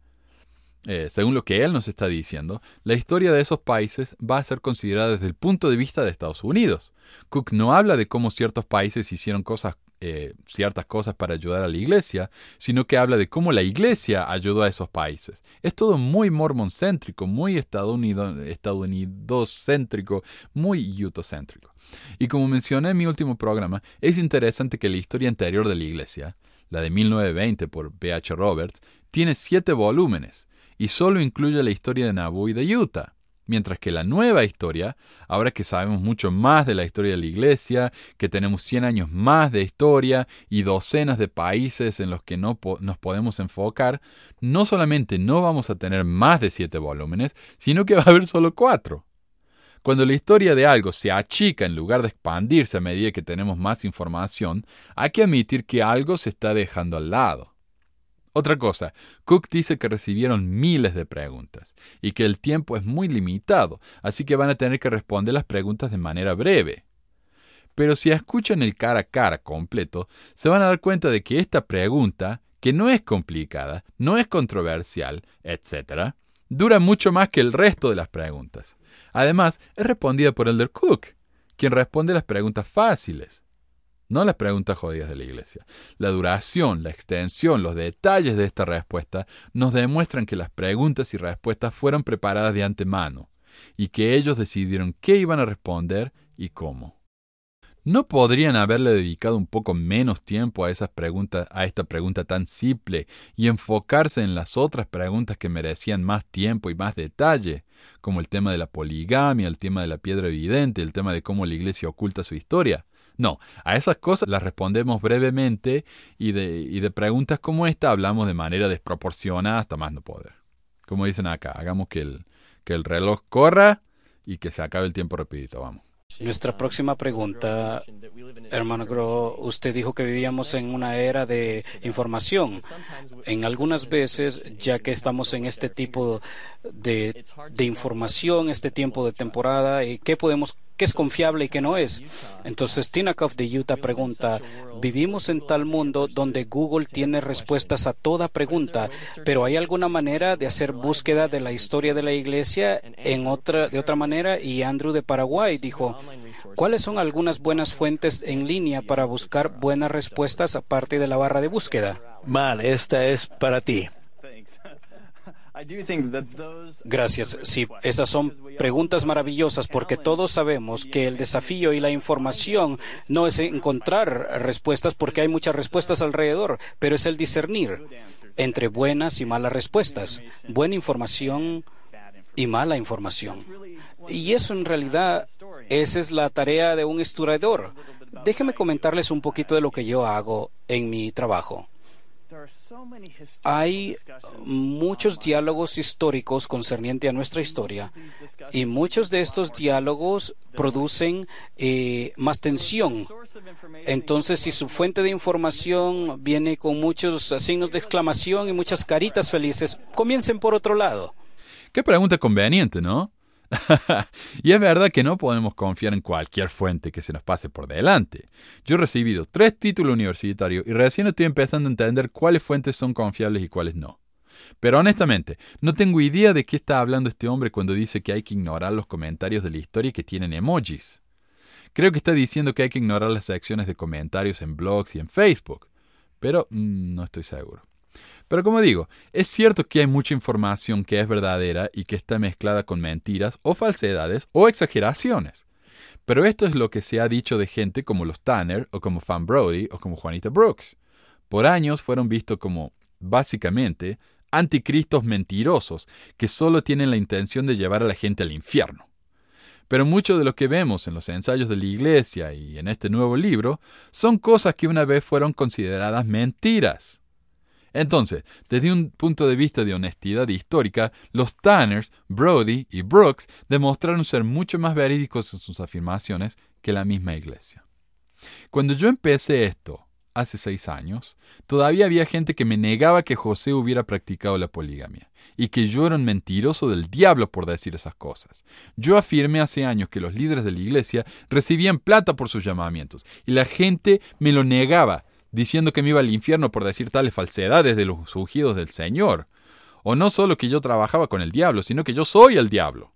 eh, 0.87 1.09
según 1.11 1.35
lo 1.35 1.45
que 1.45 1.64
él 1.64 1.72
nos 1.72 1.87
está 1.87 2.09
diciendo, 2.09 2.61
la 2.83 2.95
historia 2.95 3.30
de 3.30 3.41
esos 3.41 3.61
países 3.61 4.16
va 4.18 4.39
a 4.39 4.45
ser 4.45 4.61
considerada 4.61 5.12
desde 5.12 5.26
el 5.26 5.35
punto 5.35 5.70
de 5.70 5.76
vista 5.76 6.03
de 6.03 6.11
Estados 6.11 6.43
Unidos. 6.43 6.93
Cook 7.28 7.53
no 7.53 7.72
habla 7.72 7.97
de 7.97 8.09
cómo 8.09 8.33
ciertos 8.33 8.64
países 8.64 9.12
hicieron 9.12 9.45
eh, 10.01 10.35
ciertas 10.47 10.87
cosas 10.87 11.14
para 11.14 11.35
ayudar 11.35 11.62
a 11.62 11.68
la 11.68 11.76
iglesia, 11.76 12.33
sino 12.59 12.89
que 12.89 12.99
habla 12.99 13.16
de 13.16 13.28
cómo 13.28 13.53
la 13.53 13.62
iglesia 13.62 14.28
ayudó 14.28 14.62
a 14.62 14.68
esos 14.68 14.89
países. 14.89 15.41
Es 15.62 15.74
todo 15.74 15.99
muy 15.99 16.30
mormoncéntrico, 16.30 17.28
muy 17.28 17.57
estadounidocéntrico, 17.57 20.24
muy 20.53 21.05
utocéntrico. 21.05 21.72
Y 22.18 22.26
como 22.26 22.49
mencioné 22.49 22.91
en 22.91 22.97
mi 22.97 23.07
último 23.07 23.39
programa, 23.39 23.85
es 24.01 24.18
interesante 24.18 24.78
que 24.78 24.89
la 24.89 24.97
historia 24.97 25.28
anterior 25.28 25.68
de 25.68 25.76
la 25.76 25.85
iglesia, 25.85 26.37
la 26.70 26.80
de 26.80 26.91
1920 26.91 27.68
por 27.68 27.93
B.H. 27.97 28.35
Roberts, 28.35 28.80
tiene 29.12 29.37
siete 29.37 29.72
volúmenes 29.72 30.49
y 30.83 30.89
solo 30.89 31.20
incluye 31.20 31.62
la 31.62 31.70
historia 31.70 32.07
de 32.07 32.12
Nauvoo 32.12 32.49
y 32.49 32.55
de 32.55 32.76
Utah. 32.76 33.14
Mientras 33.47 33.78
que 33.78 33.93
la 33.93 34.03
nueva 34.03 34.43
historia, 34.43 34.97
ahora 35.28 35.53
que 35.53 35.62
sabemos 35.62 36.01
mucho 36.01 36.33
más 36.33 36.66
de 36.66 36.74
la 36.74 36.83
historia 36.83 37.12
de 37.12 37.18
la 37.18 37.26
Iglesia, 37.26 37.93
que 38.16 38.28
tenemos 38.28 38.64
100 38.64 38.85
años 38.87 39.09
más 39.09 39.53
de 39.53 39.62
historia 39.62 40.26
y 40.49 40.62
docenas 40.62 41.18
de 41.18 41.28
países 41.28 42.01
en 42.01 42.11
los 42.11 42.24
que 42.24 42.37
no 42.37 42.59
nos 42.80 42.99
podemos 42.99 43.39
enfocar, 43.39 44.01
no 44.41 44.66
solamente 44.66 45.20
no 45.20 45.41
vamos 45.41 45.70
a 45.70 45.76
tener 45.76 46.03
más 46.03 46.41
de 46.41 46.51
siete 46.51 46.78
volúmenes, 46.78 47.37
sino 47.59 47.85
que 47.85 47.95
va 47.95 48.03
a 48.03 48.11
haber 48.11 48.26
solo 48.26 48.53
cuatro. 48.53 49.07
Cuando 49.85 50.05
la 50.05 50.14
historia 50.14 50.57
de 50.57 50.66
algo 50.66 50.91
se 50.91 51.12
achica 51.12 51.64
en 51.64 51.76
lugar 51.76 52.03
de 52.03 52.09
expandirse 52.09 52.78
a 52.78 52.80
medida 52.80 53.12
que 53.12 53.22
tenemos 53.22 53.57
más 53.57 53.85
información, 53.85 54.66
hay 54.97 55.11
que 55.11 55.22
admitir 55.22 55.64
que 55.64 55.80
algo 55.80 56.18
se 56.18 56.30
está 56.30 56.55
dejando 56.55 56.97
al 56.97 57.11
lado. 57.11 57.51
Otra 58.35 58.57
cosa, 58.57 58.95
Cook 59.24 59.49
dice 59.51 59.78
que 59.78 59.89
recibieron 59.89 60.49
miles 60.49 60.95
de 60.95 61.05
preguntas 61.05 61.74
y 62.01 62.12
que 62.12 62.24
el 62.24 62.39
tiempo 62.39 62.78
es 62.78 62.85
muy 62.85 63.07
limitado, 63.07 63.78
así 64.03 64.24
que 64.24 64.37
van 64.37 64.49
a 64.49 64.55
tener 64.55 64.80
que 64.80 64.89
responder 64.89 65.35
las 65.35 65.45
preguntas 65.45 65.91
de 65.91 65.99
manera 65.99 66.33
breve. 66.33 66.87
Pero 67.74 67.95
si 67.95 68.11
escuchan 68.11 68.62
el 68.62 68.74
cara 68.74 69.01
a 69.01 69.05
cara 69.05 69.39
completo, 69.39 70.09
se 70.35 70.49
van 70.49 70.62
a 70.62 70.66
dar 70.66 70.80
cuenta 70.80 71.11
de 71.11 71.22
que 71.22 71.39
esta 71.39 71.66
pregunta, 71.66 72.41
que 72.61 72.72
no 72.72 72.89
es 72.89 73.03
complicada, 73.03 73.85
no 73.99 74.16
es 74.16 74.26
controversial, 74.28 75.22
etc., 75.43 76.14
dura 76.49 76.78
mucho 76.78 77.12
más 77.12 77.28
que 77.28 77.41
el 77.41 77.53
resto 77.53 77.91
de 77.91 77.97
las 77.97 78.09
preguntas. 78.09 78.78
Además, 79.12 79.61
es 79.76 79.87
respondida 79.87 80.33
por 80.33 80.49
Elder 80.49 80.70
Cook, 80.70 81.09
quien 81.57 81.72
responde 81.72 82.14
las 82.14 82.24
preguntas 82.24 82.66
fáciles 82.66 83.41
no 84.12 84.26
las 84.26 84.34
preguntas 84.34 84.76
jodidas 84.76 85.08
de 85.08 85.16
la 85.16 85.24
iglesia. 85.24 85.64
La 85.96 86.10
duración, 86.10 86.82
la 86.82 86.90
extensión, 86.90 87.62
los 87.62 87.74
detalles 87.74 88.36
de 88.36 88.44
esta 88.44 88.66
respuesta 88.66 89.26
nos 89.54 89.72
demuestran 89.72 90.26
que 90.26 90.36
las 90.36 90.50
preguntas 90.50 91.14
y 91.14 91.16
respuestas 91.16 91.74
fueron 91.74 92.04
preparadas 92.04 92.52
de 92.52 92.62
antemano 92.62 93.30
y 93.74 93.88
que 93.88 94.14
ellos 94.14 94.36
decidieron 94.36 94.94
qué 95.00 95.16
iban 95.16 95.40
a 95.40 95.46
responder 95.46 96.12
y 96.36 96.50
cómo. 96.50 97.00
¿No 97.84 98.06
podrían 98.06 98.54
haberle 98.54 98.90
dedicado 98.90 99.36
un 99.36 99.46
poco 99.46 99.72
menos 99.72 100.22
tiempo 100.22 100.66
a 100.66 100.70
esas 100.70 100.90
preguntas, 100.90 101.48
a 101.50 101.64
esta 101.64 101.82
pregunta 101.82 102.24
tan 102.24 102.46
simple, 102.46 103.08
y 103.34 103.48
enfocarse 103.48 104.22
en 104.22 104.34
las 104.34 104.58
otras 104.58 104.86
preguntas 104.86 105.38
que 105.38 105.48
merecían 105.48 106.04
más 106.04 106.26
tiempo 106.26 106.68
y 106.68 106.74
más 106.74 106.94
detalle, 106.94 107.64
como 108.02 108.20
el 108.20 108.28
tema 108.28 108.52
de 108.52 108.58
la 108.58 108.66
poligamia, 108.66 109.48
el 109.48 109.58
tema 109.58 109.80
de 109.80 109.88
la 109.88 109.98
piedra 109.98 110.28
evidente, 110.28 110.82
el 110.82 110.92
tema 110.92 111.14
de 111.14 111.22
cómo 111.22 111.46
la 111.46 111.54
iglesia 111.54 111.88
oculta 111.88 112.22
su 112.22 112.34
historia? 112.34 112.84
No, 113.16 113.38
a 113.64 113.76
esas 113.76 113.98
cosas 113.98 114.28
las 114.28 114.42
respondemos 114.42 115.00
brevemente 115.02 115.84
y 116.18 116.32
de, 116.32 116.60
y 116.60 116.80
de 116.80 116.90
preguntas 116.90 117.38
como 117.38 117.66
esta 117.66 117.90
hablamos 117.90 118.26
de 118.26 118.34
manera 118.34 118.68
desproporcionada 118.68 119.58
hasta 119.58 119.76
más 119.76 119.92
no 119.92 120.00
poder. 120.00 120.32
Como 120.86 121.06
dicen 121.06 121.26
acá, 121.26 121.52
hagamos 121.52 121.88
que 121.88 122.00
el, 122.00 122.24
que 122.64 122.74
el 122.74 122.84
reloj 122.84 123.22
corra 123.28 123.80
y 124.26 124.38
que 124.38 124.50
se 124.50 124.62
acabe 124.62 124.86
el 124.86 124.92
tiempo 124.92 125.16
rapidito, 125.16 125.60
vamos. 125.60 125.82
Nuestra 126.20 126.56
próxima 126.56 126.96
pregunta, 126.96 127.82
hermano 128.50 128.86
Gro, 128.86 129.36
usted 129.38 129.74
dijo 129.74 129.94
que 129.94 130.04
vivíamos 130.04 130.54
en 130.54 130.74
una 130.74 130.96
era 130.96 131.26
de 131.26 131.64
información. 131.82 132.60
En 133.24 133.44
algunas 133.44 133.88
veces, 133.88 134.42
ya 134.58 134.78
que 134.78 134.92
estamos 134.92 135.32
en 135.34 135.46
este 135.46 135.68
tipo 135.68 136.20
de, 136.62 137.24
de 137.50 137.64
información, 137.64 138.50
este 138.50 138.70
tiempo 138.70 139.04
de 139.06 139.12
temporada, 139.12 139.80
¿qué 140.04 140.16
podemos 140.16 140.56
qué 140.77 140.85
es 140.85 140.95
confiable 140.95 141.45
y 141.45 141.49
qué 141.49 141.61
no 141.61 141.77
es. 141.77 142.03
Entonces, 142.45 142.91
Tinakov 142.91 143.35
de 143.35 143.59
Utah 143.59 143.77
pregunta, 143.77 144.41
vivimos 144.81 145.29
en 145.29 145.47
tal 145.47 145.64
mundo 145.64 146.09
donde 146.09 146.45
Google 146.45 146.87
tiene 146.87 147.20
respuestas 147.20 147.87
a 147.87 147.93
toda 147.93 148.29
pregunta, 148.29 148.91
pero 149.25 149.45
¿hay 149.45 149.57
alguna 149.57 149.89
manera 149.89 150.37
de 150.37 150.47
hacer 150.47 150.73
búsqueda 150.73 151.29
de 151.29 151.41
la 151.41 151.53
historia 151.53 151.95
de 151.95 152.03
la 152.03 152.12
iglesia 152.12 152.81
en 152.97 153.27
otra, 153.27 153.68
de 153.68 153.79
otra 153.79 153.97
manera? 153.97 154.41
Y 154.41 154.62
Andrew 154.62 154.93
de 154.93 155.03
Paraguay 155.03 155.59
dijo, 155.59 155.99
¿cuáles 156.57 156.83
son 156.83 156.99
algunas 156.99 157.39
buenas 157.41 157.75
fuentes 157.75 158.23
en 158.27 158.47
línea 158.47 158.83
para 158.83 159.05
buscar 159.05 159.61
buenas 159.61 159.91
respuestas 159.91 160.57
aparte 160.57 160.99
de 160.99 161.07
la 161.07 161.16
barra 161.16 161.41
de 161.41 161.49
búsqueda? 161.49 162.01
Mal, 162.25 162.61
esta 162.61 163.07
es 163.07 163.27
para 163.27 163.61
ti. 163.61 163.89
Gracias. 166.84 167.38
Sí, 167.42 167.68
esas 167.82 168.09
son 168.09 168.30
preguntas 168.59 169.05
maravillosas 169.05 169.68
porque 169.68 169.96
todos 169.96 170.30
sabemos 170.30 170.86
que 170.86 171.07
el 171.07 171.18
desafío 171.18 171.72
y 171.72 171.80
la 171.80 171.90
información 171.90 172.78
no 173.09 173.26
es 173.26 173.38
encontrar 173.38 174.42
respuestas 174.42 174.94
porque 174.94 175.20
hay 175.20 175.28
muchas 175.28 175.55
respuestas 175.55 176.00
alrededor, 176.00 176.59
pero 176.78 176.96
es 176.96 177.05
el 177.07 177.16
discernir 177.16 177.86
entre 178.36 178.68
buenas 178.68 179.20
y 179.20 179.26
malas 179.26 179.53
respuestas, 179.53 180.22
buena 180.48 180.74
información 180.74 181.64
y 182.34 182.46
mala 182.46 182.78
información. 182.78 183.44
Y 184.09 184.32
eso 184.32 184.55
en 184.55 184.64
realidad, 184.64 185.28
esa 185.68 186.00
es 186.00 186.11
la 186.11 186.30
tarea 186.30 186.76
de 186.76 186.84
un 186.84 187.00
historiador. 187.00 187.74
Déjenme 188.24 188.55
comentarles 188.55 189.11
un 189.11 189.20
poquito 189.20 189.55
de 189.55 189.61
lo 189.61 189.70
que 189.70 189.84
yo 189.84 190.07
hago 190.07 190.50
en 190.68 190.90
mi 190.90 191.12
trabajo. 191.12 191.68
Hay 193.45 193.97
muchos 194.45 195.18
diálogos 195.18 195.78
históricos 195.78 196.49
concernientes 196.49 197.11
a 197.11 197.12
nuestra 197.12 197.41
historia 197.41 197.93
y 198.53 198.66
muchos 198.66 199.11
de 199.11 199.20
estos 199.20 199.53
diálogos 199.53 200.35
producen 200.55 201.26
eh, 201.57 202.12
más 202.16 202.41
tensión. 202.41 203.07
Entonces, 203.87 204.41
si 204.41 204.53
su 204.53 204.68
fuente 204.68 205.03
de 205.03 205.11
información 205.11 206.22
viene 206.22 206.57
con 206.57 206.80
muchos 206.80 207.35
signos 207.39 207.70
de 207.70 207.78
exclamación 207.78 208.49
y 208.49 208.53
muchas 208.53 208.85
caritas 208.85 209.30
felices, 209.30 209.78
comiencen 209.95 210.39
por 210.39 210.55
otro 210.55 210.74
lado. 210.74 211.14
Qué 211.72 211.83
pregunta 211.83 212.18
conveniente, 212.18 212.80
¿no? 212.80 213.11
y 214.42 214.53
es 214.53 214.61
verdad 214.61 214.90
que 214.90 215.03
no 215.03 215.16
podemos 215.18 215.55
confiar 215.55 215.94
en 215.94 216.00
cualquier 216.00 216.48
fuente 216.48 216.90
que 216.90 217.03
se 217.03 217.12
nos 217.12 217.22
pase 217.22 217.48
por 217.48 217.66
delante. 217.66 218.28
Yo 218.64 218.76
he 218.76 218.78
recibido 218.78 219.26
tres 219.26 219.59
títulos 219.59 219.94
universitarios 219.94 220.64
y 220.66 220.72
recién 220.72 221.07
estoy 221.07 221.26
empezando 221.26 221.68
a 221.68 221.72
entender 221.72 222.11
cuáles 222.11 222.42
fuentes 222.42 222.76
son 222.76 222.94
confiables 222.94 223.42
y 223.42 223.48
cuáles 223.48 223.74
no. 223.74 224.00
Pero 224.61 224.78
honestamente, 224.78 225.38
no 225.61 225.74
tengo 225.74 226.00
idea 226.00 226.32
de 226.32 226.44
qué 226.44 226.57
está 226.57 226.80
hablando 226.80 227.09
este 227.09 227.28
hombre 227.28 227.50
cuando 227.50 227.74
dice 227.74 228.03
que 228.03 228.12
hay 228.12 228.22
que 228.22 228.34
ignorar 228.34 228.72
los 228.72 228.86
comentarios 228.86 229.42
de 229.42 229.50
la 229.50 229.59
historia 229.59 229.92
que 229.92 230.03
tienen 230.03 230.32
emojis. 230.32 231.03
Creo 231.72 231.90
que 231.90 231.98
está 231.98 232.12
diciendo 232.12 232.55
que 232.55 232.64
hay 232.64 232.68
que 232.68 232.78
ignorar 232.78 233.11
las 233.11 233.24
secciones 233.24 233.66
de 233.66 233.74
comentarios 233.74 234.42
en 234.42 234.57
blogs 234.57 234.94
y 234.94 234.98
en 234.98 235.09
Facebook, 235.09 235.68
pero 236.20 236.46
mm, 236.50 236.94
no 236.94 237.05
estoy 237.05 237.22
seguro. 237.22 237.62
Pero 238.29 238.43
como 238.43 238.61
digo, 238.61 238.89
es 239.12 239.29
cierto 239.29 239.64
que 239.64 239.81
hay 239.81 239.87
mucha 239.87 240.14
información 240.14 240.85
que 240.85 241.01
es 241.01 241.09
verdadera 241.09 241.70
y 241.73 241.85
que 241.85 241.97
está 241.97 242.18
mezclada 242.18 242.62
con 242.62 242.81
mentiras 242.81 243.39
o 243.43 243.55
falsedades 243.55 244.29
o 244.33 244.49
exageraciones. 244.49 245.47
Pero 246.05 246.25
esto 246.25 246.47
es 246.47 246.55
lo 246.55 246.70
que 246.70 246.83
se 246.83 247.01
ha 247.01 247.09
dicho 247.09 247.39
de 247.39 247.47
gente 247.47 247.85
como 247.85 248.05
los 248.05 248.20
Tanner 248.20 248.68
o 248.73 248.81
como 248.81 249.01
Fan 249.01 249.27
Brody 249.27 249.68
o 249.70 249.79
como 249.79 249.97
Juanita 249.97 250.31
Brooks. 250.31 250.77
Por 251.29 251.47
años 251.47 251.83
fueron 251.83 252.09
vistos 252.09 252.39
como, 252.39 252.73
básicamente, 252.99 253.99
anticristos 254.31 255.05
mentirosos 255.05 255.87
que 256.16 256.29
solo 256.29 256.62
tienen 256.62 256.91
la 256.91 256.97
intención 256.97 257.47
de 257.47 257.57
llevar 257.57 257.83
a 257.83 257.87
la 257.87 257.95
gente 257.95 258.23
al 258.23 258.33
infierno. 258.33 258.89
Pero 259.68 259.87
mucho 259.87 260.18
de 260.18 260.25
lo 260.25 260.35
que 260.35 260.49
vemos 260.49 260.87
en 260.89 260.95
los 260.95 261.09
ensayos 261.09 261.49
de 261.49 261.57
la 261.57 261.64
Iglesia 261.64 262.35
y 262.35 262.59
en 262.59 262.68
este 262.68 262.91
nuevo 262.91 263.16
libro 263.16 263.61
son 263.91 264.18
cosas 264.18 264.55
que 264.55 264.66
una 264.66 264.85
vez 264.85 265.05
fueron 265.05 265.33
consideradas 265.33 266.05
mentiras. 266.05 267.01
Entonces, 267.73 268.25
desde 268.49 268.73
un 268.73 268.91
punto 268.91 269.27
de 269.27 269.37
vista 269.37 269.64
de 269.64 269.75
honestidad 269.75 270.29
histórica, 270.29 270.93
los 271.12 271.37
Tanners, 271.37 271.93
Brody 272.09 272.66
y 272.70 272.83
Brooks 272.83 273.27
demostraron 273.49 274.05
ser 274.05 274.25
mucho 274.25 274.59
más 274.59 274.75
verídicos 274.75 275.33
en 275.33 275.39
sus 275.39 275.61
afirmaciones 275.61 276.37
que 276.61 276.73
la 276.73 276.85
misma 276.85 277.14
iglesia. 277.14 277.64
Cuando 278.51 278.75
yo 278.75 278.89
empecé 278.89 279.45
esto, 279.45 279.87
hace 280.14 280.39
seis 280.39 280.68
años, 280.68 281.16
todavía 281.47 281.87
había 281.87 282.07
gente 282.07 282.35
que 282.35 282.45
me 282.45 282.57
negaba 282.57 283.03
que 283.03 283.16
José 283.16 283.53
hubiera 283.53 283.85
practicado 283.85 284.39
la 284.39 284.49
poligamia 284.49 285.11
y 285.37 285.49
que 285.49 285.68
yo 285.68 285.87
era 285.87 285.97
un 285.97 286.05
mentiroso 286.05 286.68
del 286.68 286.89
diablo 286.89 287.31
por 287.31 287.47
decir 287.47 287.75
esas 287.75 287.95
cosas. 287.95 288.45
Yo 288.77 288.99
afirmé 288.99 289.41
hace 289.41 289.64
años 289.64 289.89
que 289.89 290.01
los 290.01 290.14
líderes 290.14 290.45
de 290.45 290.51
la 290.51 290.61
iglesia 290.61 291.07
recibían 291.31 291.79
plata 291.79 292.14
por 292.14 292.29
sus 292.29 292.45
llamamientos 292.45 293.05
y 293.25 293.33
la 293.33 293.45
gente 293.45 294.01
me 294.18 294.33
lo 294.33 294.45
negaba 294.45 295.05
diciendo 295.33 295.72
que 295.72 295.83
me 295.83 295.89
iba 295.89 296.01
al 296.01 296.12
infierno 296.12 296.53
por 296.53 296.62
decir 296.62 296.91
tales 296.91 297.12
falsedades 297.12 297.76
de 297.76 297.87
los 297.87 298.14
ungidos 298.14 298.55
del 298.55 298.70
Señor. 298.70 299.26
O 299.83 299.97
no 299.97 300.11
solo 300.11 300.37
que 300.37 300.49
yo 300.49 300.61
trabajaba 300.61 301.09
con 301.09 301.22
el 301.22 301.33
diablo, 301.33 301.62
sino 301.64 301.83
que 301.83 301.95
yo 301.95 302.05
soy 302.05 302.37
el 302.37 302.49
diablo. 302.49 302.93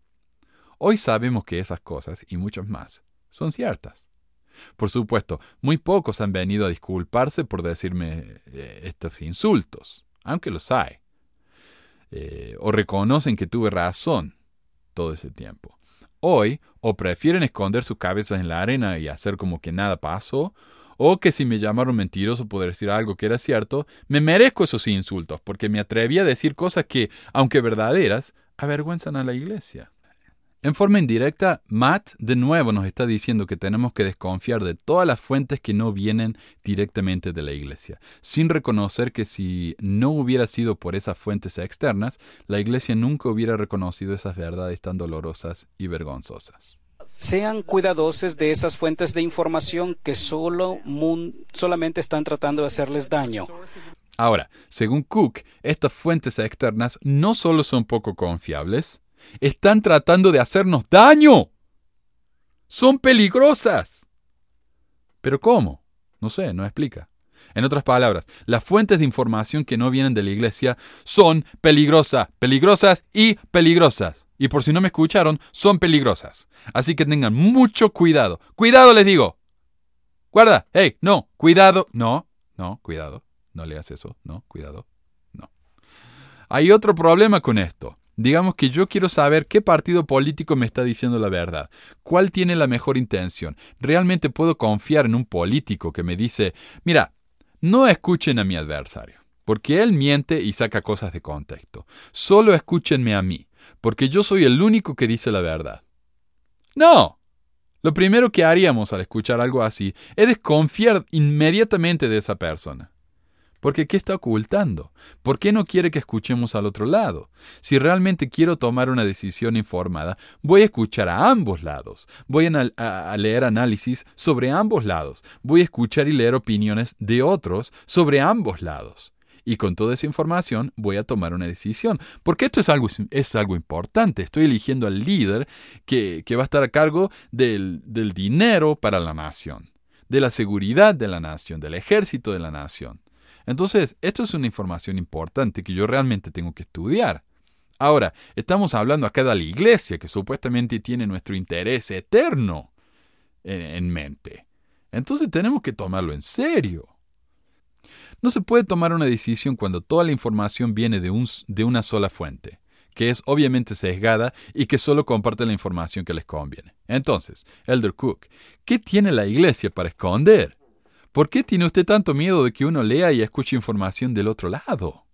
Hoy 0.79 0.99
sabemos 0.99 1.45
que 1.45 1.59
esas 1.59 1.81
cosas, 1.81 2.25
y 2.29 2.37
muchas 2.37 2.69
más, 2.69 3.03
son 3.31 3.51
ciertas. 3.51 4.07
Por 4.77 4.91
supuesto, 4.91 5.41
muy 5.61 5.79
pocos 5.79 6.21
han 6.21 6.33
venido 6.33 6.67
a 6.67 6.69
disculparse 6.69 7.45
por 7.45 7.63
decirme 7.63 8.41
eh, 8.47 8.81
estos 8.85 9.21
insultos, 9.23 10.05
aunque 10.23 10.51
los 10.51 10.71
hay. 10.71 10.99
Eh, 12.11 12.57
o 12.61 12.71
reconocen 12.71 13.37
que 13.37 13.47
tuve 13.47 13.71
razón 13.71 14.37
todo 14.95 15.13
ese 15.13 15.31
tiempo. 15.31 15.79
Hoy, 16.21 16.61
o 16.81 16.97
prefieren 16.97 17.43
esconder 17.43 17.85
sus 17.85 17.99
cabezas 17.99 18.41
en 18.41 18.49
la 18.49 18.63
arena 18.63 18.99
y 18.99 19.09
hacer 19.09 19.37
como 19.37 19.61
que 19.61 19.73
nada 19.73 19.97
pasó, 19.99 20.55
o 20.97 21.19
que 21.19 21.33
si 21.33 21.45
me 21.45 21.59
llamaron 21.59 21.97
mentiroso 21.97 22.47
por 22.47 22.67
decir 22.67 22.91
algo 22.91 23.17
que 23.17 23.27
era 23.27 23.39
cierto, 23.39 23.87
me 24.09 24.21
merezco 24.21 24.65
esos 24.65 24.87
insultos, 24.87 25.41
porque 25.41 25.69
me 25.69 25.81
atreví 25.81 26.19
a 26.19 26.25
decir 26.25 26.55
cosas 26.55 26.87
que, 26.87 27.11
aunque 27.33 27.61
verdaderas, 27.61 28.35
avergüenzan 28.57 29.17
a 29.17 29.25
la 29.25 29.35
iglesia. 29.35 29.93
En 30.63 30.75
forma 30.75 30.99
indirecta, 30.99 31.63
Matt 31.69 32.15
de 32.19 32.35
nuevo 32.35 32.73
nos 32.73 32.87
está 32.87 33.07
diciendo 33.07 33.47
que 33.47 33.57
tenemos 33.57 33.93
que 33.93 34.03
desconfiar 34.03 34.65
de 34.65 34.75
todas 34.75 35.07
las 35.07 35.21
fuentes 35.21 35.61
que 35.61 35.75
no 35.75 35.93
vienen 35.93 36.37
directamente 36.65 37.33
de 37.33 37.43
la 37.43 37.53
iglesia, 37.53 38.01
sin 38.21 38.49
reconocer 38.49 39.13
que 39.13 39.27
si 39.27 39.77
no 39.79 40.11
hubiera 40.11 40.49
sido 40.49 40.75
por 40.75 40.97
esas 40.97 41.17
fuentes 41.17 41.59
externas, 41.59 42.19
la 42.49 42.59
iglesia 42.59 42.97
nunca 42.97 43.29
hubiera 43.29 43.57
reconocido 43.57 44.13
esas 44.13 44.35
verdades 44.35 44.81
tan 44.81 44.99
dolorosas 44.99 45.69
y 45.79 45.87
vergonzosas. 45.87 46.81
Sean 47.07 47.63
cuidadosos 47.63 48.37
de 48.37 48.51
esas 48.51 48.77
fuentes 48.77 49.15
de 49.15 49.23
información 49.23 49.97
que 50.03 50.15
solo 50.15 50.81
solamente 51.53 52.01
están 52.01 52.25
tratando 52.25 52.63
de 52.63 52.69
hacerles 52.69 53.09
daño. 53.09 53.47
Ahora, 54.19 54.51
según 54.69 55.03
Cook, 55.03 55.41
estas 55.63 55.93
fuentes 55.93 56.39
externas 56.39 56.99
no 57.03 57.35
solo 57.35 57.65
son 57.65 57.85
poco 57.85 58.15
confiables, 58.15 59.01
están 59.41 59.83
tratando 59.83 60.33
de 60.33 60.41
hacernos 60.41 60.85
daño. 60.91 61.51
Son 62.67 62.99
peligrosas. 62.99 64.07
¿Pero 65.21 65.41
cómo? 65.41 65.85
No 66.21 66.31
sé, 66.31 66.53
no 66.55 66.65
explica. 66.65 67.09
En 67.55 67.65
otras 67.65 67.85
palabras, 67.85 68.27
las 68.45 68.65
fuentes 68.65 68.99
de 68.99 69.05
información 69.05 69.65
que 69.65 69.77
no 69.79 69.91
vienen 69.91 70.15
de 70.15 70.23
la 70.23 70.31
iglesia 70.31 70.77
son 71.05 71.45
peligrosas, 71.61 72.29
peligrosas 72.39 73.05
y 73.13 73.35
peligrosas 73.51 74.26
y 74.39 74.49
por 74.49 74.63
si 74.63 74.73
no 74.73 74.81
me 74.81 74.89
escucharon, 74.89 75.41
son 75.51 75.79
peligrosas. 75.79 76.49
Así 76.73 76.95
que 76.95 77.05
tengan 77.07 77.35
mucho 77.35 77.91
cuidado. 77.91 78.41
Cuidado 78.55 78.93
les 78.93 79.07
digo. 79.07 79.39
Guarda, 80.31 80.67
hey, 80.75 80.99
no, 81.01 81.31
cuidado, 81.39 81.87
no, 81.93 82.29
no, 82.59 82.79
cuidado, 82.83 83.25
no 83.55 83.65
leas 83.65 83.91
eso, 83.91 84.19
no, 84.23 84.45
cuidado, 84.49 84.87
no. 85.33 85.51
Hay 86.51 86.71
otro 86.71 86.95
problema 86.95 87.41
con 87.41 87.57
esto. 87.57 87.97
Digamos 88.17 88.55
que 88.55 88.71
yo 88.71 88.87
quiero 88.87 89.09
saber 89.09 89.47
qué 89.47 89.63
partido 89.63 90.07
político 90.07 90.57
me 90.57 90.67
está 90.67 90.85
diciendo 90.85 91.19
la 91.19 91.29
verdad, 91.29 91.71
cuál 92.03 92.33
tiene 92.33 92.57
la 92.57 92.67
mejor 92.67 92.97
intención. 92.97 93.57
Realmente 93.79 94.31
puedo 94.31 94.59
confiar 94.59 95.07
en 95.07 95.15
un 95.15 95.27
político 95.27 95.93
que 95.93 96.03
me 96.03 96.17
dice, 96.17 96.55
mira, 96.85 97.13
no 97.61 97.87
escuchen 97.87 98.39
a 98.39 98.45
mi 98.45 98.57
adversario, 98.57 99.21
porque 99.45 99.83
él 99.83 99.93
miente 99.93 100.41
y 100.43 100.53
saca 100.53 100.83
cosas 100.83 101.13
de 101.13 101.21
contexto. 101.21 101.87
Solo 102.13 102.55
escúchenme 102.55 103.15
a 103.15 103.23
mí, 103.23 103.46
porque 103.81 104.09
yo 104.09 104.23
soy 104.23 104.45
el 104.45 104.61
único 104.61 104.95
que 104.95 105.07
dice 105.07 105.31
la 105.31 105.41
verdad. 105.41 105.83
No. 106.75 107.19
Lo 107.83 107.95
primero 107.95 108.31
que 108.33 108.45
haríamos 108.45 108.93
al 108.93 109.01
escuchar 109.01 109.41
algo 109.41 109.63
así 109.63 109.95
es 110.17 110.27
desconfiar 110.27 111.07
inmediatamente 111.11 112.09
de 112.09 112.19
esa 112.19 112.35
persona. 112.37 112.91
Porque 113.61 113.87
¿qué 113.87 113.97
está 113.97 114.15
ocultando? 114.15 114.93
¿Por 115.23 115.39
qué 115.39 115.51
no 115.51 115.65
quiere 115.65 115.91
que 115.91 115.99
escuchemos 115.99 116.55
al 116.55 116.67
otro 116.67 116.87
lado? 116.87 117.31
Si 117.61 117.79
realmente 117.79 118.29
quiero 118.29 118.57
tomar 118.59 118.91
una 118.91 119.05
decisión 119.05 119.57
informada, 119.57 120.19
voy 120.43 120.63
a 120.63 120.67
escuchar 120.67 121.09
a 121.09 121.31
ambos 121.31 121.63
lados. 121.63 122.07
Voy 122.29 122.47
a, 122.47 123.17
leer 123.17 123.45
análisis 123.45 124.05
sobre 124.15 124.51
ambos 124.51 124.85
lados. 124.85 125.25
Voy 125.43 125.63
a 125.63 125.65
escuchar 125.65 126.07
y 126.07 126.13
leer 126.13 126.35
opiniones 126.35 126.97
de 126.99 127.23
otros 127.23 127.73
sobre 127.87 128.21
ambos 128.21 128.63
lados. 128.63 129.13
Y 129.47 129.57
con 129.57 129.77
toda 129.77 129.95
esa 129.95 130.05
información 130.05 130.73
voy 130.77 130.99
a 130.99 131.05
tomar 131.05 131.33
una 131.33 131.47
decisión. 131.47 131.99
Porque 132.23 132.45
esto 132.47 132.61
es 132.61 132.69
algo, 132.69 132.89
es 133.11 133.35
algo 133.35 133.57
importante. 133.57 134.23
Estoy 134.23 134.45
eligiendo 134.45 134.87
al 134.87 134.99
líder 134.99 135.49
que, 135.87 136.23
que 136.27 136.37
va 136.37 136.43
a 136.43 136.45
estar 136.45 136.63
a 136.63 136.69
cargo 136.69 137.11
del, 137.31 137.81
del 137.87 138.13
dinero 138.13 138.77
para 138.77 139.01
la 139.01 139.15
nación, 139.15 139.71
de 140.09 140.21
la 140.21 140.31
seguridad 140.31 140.95
de 140.95 141.09
la 141.09 141.21
nación, 141.21 141.61
del 141.61 141.75
ejército 141.75 142.33
de 142.33 142.41
la 142.41 142.51
nación. 142.51 143.01
Entonces, 143.47 143.97
esto 144.03 144.25
es 144.25 144.35
una 144.35 144.47
información 144.47 144.99
importante 144.99 145.63
que 145.63 145.73
yo 145.73 145.87
realmente 145.87 146.31
tengo 146.31 146.53
que 146.53 146.65
estudiar. 146.65 147.23
Ahora, 147.79 148.15
estamos 148.35 148.75
hablando 148.75 149.07
acá 149.07 149.23
de 149.23 149.35
la 149.35 149.43
iglesia, 149.43 149.99
que 149.99 150.09
supuestamente 150.09 150.81
tiene 150.81 151.07
nuestro 151.07 151.37
interés 151.37 151.91
eterno 151.91 152.73
en, 153.45 153.91
mente. 153.91 154.47
Entonces 154.91 155.31
tenemos 155.31 155.63
que 155.63 155.73
tomarlo 155.73 156.13
en 156.13 156.23
serio. 156.23 156.96
No 158.23 158.31
se 158.31 158.41
puede 158.41 158.65
tomar 158.65 158.93
una 158.93 159.05
decisión 159.05 159.57
cuando 159.57 159.81
toda 159.81 160.05
la 160.05 160.13
información 160.13 160.75
viene 160.75 161.01
de, 161.01 161.11
un, 161.11 161.27
de 161.47 161.65
una 161.65 161.83
sola 161.83 162.09
fuente, 162.09 162.61
que 162.95 163.11
es 163.11 163.23
obviamente 163.27 163.75
sesgada 163.75 164.33
y 164.55 164.67
que 164.67 164.79
solo 164.79 165.05
comparte 165.05 165.47
la 165.47 165.53
información 165.53 166.05
que 166.05 166.15
les 166.15 166.25
conviene. 166.25 166.75
Entonces, 166.89 167.45
Elder 167.67 167.95
Cook, 167.95 168.27
¿qué 168.65 168.79
tiene 168.79 169.13
la 169.13 169.27
iglesia 169.27 169.71
para 169.71 169.91
esconder? 169.91 170.57
¿Por 171.13 171.29
qué 171.29 171.43
tiene 171.43 171.67
usted 171.67 171.85
tanto 171.85 172.15
miedo 172.15 172.45
de 172.45 172.53
que 172.53 172.67
uno 172.67 172.83
lea 172.83 173.13
y 173.13 173.23
escuche 173.23 173.57
información 173.57 174.13
del 174.13 174.29
otro 174.29 174.49
lado? 174.49 175.07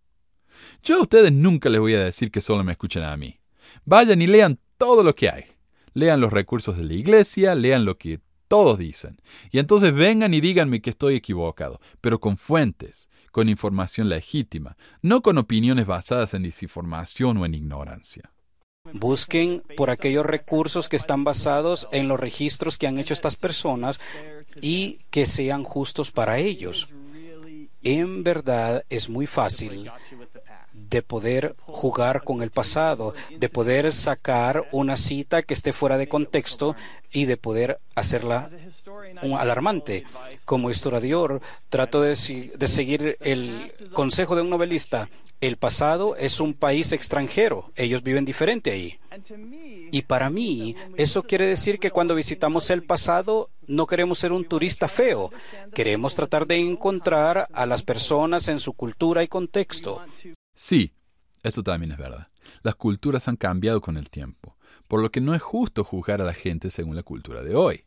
Yo 0.83 0.99
a 0.99 1.03
ustedes 1.03 1.33
nunca 1.33 1.69
les 1.69 1.81
voy 1.81 1.95
a 1.95 2.05
decir 2.05 2.31
que 2.31 2.41
solo 2.41 2.65
me 2.65 2.73
escuchen 2.73 3.03
a 3.03 3.17
mí. 3.17 3.39
Vayan 3.85 4.21
y 4.21 4.27
lean 4.27 4.59
todo 4.79 5.03
lo 5.03 5.15
que 5.15 5.29
hay. 5.29 5.45
Lean 5.95 6.21
los 6.21 6.33
recursos 6.33 6.77
de 6.77 6.85
la 6.85 6.95
iglesia, 6.95 7.55
lean 7.55 7.85
lo 7.85 7.99
que 7.99 8.21
todos 8.53 8.77
dicen. 8.77 9.19
Y 9.51 9.61
entonces 9.61 9.95
vengan 9.95 10.35
y 10.35 10.43
díganme 10.43 10.83
que 10.83 10.91
estoy 10.91 11.15
equivocado, 11.15 11.81
pero 12.03 12.21
con 12.21 12.37
fuentes, 12.37 13.09
con 13.31 13.49
información 13.49 14.11
legítima, 14.11 14.77
no 15.01 15.23
con 15.23 15.39
opiniones 15.39 15.87
basadas 15.87 16.35
en 16.35 16.43
desinformación 16.43 17.39
o 17.39 17.47
en 17.47 17.55
ignorancia. 17.55 18.31
Busquen 18.93 19.63
por 19.75 19.89
aquellos 19.89 20.27
recursos 20.27 20.91
que 20.91 20.97
están 20.97 21.25
basados 21.25 21.89
en 21.93 22.09
los 22.09 22.21
registros 22.21 22.77
que 22.77 22.87
han 22.87 22.99
hecho 22.99 23.15
estas 23.15 23.37
personas 23.37 23.99
y 24.61 24.99
que 25.09 25.25
sean 25.25 25.65
justos 25.65 26.13
para 26.13 26.37
ellos. 26.37 26.93
En 27.83 28.23
verdad 28.23 28.85
es 28.91 29.09
muy 29.09 29.27
fácil 29.27 29.91
de 30.93 31.03
poder 31.03 31.57
jugar 31.63 32.23
con 32.23 32.43
el 32.43 32.51
pasado, 32.51 33.15
de 33.35 33.49
poder 33.49 33.93
sacar 33.93 34.69
una 34.73 34.99
cita 34.99 35.43
que 35.43 35.55
esté 35.55 35.73
fuera 35.73 35.97
de 35.97 36.07
contexto 36.07 36.77
y 37.11 37.25
de 37.25 37.39
poder 37.39 37.81
hacerla 37.95 38.51
un 39.23 39.39
alarmante. 39.39 40.05
Como 40.45 40.71
historiador, 40.71 41.41
trato 41.71 42.03
de, 42.03 42.11
de 42.55 42.69
seguir 42.69 43.17
el 43.21 43.73
consejo 43.95 44.37
de 44.37 44.43
un 44.43 44.51
novelista. 44.51 45.09
El 45.41 45.57
pasado 45.57 46.15
es 46.17 46.41
un 46.41 46.55
país 46.55 46.93
extranjero. 46.93 47.73
Ellos 47.75 48.03
viven 48.03 48.25
diferente 48.27 48.71
ahí. 48.71 49.01
Y 49.91 50.03
para 50.03 50.31
mí, 50.31 50.77
eso 50.97 51.23
quiere 51.23 51.47
decir 51.47 51.79
que 51.79 51.91
cuando 51.91 52.15
visitamos 52.15 52.71
el 52.71 52.83
pasado, 52.83 53.51
no 53.67 53.87
queremos 53.87 54.19
ser 54.19 54.33
un 54.33 54.45
turista 54.45 54.89
feo. 54.89 55.33
Queremos 55.75 56.15
tratar 56.15 56.47
de 56.47 56.59
encontrar 56.59 57.49
a 57.53 57.67
las 57.67 57.83
personas 57.83 58.49
en 58.49 58.61
su 58.61 58.75
cultura 58.75 59.23
y 59.23 59.29
contexto. 59.29 60.01
Sí, 60.65 60.95
esto 61.43 61.65
también 61.65 61.91
es 61.91 61.99
verdad. 61.99 62.29
Las 62.63 62.77
culturas 62.77 63.27
han 63.27 63.35
cambiado 63.35 63.81
con 63.81 63.97
el 63.97 64.11
tiempo, 64.11 64.57
por 64.87 65.03
lo 65.03 65.11
que 65.11 65.21
no 65.21 65.35
es 65.35 65.43
justo 65.43 65.83
juzgar 65.83 66.21
a 66.21 66.25
la 66.25 66.35
gente 66.35 66.71
según 66.71 66.95
la 66.95 67.03
cultura 67.03 67.43
de 67.43 67.57
hoy. 67.57 67.85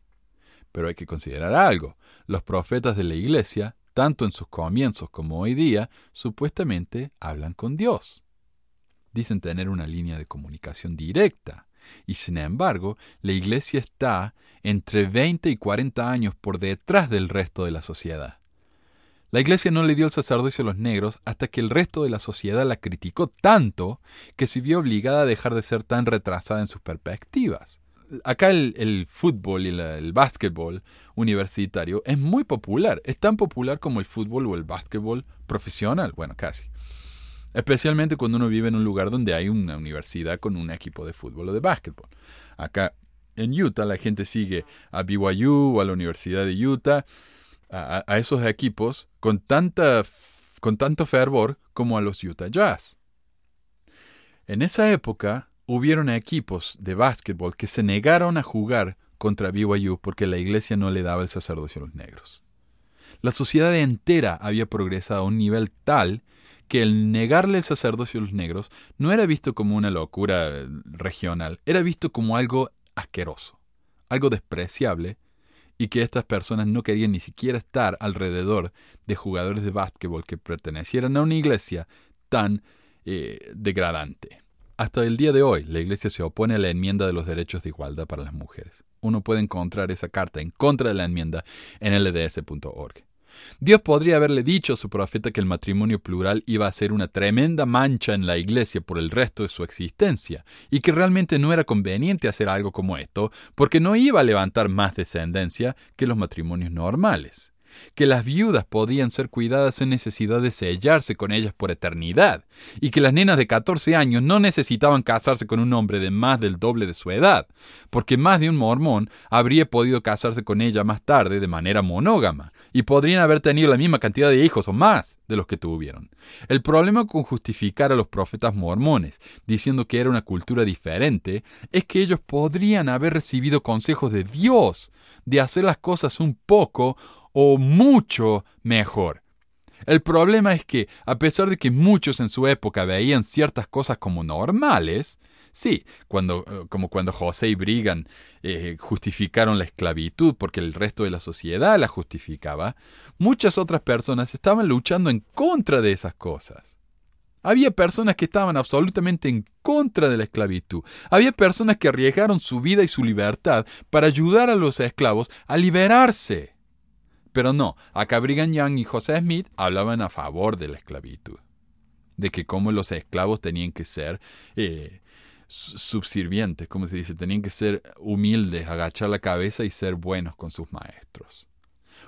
Pero 0.72 0.88
hay 0.88 0.94
que 0.94 1.06
considerar 1.06 1.54
algo. 1.54 1.96
Los 2.26 2.42
profetas 2.42 2.94
de 2.94 3.04
la 3.04 3.14
Iglesia, 3.14 3.76
tanto 3.94 4.26
en 4.26 4.30
sus 4.30 4.48
comienzos 4.48 5.08
como 5.08 5.40
hoy 5.40 5.54
día, 5.54 5.88
supuestamente 6.12 7.12
hablan 7.18 7.54
con 7.54 7.78
Dios. 7.78 8.22
Dicen 9.10 9.40
tener 9.40 9.70
una 9.70 9.86
línea 9.86 10.18
de 10.18 10.26
comunicación 10.26 10.98
directa. 10.98 11.68
Y 12.04 12.16
sin 12.16 12.36
embargo, 12.36 12.98
la 13.22 13.32
Iglesia 13.32 13.80
está 13.80 14.34
entre 14.62 15.06
20 15.06 15.48
y 15.48 15.56
40 15.56 16.10
años 16.10 16.34
por 16.34 16.58
detrás 16.58 17.08
del 17.08 17.30
resto 17.30 17.64
de 17.64 17.70
la 17.70 17.80
sociedad. 17.80 18.38
La 19.36 19.42
iglesia 19.42 19.70
no 19.70 19.82
le 19.82 19.94
dio 19.94 20.06
el 20.06 20.12
sacerdocio 20.12 20.62
a 20.62 20.64
los 20.64 20.78
negros 20.78 21.20
hasta 21.26 21.46
que 21.46 21.60
el 21.60 21.68
resto 21.68 22.02
de 22.02 22.08
la 22.08 22.20
sociedad 22.20 22.66
la 22.66 22.76
criticó 22.76 23.26
tanto 23.26 24.00
que 24.34 24.46
se 24.46 24.62
vio 24.62 24.78
obligada 24.78 25.20
a 25.20 25.26
dejar 25.26 25.54
de 25.54 25.62
ser 25.62 25.82
tan 25.82 26.06
retrasada 26.06 26.60
en 26.60 26.66
sus 26.66 26.80
perspectivas. 26.80 27.78
Acá 28.24 28.48
el, 28.48 29.06
fútbol 29.10 29.66
y 29.66 29.78
el 29.78 30.14
básquetbol 30.14 30.82
universitario 31.16 32.02
es 32.06 32.18
muy 32.18 32.44
popular, 32.44 33.02
es 33.04 33.18
tan 33.18 33.36
popular 33.36 33.78
como 33.78 34.00
el 34.00 34.06
fútbol 34.06 34.46
o 34.46 34.54
el 34.54 34.64
básquetbol 34.64 35.26
profesional, 35.46 36.14
bueno, 36.16 36.32
casi. 36.34 36.70
Especialmente 37.52 38.16
cuando 38.16 38.38
uno 38.38 38.48
vive 38.48 38.68
en 38.68 38.76
un 38.76 38.84
lugar 38.84 39.10
donde 39.10 39.34
hay 39.34 39.50
una 39.50 39.76
universidad 39.76 40.40
con 40.40 40.56
un 40.56 40.70
equipo 40.70 41.04
de 41.04 41.12
fútbol 41.12 41.50
o 41.50 41.52
de 41.52 41.60
básquetbol. 41.60 42.08
Acá 42.56 42.94
en 43.36 43.52
Utah 43.52 43.84
la 43.84 43.98
gente 43.98 44.24
sigue 44.24 44.64
a 44.90 45.02
BYU 45.02 45.76
o 45.76 45.80
a 45.82 45.84
la 45.84 45.92
Universidad 45.92 46.46
de 46.46 46.66
Utah 46.66 47.04
a, 47.70 48.04
esos 48.18 48.44
equipos 48.44 49.08
con, 49.20 49.40
tanta, 49.40 50.04
con 50.60 50.76
tanto 50.76 51.06
fervor 51.06 51.58
como 51.72 51.98
a 51.98 52.00
los 52.00 52.22
Utah 52.22 52.48
Jazz. 52.48 52.96
En 54.46 54.62
esa 54.62 54.90
época 54.90 55.50
hubieron 55.66 56.08
equipos 56.08 56.76
de 56.80 56.94
básquetbol 56.94 57.56
que 57.56 57.66
se 57.66 57.82
negaron 57.82 58.36
a 58.38 58.42
jugar 58.42 58.96
contra 59.18 59.50
BYU 59.50 59.98
porque 59.98 60.26
la 60.26 60.36
iglesia 60.36 60.76
no 60.76 60.90
le 60.90 61.02
daba 61.02 61.22
el 61.22 61.28
sacerdocio 61.28 61.82
a 61.82 61.86
los 61.86 61.94
negros. 61.94 62.44
La 63.22 63.32
sociedad 63.32 63.74
entera 63.74 64.34
había 64.34 64.66
progresado 64.66 65.22
a 65.22 65.24
un 65.24 65.38
nivel 65.38 65.70
tal 65.70 66.22
que 66.68 66.82
el 66.82 67.12
negarle 67.12 67.58
el 67.58 67.64
sacerdocio 67.64 68.18
a 68.18 68.22
los 68.22 68.32
negros 68.32 68.70
no 68.98 69.12
era 69.12 69.26
visto 69.26 69.54
como 69.54 69.76
una 69.76 69.90
locura 69.90 70.48
eh, 70.48 70.66
regional, 70.84 71.60
era 71.64 71.82
visto 71.82 72.10
como 72.12 72.36
algo 72.36 72.70
asqueroso, 72.94 73.58
algo 74.08 74.30
despreciable 74.30 75.16
y 75.78 75.88
que 75.88 76.02
estas 76.02 76.24
personas 76.24 76.66
no 76.66 76.82
querían 76.82 77.12
ni 77.12 77.20
siquiera 77.20 77.58
estar 77.58 77.96
alrededor 78.00 78.72
de 79.06 79.14
jugadores 79.14 79.62
de 79.62 79.70
básquetbol 79.70 80.24
que 80.24 80.38
pertenecieran 80.38 81.16
a 81.16 81.22
una 81.22 81.34
iglesia 81.34 81.86
tan 82.28 82.62
eh, 83.04 83.52
degradante. 83.54 84.42
Hasta 84.76 85.04
el 85.04 85.16
día 85.16 85.32
de 85.32 85.42
hoy, 85.42 85.64
la 85.64 85.80
iglesia 85.80 86.10
se 86.10 86.22
opone 86.22 86.54
a 86.54 86.58
la 86.58 86.68
enmienda 86.68 87.06
de 87.06 87.12
los 87.12 87.26
derechos 87.26 87.62
de 87.62 87.70
igualdad 87.70 88.06
para 88.06 88.24
las 88.24 88.34
mujeres. 88.34 88.84
Uno 89.00 89.22
puede 89.22 89.40
encontrar 89.40 89.90
esa 89.90 90.08
carta 90.08 90.40
en 90.40 90.50
contra 90.50 90.88
de 90.88 90.94
la 90.94 91.04
enmienda 91.04 91.44
en 91.80 91.94
lds.org. 92.02 93.05
Dios 93.60 93.80
podría 93.80 94.16
haberle 94.16 94.42
dicho 94.42 94.74
a 94.74 94.76
su 94.76 94.88
profeta 94.88 95.30
que 95.30 95.40
el 95.40 95.46
matrimonio 95.46 95.98
plural 95.98 96.42
iba 96.46 96.66
a 96.66 96.72
ser 96.72 96.92
una 96.92 97.08
tremenda 97.08 97.66
mancha 97.66 98.14
en 98.14 98.26
la 98.26 98.38
iglesia 98.38 98.80
por 98.80 98.98
el 98.98 99.10
resto 99.10 99.42
de 99.42 99.48
su 99.48 99.64
existencia, 99.64 100.44
y 100.70 100.80
que 100.80 100.92
realmente 100.92 101.38
no 101.38 101.52
era 101.52 101.64
conveniente 101.64 102.28
hacer 102.28 102.48
algo 102.48 102.72
como 102.72 102.96
esto, 102.96 103.32
porque 103.54 103.80
no 103.80 103.96
iba 103.96 104.20
a 104.20 104.24
levantar 104.24 104.68
más 104.68 104.94
descendencia 104.94 105.76
que 105.96 106.06
los 106.06 106.16
matrimonios 106.16 106.70
normales 106.70 107.52
que 107.94 108.06
las 108.06 108.24
viudas 108.24 108.64
podían 108.64 109.10
ser 109.10 109.28
cuidadas 109.28 109.76
sin 109.76 109.88
necesidad 109.88 110.40
de 110.40 110.50
sellarse 110.50 111.16
con 111.16 111.32
ellas 111.32 111.52
por 111.54 111.70
eternidad, 111.70 112.44
y 112.80 112.90
que 112.90 113.00
las 113.00 113.12
nenas 113.12 113.36
de 113.36 113.46
14 113.46 113.96
años 113.96 114.22
no 114.22 114.40
necesitaban 114.40 115.02
casarse 115.02 115.46
con 115.46 115.60
un 115.60 115.72
hombre 115.72 115.98
de 115.98 116.10
más 116.10 116.40
del 116.40 116.58
doble 116.58 116.86
de 116.86 116.94
su 116.94 117.10
edad, 117.10 117.46
porque 117.90 118.16
más 118.16 118.40
de 118.40 118.48
un 118.48 118.56
mormón 118.56 119.10
habría 119.30 119.68
podido 119.68 120.02
casarse 120.02 120.44
con 120.44 120.60
ella 120.60 120.84
más 120.84 121.02
tarde 121.02 121.40
de 121.40 121.48
manera 121.48 121.82
monógama, 121.82 122.52
y 122.72 122.82
podrían 122.82 123.22
haber 123.22 123.40
tenido 123.40 123.70
la 123.70 123.76
misma 123.76 123.98
cantidad 123.98 124.30
de 124.30 124.44
hijos 124.44 124.68
o 124.68 124.72
más 124.72 125.16
de 125.28 125.36
los 125.36 125.46
que 125.46 125.56
tuvieron. 125.56 126.10
El 126.48 126.62
problema 126.62 127.06
con 127.06 127.22
justificar 127.22 127.92
a 127.92 127.96
los 127.96 128.08
profetas 128.08 128.54
mormones, 128.54 129.20
diciendo 129.46 129.86
que 129.86 130.00
era 130.00 130.10
una 130.10 130.22
cultura 130.22 130.64
diferente, 130.64 131.44
es 131.72 131.84
que 131.84 132.00
ellos 132.00 132.20
podrían 132.24 132.88
haber 132.88 133.14
recibido 133.14 133.62
consejos 133.62 134.12
de 134.12 134.24
Dios 134.24 134.90
de 135.24 135.40
hacer 135.40 135.64
las 135.64 135.78
cosas 135.78 136.20
un 136.20 136.38
poco 136.46 136.96
o 137.32 137.58
mucho 137.58 138.44
mejor. 138.62 139.22
El 139.84 140.00
problema 140.00 140.54
es 140.54 140.64
que, 140.64 140.88
a 141.04 141.18
pesar 141.18 141.50
de 141.50 141.58
que 141.58 141.70
muchos 141.70 142.20
en 142.20 142.28
su 142.28 142.46
época 142.46 142.84
veían 142.84 143.24
ciertas 143.24 143.68
cosas 143.68 143.98
como 143.98 144.24
normales, 144.24 145.18
sí, 145.56 145.86
cuando, 146.06 146.44
eh, 146.46 146.66
como 146.68 146.90
cuando 146.90 147.12
José 147.14 147.48
y 147.48 147.54
Brigham 147.54 148.04
eh, 148.42 148.76
justificaron 148.78 149.58
la 149.58 149.64
esclavitud 149.64 150.34
porque 150.34 150.60
el 150.60 150.74
resto 150.74 151.04
de 151.04 151.10
la 151.10 151.18
sociedad 151.18 151.78
la 151.78 151.88
justificaba, 151.88 152.76
muchas 153.16 153.56
otras 153.56 153.80
personas 153.80 154.34
estaban 154.34 154.68
luchando 154.68 155.08
en 155.08 155.20
contra 155.20 155.80
de 155.80 155.92
esas 155.92 156.14
cosas. 156.14 156.76
Había 157.42 157.70
personas 157.70 158.16
que 158.16 158.26
estaban 158.26 158.56
absolutamente 158.58 159.30
en 159.30 159.46
contra 159.62 160.10
de 160.10 160.18
la 160.18 160.24
esclavitud. 160.24 160.82
Había 161.10 161.32
personas 161.32 161.78
que 161.78 161.88
arriesgaron 161.88 162.38
su 162.38 162.60
vida 162.60 162.82
y 162.82 162.88
su 162.88 163.02
libertad 163.02 163.64
para 163.88 164.08
ayudar 164.08 164.50
a 164.50 164.56
los 164.56 164.78
esclavos 164.80 165.30
a 165.46 165.56
liberarse. 165.56 166.54
Pero 167.32 167.52
no, 167.52 167.76
acá 167.94 168.18
Brigham 168.18 168.52
Young 168.52 168.78
y 168.78 168.84
José 168.84 169.18
Smith 169.20 169.48
hablaban 169.56 170.02
a 170.02 170.10
favor 170.10 170.58
de 170.58 170.68
la 170.68 170.76
esclavitud, 170.76 171.38
de 172.16 172.30
que 172.30 172.44
como 172.44 172.72
los 172.72 172.92
esclavos 172.92 173.40
tenían 173.40 173.72
que 173.72 173.84
ser 173.84 174.20
eh, 174.56 175.00
subservientes, 175.48 176.68
como 176.68 176.86
se 176.86 176.96
dice, 176.96 177.14
tenían 177.14 177.42
que 177.42 177.50
ser 177.50 177.82
humildes, 177.98 178.66
agachar 178.66 179.08
la 179.08 179.18
cabeza 179.18 179.64
y 179.64 179.70
ser 179.70 179.94
buenos 179.94 180.36
con 180.36 180.50
sus 180.50 180.72
maestros. 180.72 181.48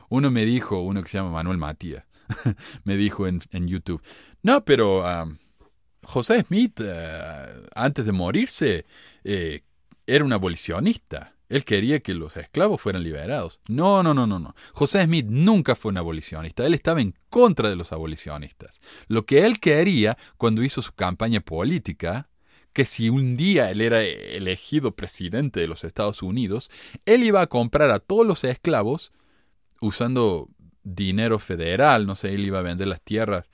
Uno 0.09 0.31
me 0.31 0.45
dijo, 0.45 0.81
uno 0.81 1.03
que 1.03 1.11
se 1.11 1.19
llama 1.19 1.31
Manuel 1.31 1.59
Matías, 1.59 2.05
me 2.85 2.97
dijo 2.97 3.27
en, 3.27 3.41
YouTube, 3.69 4.03
no, 4.43 4.65
pero 4.65 5.05
José 6.03 6.43
Smith, 6.43 6.81
uh, 6.81 7.67
antes 7.75 8.05
de 8.07 8.13
morirse, 8.13 8.87
eh, 9.25 9.63
era 10.07 10.25
un 10.25 10.33
abolicionista. 10.33 11.35
Él 11.49 11.65
quería 11.65 12.01
que 12.01 12.15
los 12.15 12.37
esclavos 12.37 12.81
fueran 12.81 13.03
liberados. 13.03 13.61
No, 13.69 14.03
no, 14.03 14.13
no, 14.13 14.27
no, 14.27 14.39
no. 14.39 14.55
José 14.73 15.05
Smith 15.05 15.27
nunca 15.29 15.75
fue 15.75 15.91
un 15.91 15.99
abolicionista. 15.99 16.67
Él 16.67 16.75
estaba 16.75 17.01
en 17.01 17.15
contra 17.31 17.71
de 17.71 17.77
los 17.77 17.93
abolicionistas. 17.93 18.81
Lo 19.07 19.25
que 19.25 19.47
él 19.47 19.59
quería 19.61 20.19
cuando 20.37 20.63
hizo 20.63 20.83
su 20.83 20.93
campaña 20.93 21.41
política, 21.41 22.28
que 22.79 22.87
si 22.87 23.09
un 23.09 23.37
día 23.37 23.73
él 23.73 23.81
era 23.81 24.03
elegido 24.03 24.95
presidente 24.95 25.59
de 25.59 25.67
los 25.67 25.83
Estados 25.83 26.23
Unidos, 26.23 26.71
él 27.07 27.25
iba 27.25 27.41
a 27.41 27.49
comprar 27.49 27.91
a 27.91 27.99
todos 27.99 28.25
los 28.25 28.45
esclavos 28.45 29.11
usando 29.81 30.49
dinero 30.85 31.41
federal, 31.41 32.07
no 32.07 32.15
sé, 32.15 32.33
él 32.37 32.47
iba 32.47 32.61
a 32.61 32.63
vender 32.63 32.87
las 32.87 33.01
tierras 33.01 33.47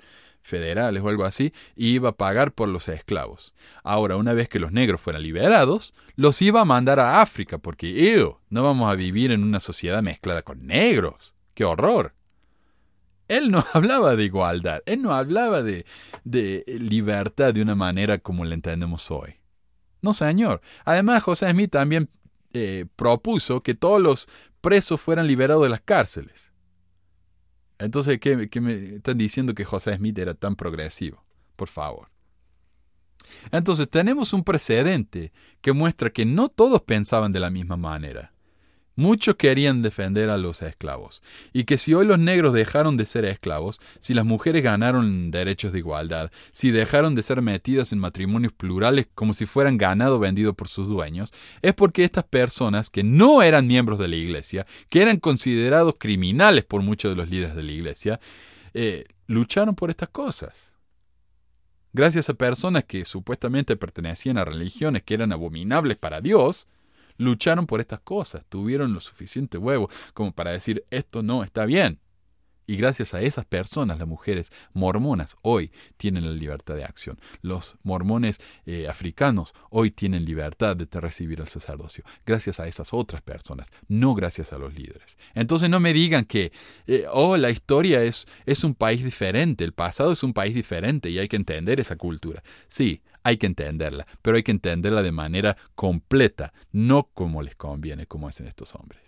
federales 0.43 1.03
o 1.03 1.09
algo 1.09 1.25
así, 1.25 1.55
y 1.75 1.95
iba 1.95 2.11
a 2.11 2.17
pagar 2.19 2.53
por 2.53 2.69
los 2.69 2.87
esclavos. 2.89 3.55
Ahora, 3.83 4.17
una 4.17 4.35
vez 4.35 4.51
que 4.51 4.61
los 4.61 4.73
negros 4.73 5.01
fueran 5.01 5.23
liberados, 5.23 5.95
los 6.17 6.43
iba 6.43 6.61
a 6.61 6.67
mandar 6.67 7.01
a 7.01 7.23
África, 7.23 7.57
porque, 7.57 8.23
no 8.51 8.63
vamos 8.63 8.93
a 8.93 8.95
vivir 8.95 9.33
en 9.33 9.43
una 9.43 9.59
sociedad 9.59 10.03
mezclada 10.03 10.43
con 10.43 10.67
negros. 10.67 11.35
¡Qué 11.55 11.65
horror! 11.65 12.13
Él 13.29 13.51
no 13.51 13.65
hablaba 13.73 14.17
de 14.17 14.25
igualdad, 14.25 14.83
él 14.87 15.03
no 15.03 15.13
hablaba 15.13 15.63
de, 15.63 15.87
de 16.25 16.65
libertad 16.67 17.55
de 17.55 17.63
una 17.63 17.75
manera 17.75 18.19
como 18.19 18.45
la 18.45 18.55
entendemos 18.55 19.11
hoy. 19.11 19.37
No, 20.05 20.13
señor. 20.13 20.61
Además, 20.85 21.23
José 21.23 21.51
Smith 21.51 21.71
también 21.71 22.11
eh, 22.53 22.85
propuso 22.95 23.63
que 23.63 23.75
todos 23.75 24.03
los 24.03 24.29
presos 24.61 25.01
fueran 25.01 25.27
liberados 25.27 25.63
de 25.63 25.71
las 25.71 25.81
cárceles. 25.81 26.53
Entonces, 27.79 28.21
¿qué, 28.21 28.61
me 28.61 28.97
están 28.97 29.17
diciendo 29.17 29.55
que 29.55 29.65
José 29.65 29.97
Smith 29.97 30.19
era 30.19 30.35
tan 30.35 30.57
progresivo? 30.57 31.25
Por 31.57 31.69
favor. 31.69 32.11
Entonces, 33.51 33.89
tenemos 33.89 34.35
un 34.35 34.45
precedente 34.45 35.33
que 35.63 35.73
muestra 35.73 36.11
que 36.11 36.27
no 36.27 36.51
todos 36.51 36.83
pensaban 36.83 37.33
de 37.33 37.41
la 37.41 37.49
misma 37.49 37.79
manera. 37.79 38.34
Muchos 38.97 39.35
querían 39.35 39.83
defender 39.83 40.31
a 40.31 40.39
los 40.39 40.63
esclavos, 40.63 41.23
y 41.53 41.65
que 41.65 41.79
si 41.79 41.95
hoy 41.95 42.07
los 42.07 42.19
negros 42.19 42.53
dejaron 42.53 42.97
de 42.97 43.07
ser 43.07 43.25
esclavos, 43.25 43.81
si 43.99 44.15
las 44.15 44.25
mujeres 44.25 44.63
ganaron 44.63 45.33
derechos 45.33 45.73
de 45.73 45.81
igualdad, 45.81 46.31
si 46.53 46.71
dejaron 46.71 47.17
de 47.17 47.25
ser 47.25 47.43
metidas 47.43 47.93
en 47.93 47.99
matrimonios 47.99 48.53
plurales 48.53 49.09
como 49.15 49.35
si 49.35 49.47
fueran 49.47 49.79
ganado 49.79 50.21
vendido 50.21 50.55
por 50.55 50.69
sus 50.69 50.89
dueños, 50.89 51.33
es 51.61 51.75
porque 51.75 52.05
estas 52.05 52.25
personas 52.25 52.89
que 52.89 53.03
no 53.03 53.43
eran 53.43 53.67
miembros 53.67 53.99
de 53.99 54.09
la 54.09 54.17
iglesia, 54.17 54.67
que 54.89 55.03
eran 55.03 55.19
considerados 55.19 55.97
criminales 55.99 56.65
por 56.65 56.83
muchos 56.83 57.11
de 57.11 57.17
los 57.17 57.29
líderes 57.29 57.57
de 57.57 57.63
la 57.65 57.73
iglesia, 57.73 58.21
eh, 58.75 59.05
lucharon 59.27 59.75
por 59.75 59.91
estas 59.91 60.11
cosas. 60.11 60.73
Gracias 61.93 62.29
a 62.29 62.35
personas 62.35 62.85
que 62.85 63.05
supuestamente 63.05 63.77
pertenecían 63.77 64.37
a 64.37 64.45
religiones 64.45 65.03
que 65.03 65.15
eran 65.15 65.33
abominables 65.33 65.97
para 65.97 66.21
Dios, 66.21 66.67
lucharon 67.17 67.67
por 67.67 67.81
estas 67.81 68.01
cosas, 68.01 68.45
tuvieron 68.49 68.95
lo 68.95 69.01
suficiente 69.01 69.59
huevo 69.59 69.89
como 70.13 70.33
para 70.33 70.53
decir 70.53 70.85
esto 70.91 71.23
no 71.23 71.45
está 71.45 71.65
bien. 71.65 72.01
Y 72.67 72.77
gracias 72.77 73.13
a 73.13 73.21
esas 73.21 73.45
personas, 73.45 73.99
las 73.99 74.09
mujeres 74.09 74.51
mormonas 74.73 75.37
hoy 75.43 75.71
tienen 75.99 76.25
la 76.25 76.33
libertad 76.33 76.77
de 76.77 76.85
acción. 76.85 77.21
Los 77.43 77.77
mormones 77.83 78.41
eh, 78.65 78.89
africanos 78.89 79.53
hoy 79.69 79.91
tienen 79.91 80.25
libertad 80.25 80.75
de 80.75 81.01
recibir 81.01 81.41
el 81.41 81.49
sacerdocio. 81.49 82.05
Gracias 82.25 82.61
a 82.61 82.67
esas 82.67 82.95
otras 82.95 83.21
personas, 83.21 83.69
no 83.89 84.15
gracias 84.15 84.53
a 84.55 84.59
los 84.59 84.73
líderes. 84.75 85.19
Entonces 85.35 85.69
no 85.69 85.79
me 85.79 85.93
digan 85.93 86.25
que, 86.25 86.53
eh, 86.87 87.05
oh, 87.13 87.37
la 87.37 87.51
historia 87.51 88.03
es, 88.03 88.27
es 88.47 88.65
un 88.65 88.75
país 88.75 89.05
diferente, 89.05 89.63
el 89.65 89.73
pasado 89.73 90.13
es 90.13 90.23
un 90.23 90.33
país 90.33 90.55
diferente 90.55 91.11
y 91.11 91.19
hay 91.19 91.29
que 91.29 91.37
entender 91.37 91.81
esa 91.81 91.97
cultura. 91.97 92.43
Sí, 92.69 93.03
hay 93.25 93.39
que 93.39 93.47
entenderla, 93.47 94.07
pero 94.23 94.37
hay 94.37 94.43
que 94.43 94.53
entenderla 94.53 95.03
de 95.03 95.11
manera 95.11 95.57
completa, 95.75 96.53
no 96.71 97.09
como 97.15 97.43
les 97.43 97.57
conviene, 97.57 98.07
como 98.07 98.29
hacen 98.29 98.47
estos 98.47 98.75
hombres. 98.75 99.01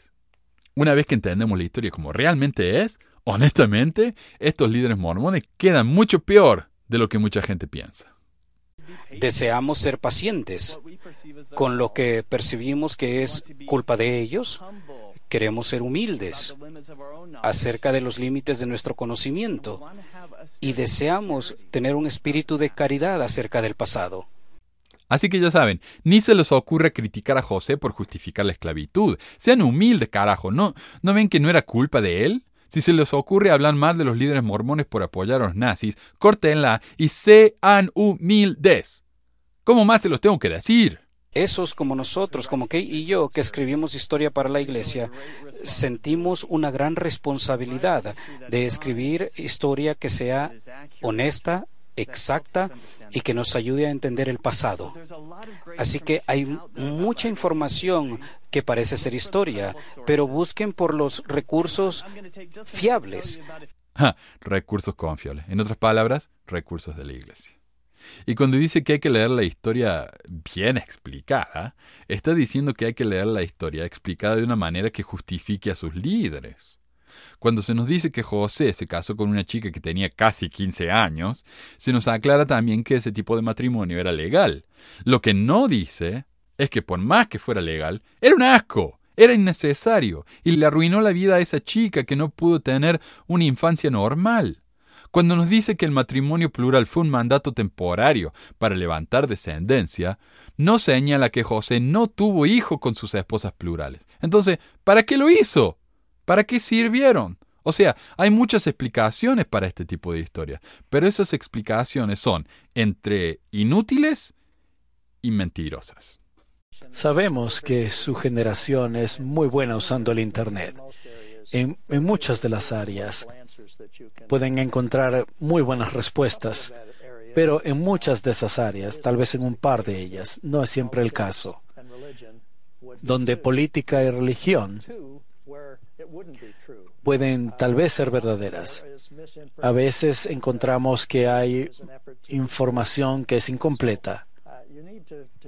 Una 0.75 0.95
vez 0.95 1.07
que 1.07 1.15
entendemos 1.15 1.57
la 1.57 1.65
historia 1.65 1.91
como 1.91 2.13
realmente 2.13 2.83
es, 2.83 2.99
honestamente, 3.25 4.15
estos 4.39 4.71
líderes 4.71 4.99
mormones 4.99 5.45
quedan 5.57 5.87
mucho 5.87 6.21
peor 6.21 6.71
de 6.89 6.99
lo 6.99 7.09
que 7.09 7.19
mucha 7.19 7.43
gente 7.43 7.67
piensa. 7.67 8.15
Deseamos 9.11 9.79
ser 9.79 9.99
pacientes 9.99 10.79
con 11.55 11.77
lo 11.77 11.93
que 11.93 12.23
percibimos 12.23 12.97
que 12.97 13.23
es 13.23 13.43
culpa 13.67 13.97
de 13.97 14.21
ellos. 14.21 14.61
Queremos 15.29 15.67
ser 15.67 15.83
humildes 15.83 16.55
acerca 17.43 17.93
de 17.93 18.01
los 18.01 18.19
límites 18.19 18.59
de 18.61 18.67
nuestro 18.67 18.95
conocimiento 18.95 19.81
y 20.61 20.73
deseamos 20.75 21.57
tener 21.71 21.97
un 21.97 22.07
espíritu 22.07 22.59
de 22.59 22.71
caridad 22.71 23.21
acerca 23.23 23.61
del 23.61 23.75
pasado. 23.75 24.29
Así 25.09 25.29
que 25.29 25.39
ya 25.39 25.51
saben, 25.51 25.81
ni 26.03 26.21
se 26.21 26.35
les 26.35 26.51
ocurre 26.53 26.93
criticar 26.93 27.39
a 27.39 27.43
José 27.43 27.77
por 27.77 27.93
justificar 27.93 28.45
la 28.45 28.53
esclavitud. 28.53 29.19
Sean 29.37 29.63
humildes, 29.63 30.09
carajo. 30.09 30.51
¿No, 30.51 30.75
¿No 31.03 31.15
ven 31.15 31.29
que 31.29 31.41
no 31.41 31.49
era 31.49 31.63
culpa 31.63 32.01
de 32.01 32.25
él? 32.25 32.45
Si 32.69 32.81
se 32.81 32.93
les 32.93 33.15
ocurre 33.15 33.51
hablar 33.51 33.75
mal 33.75 33.97
de 33.97 34.05
los 34.05 34.17
líderes 34.17 34.43
mormones 34.43 34.87
por 34.87 35.03
apoyar 35.03 35.41
a 35.41 35.47
los 35.47 35.55
nazis, 35.55 35.97
córtenla 36.19 36.83
y 36.97 37.09
sean 37.09 37.91
humildes. 37.95 39.05
¿Cómo 39.63 39.85
más 39.85 40.03
se 40.03 40.09
los 40.09 40.21
tengo 40.21 40.39
que 40.39 40.49
decir? 40.49 41.06
Esos 41.43 41.75
como 41.75 41.95
nosotros, 41.95 42.49
como 42.49 42.67
Kay 42.67 42.83
y 42.83 43.07
yo, 43.07 43.29
que 43.29 43.41
escribimos 43.41 43.95
historia 43.95 44.31
para 44.31 44.49
la 44.49 44.61
iglesia, 44.61 45.11
sentimos 45.65 46.45
una 46.49 46.71
gran 46.71 46.97
responsabilidad 46.97 48.15
de 48.49 48.67
escribir 48.67 49.31
historia 49.37 49.95
que 49.95 50.11
sea 50.11 50.53
honesta, 51.03 51.67
exacta 51.97 52.71
y 53.11 53.21
que 53.23 53.35
nos 53.35 53.57
ayude 53.57 53.87
a 53.87 53.91
entender 53.91 54.29
el 54.29 54.39
pasado. 54.39 54.93
Así 55.79 56.01
que 56.01 56.21
hay 56.27 56.47
mucha 56.75 57.29
información 57.29 58.21
que 58.51 58.63
parece 58.63 58.97
ser 58.97 59.15
historia, 59.15 59.75
pero 60.07 60.27
busquen 60.27 60.73
por 60.73 60.95
los 60.95 61.23
recursos 61.27 62.05
fiables. 62.65 63.41
recursos 64.41 64.95
confiables. 64.95 65.47
En 65.49 65.61
otras 65.61 65.79
palabras, 65.79 66.29
recursos 66.47 66.97
de 66.97 67.05
la 67.05 67.13
iglesia. 67.13 67.56
Y 68.27 68.35
cuando 68.35 68.57
dice 68.57 68.83
que 68.83 68.95
hay 68.95 68.99
que 68.99 69.11
leer 69.11 69.31
la 69.31 69.43
historia 69.43 70.11
bien 70.53 70.77
explicada, 70.77 71.75
está 72.09 72.35
diciendo 72.35 72.75
que 72.75 72.87
hay 72.87 72.95
que 72.95 73.05
leer 73.05 73.27
la 73.27 73.43
historia 73.43 73.85
explicada 73.85 74.37
de 74.37 74.45
una 74.45 74.57
manera 74.57 74.91
que 74.91 75.03
justifique 75.03 75.71
a 75.71 75.77
sus 75.77 75.95
líderes. 75.95 76.79
Cuando 77.39 77.63
se 77.63 77.75
nos 77.75 77.87
dice 77.87 78.11
que 78.11 78.23
José 78.23 78.73
se 78.73 78.87
casó 78.87 79.17
con 79.17 79.29
una 79.29 79.45
chica 79.45 79.71
que 79.71 79.81
tenía 79.81 80.11
casi 80.11 80.49
15 80.49 80.91
años, 80.91 81.45
se 81.77 81.93
nos 81.93 82.09
aclara 82.09 82.47
también 82.47 82.85
que 82.85 82.97
ese 82.97 83.13
tipo 83.13 83.37
de 83.37 83.43
matrimonio 83.43 83.99
era 83.99 84.13
legal. 84.13 84.65
Lo 85.05 85.21
que 85.21 85.35
no 85.35 85.69
dice 85.69 86.27
es 86.59 86.71
que 86.71 86.83
por 86.83 86.99
más 86.99 87.29
que 87.29 87.39
fuera 87.39 87.61
legal, 87.61 88.03
era 88.21 88.35
un 88.35 88.43
asco, 88.43 88.99
era 89.17 89.33
innecesario, 89.33 90.27
y 90.45 90.57
le 90.57 90.67
arruinó 90.67 91.01
la 91.01 91.11
vida 91.11 91.37
a 91.37 91.41
esa 91.41 91.61
chica 91.61 92.05
que 92.05 92.17
no 92.17 92.31
pudo 92.31 92.61
tener 92.61 93.01
una 93.27 93.45
infancia 93.45 93.91
normal. 93.91 94.63
Cuando 95.17 95.35
nos 95.35 95.49
dice 95.49 95.79
que 95.79 95.87
el 95.87 95.93
matrimonio 95.93 96.51
plural 96.51 96.87
fue 96.87 97.03
un 97.03 97.09
mandato 97.09 97.53
temporario 97.53 98.35
para 98.59 98.75
levantar 98.75 99.27
descendencia, 99.27 100.19
no 100.59 100.79
señala 100.79 101.31
que 101.31 101.43
José 101.43 101.81
no 101.81 102.07
tuvo 102.07 102.45
hijo 102.45 102.81
con 102.81 102.95
sus 102.95 103.15
esposas 103.15 103.55
plurales. 103.55 104.03
Entonces, 104.21 104.59
¿para 104.85 105.05
qué 105.05 105.17
lo 105.17 105.31
hizo? 105.31 105.79
¿Para 106.27 106.45
qué 106.45 106.61
sirvieron? 106.61 107.39
O 107.63 107.73
sea, 107.73 107.97
hay 108.19 108.29
muchas 108.29 108.67
explicaciones 108.67 109.47
para 109.47 109.67
este 109.67 109.87
tipo 109.87 110.13
de 110.13 110.21
historia, 110.21 110.61
pero 110.91 111.07
esas 111.07 111.33
explicaciones 111.33 112.21
son 112.21 112.47
entre 112.75 113.41
inútiles 113.53 114.35
y 115.23 115.31
mentirosas. 115.31 116.21
Sabemos 116.93 117.63
que 117.63 117.89
su 117.89 118.15
generación 118.15 118.97
es 118.97 119.19
muy 119.19 119.49
buena 119.49 119.77
usando 119.77 120.13
el 120.13 120.19
Internet 120.19 120.77
en, 121.53 121.79
muchas 121.89 122.43
de 122.43 122.49
las 122.49 122.73
áreas. 122.73 123.27
Pueden 124.29 124.59
encontrar 124.59 125.27
muy 125.39 125.63
buenas 125.63 125.93
respuestas, 125.93 126.73
pero 127.35 127.61
en 127.65 127.79
muchas 127.79 128.23
de 128.23 128.31
esas 128.31 128.59
áreas, 128.59 129.01
tal 129.01 129.17
vez 129.17 129.35
en 129.35 129.43
un 129.43 129.57
par 129.57 129.85
de 129.85 130.01
ellas, 130.01 130.41
no 130.43 130.63
es 130.63 130.71
siempre 130.71 131.03
el 131.03 131.13
caso. 131.13 131.63
Donde 133.03 133.37
política 133.37 134.03
y 134.03 134.11
religión 134.11 134.81
pueden 137.03 137.53
tal 137.57 137.75
vez 137.75 137.93
ser 137.93 138.11
verdaderas. 138.11 138.85
A 139.61 139.71
veces 139.71 140.27
encontramos 140.27 141.07
que 141.07 141.29
hay 141.29 141.71
información 142.29 143.25
que 143.25 143.37
es 143.37 143.49
incompleta. 143.49 144.27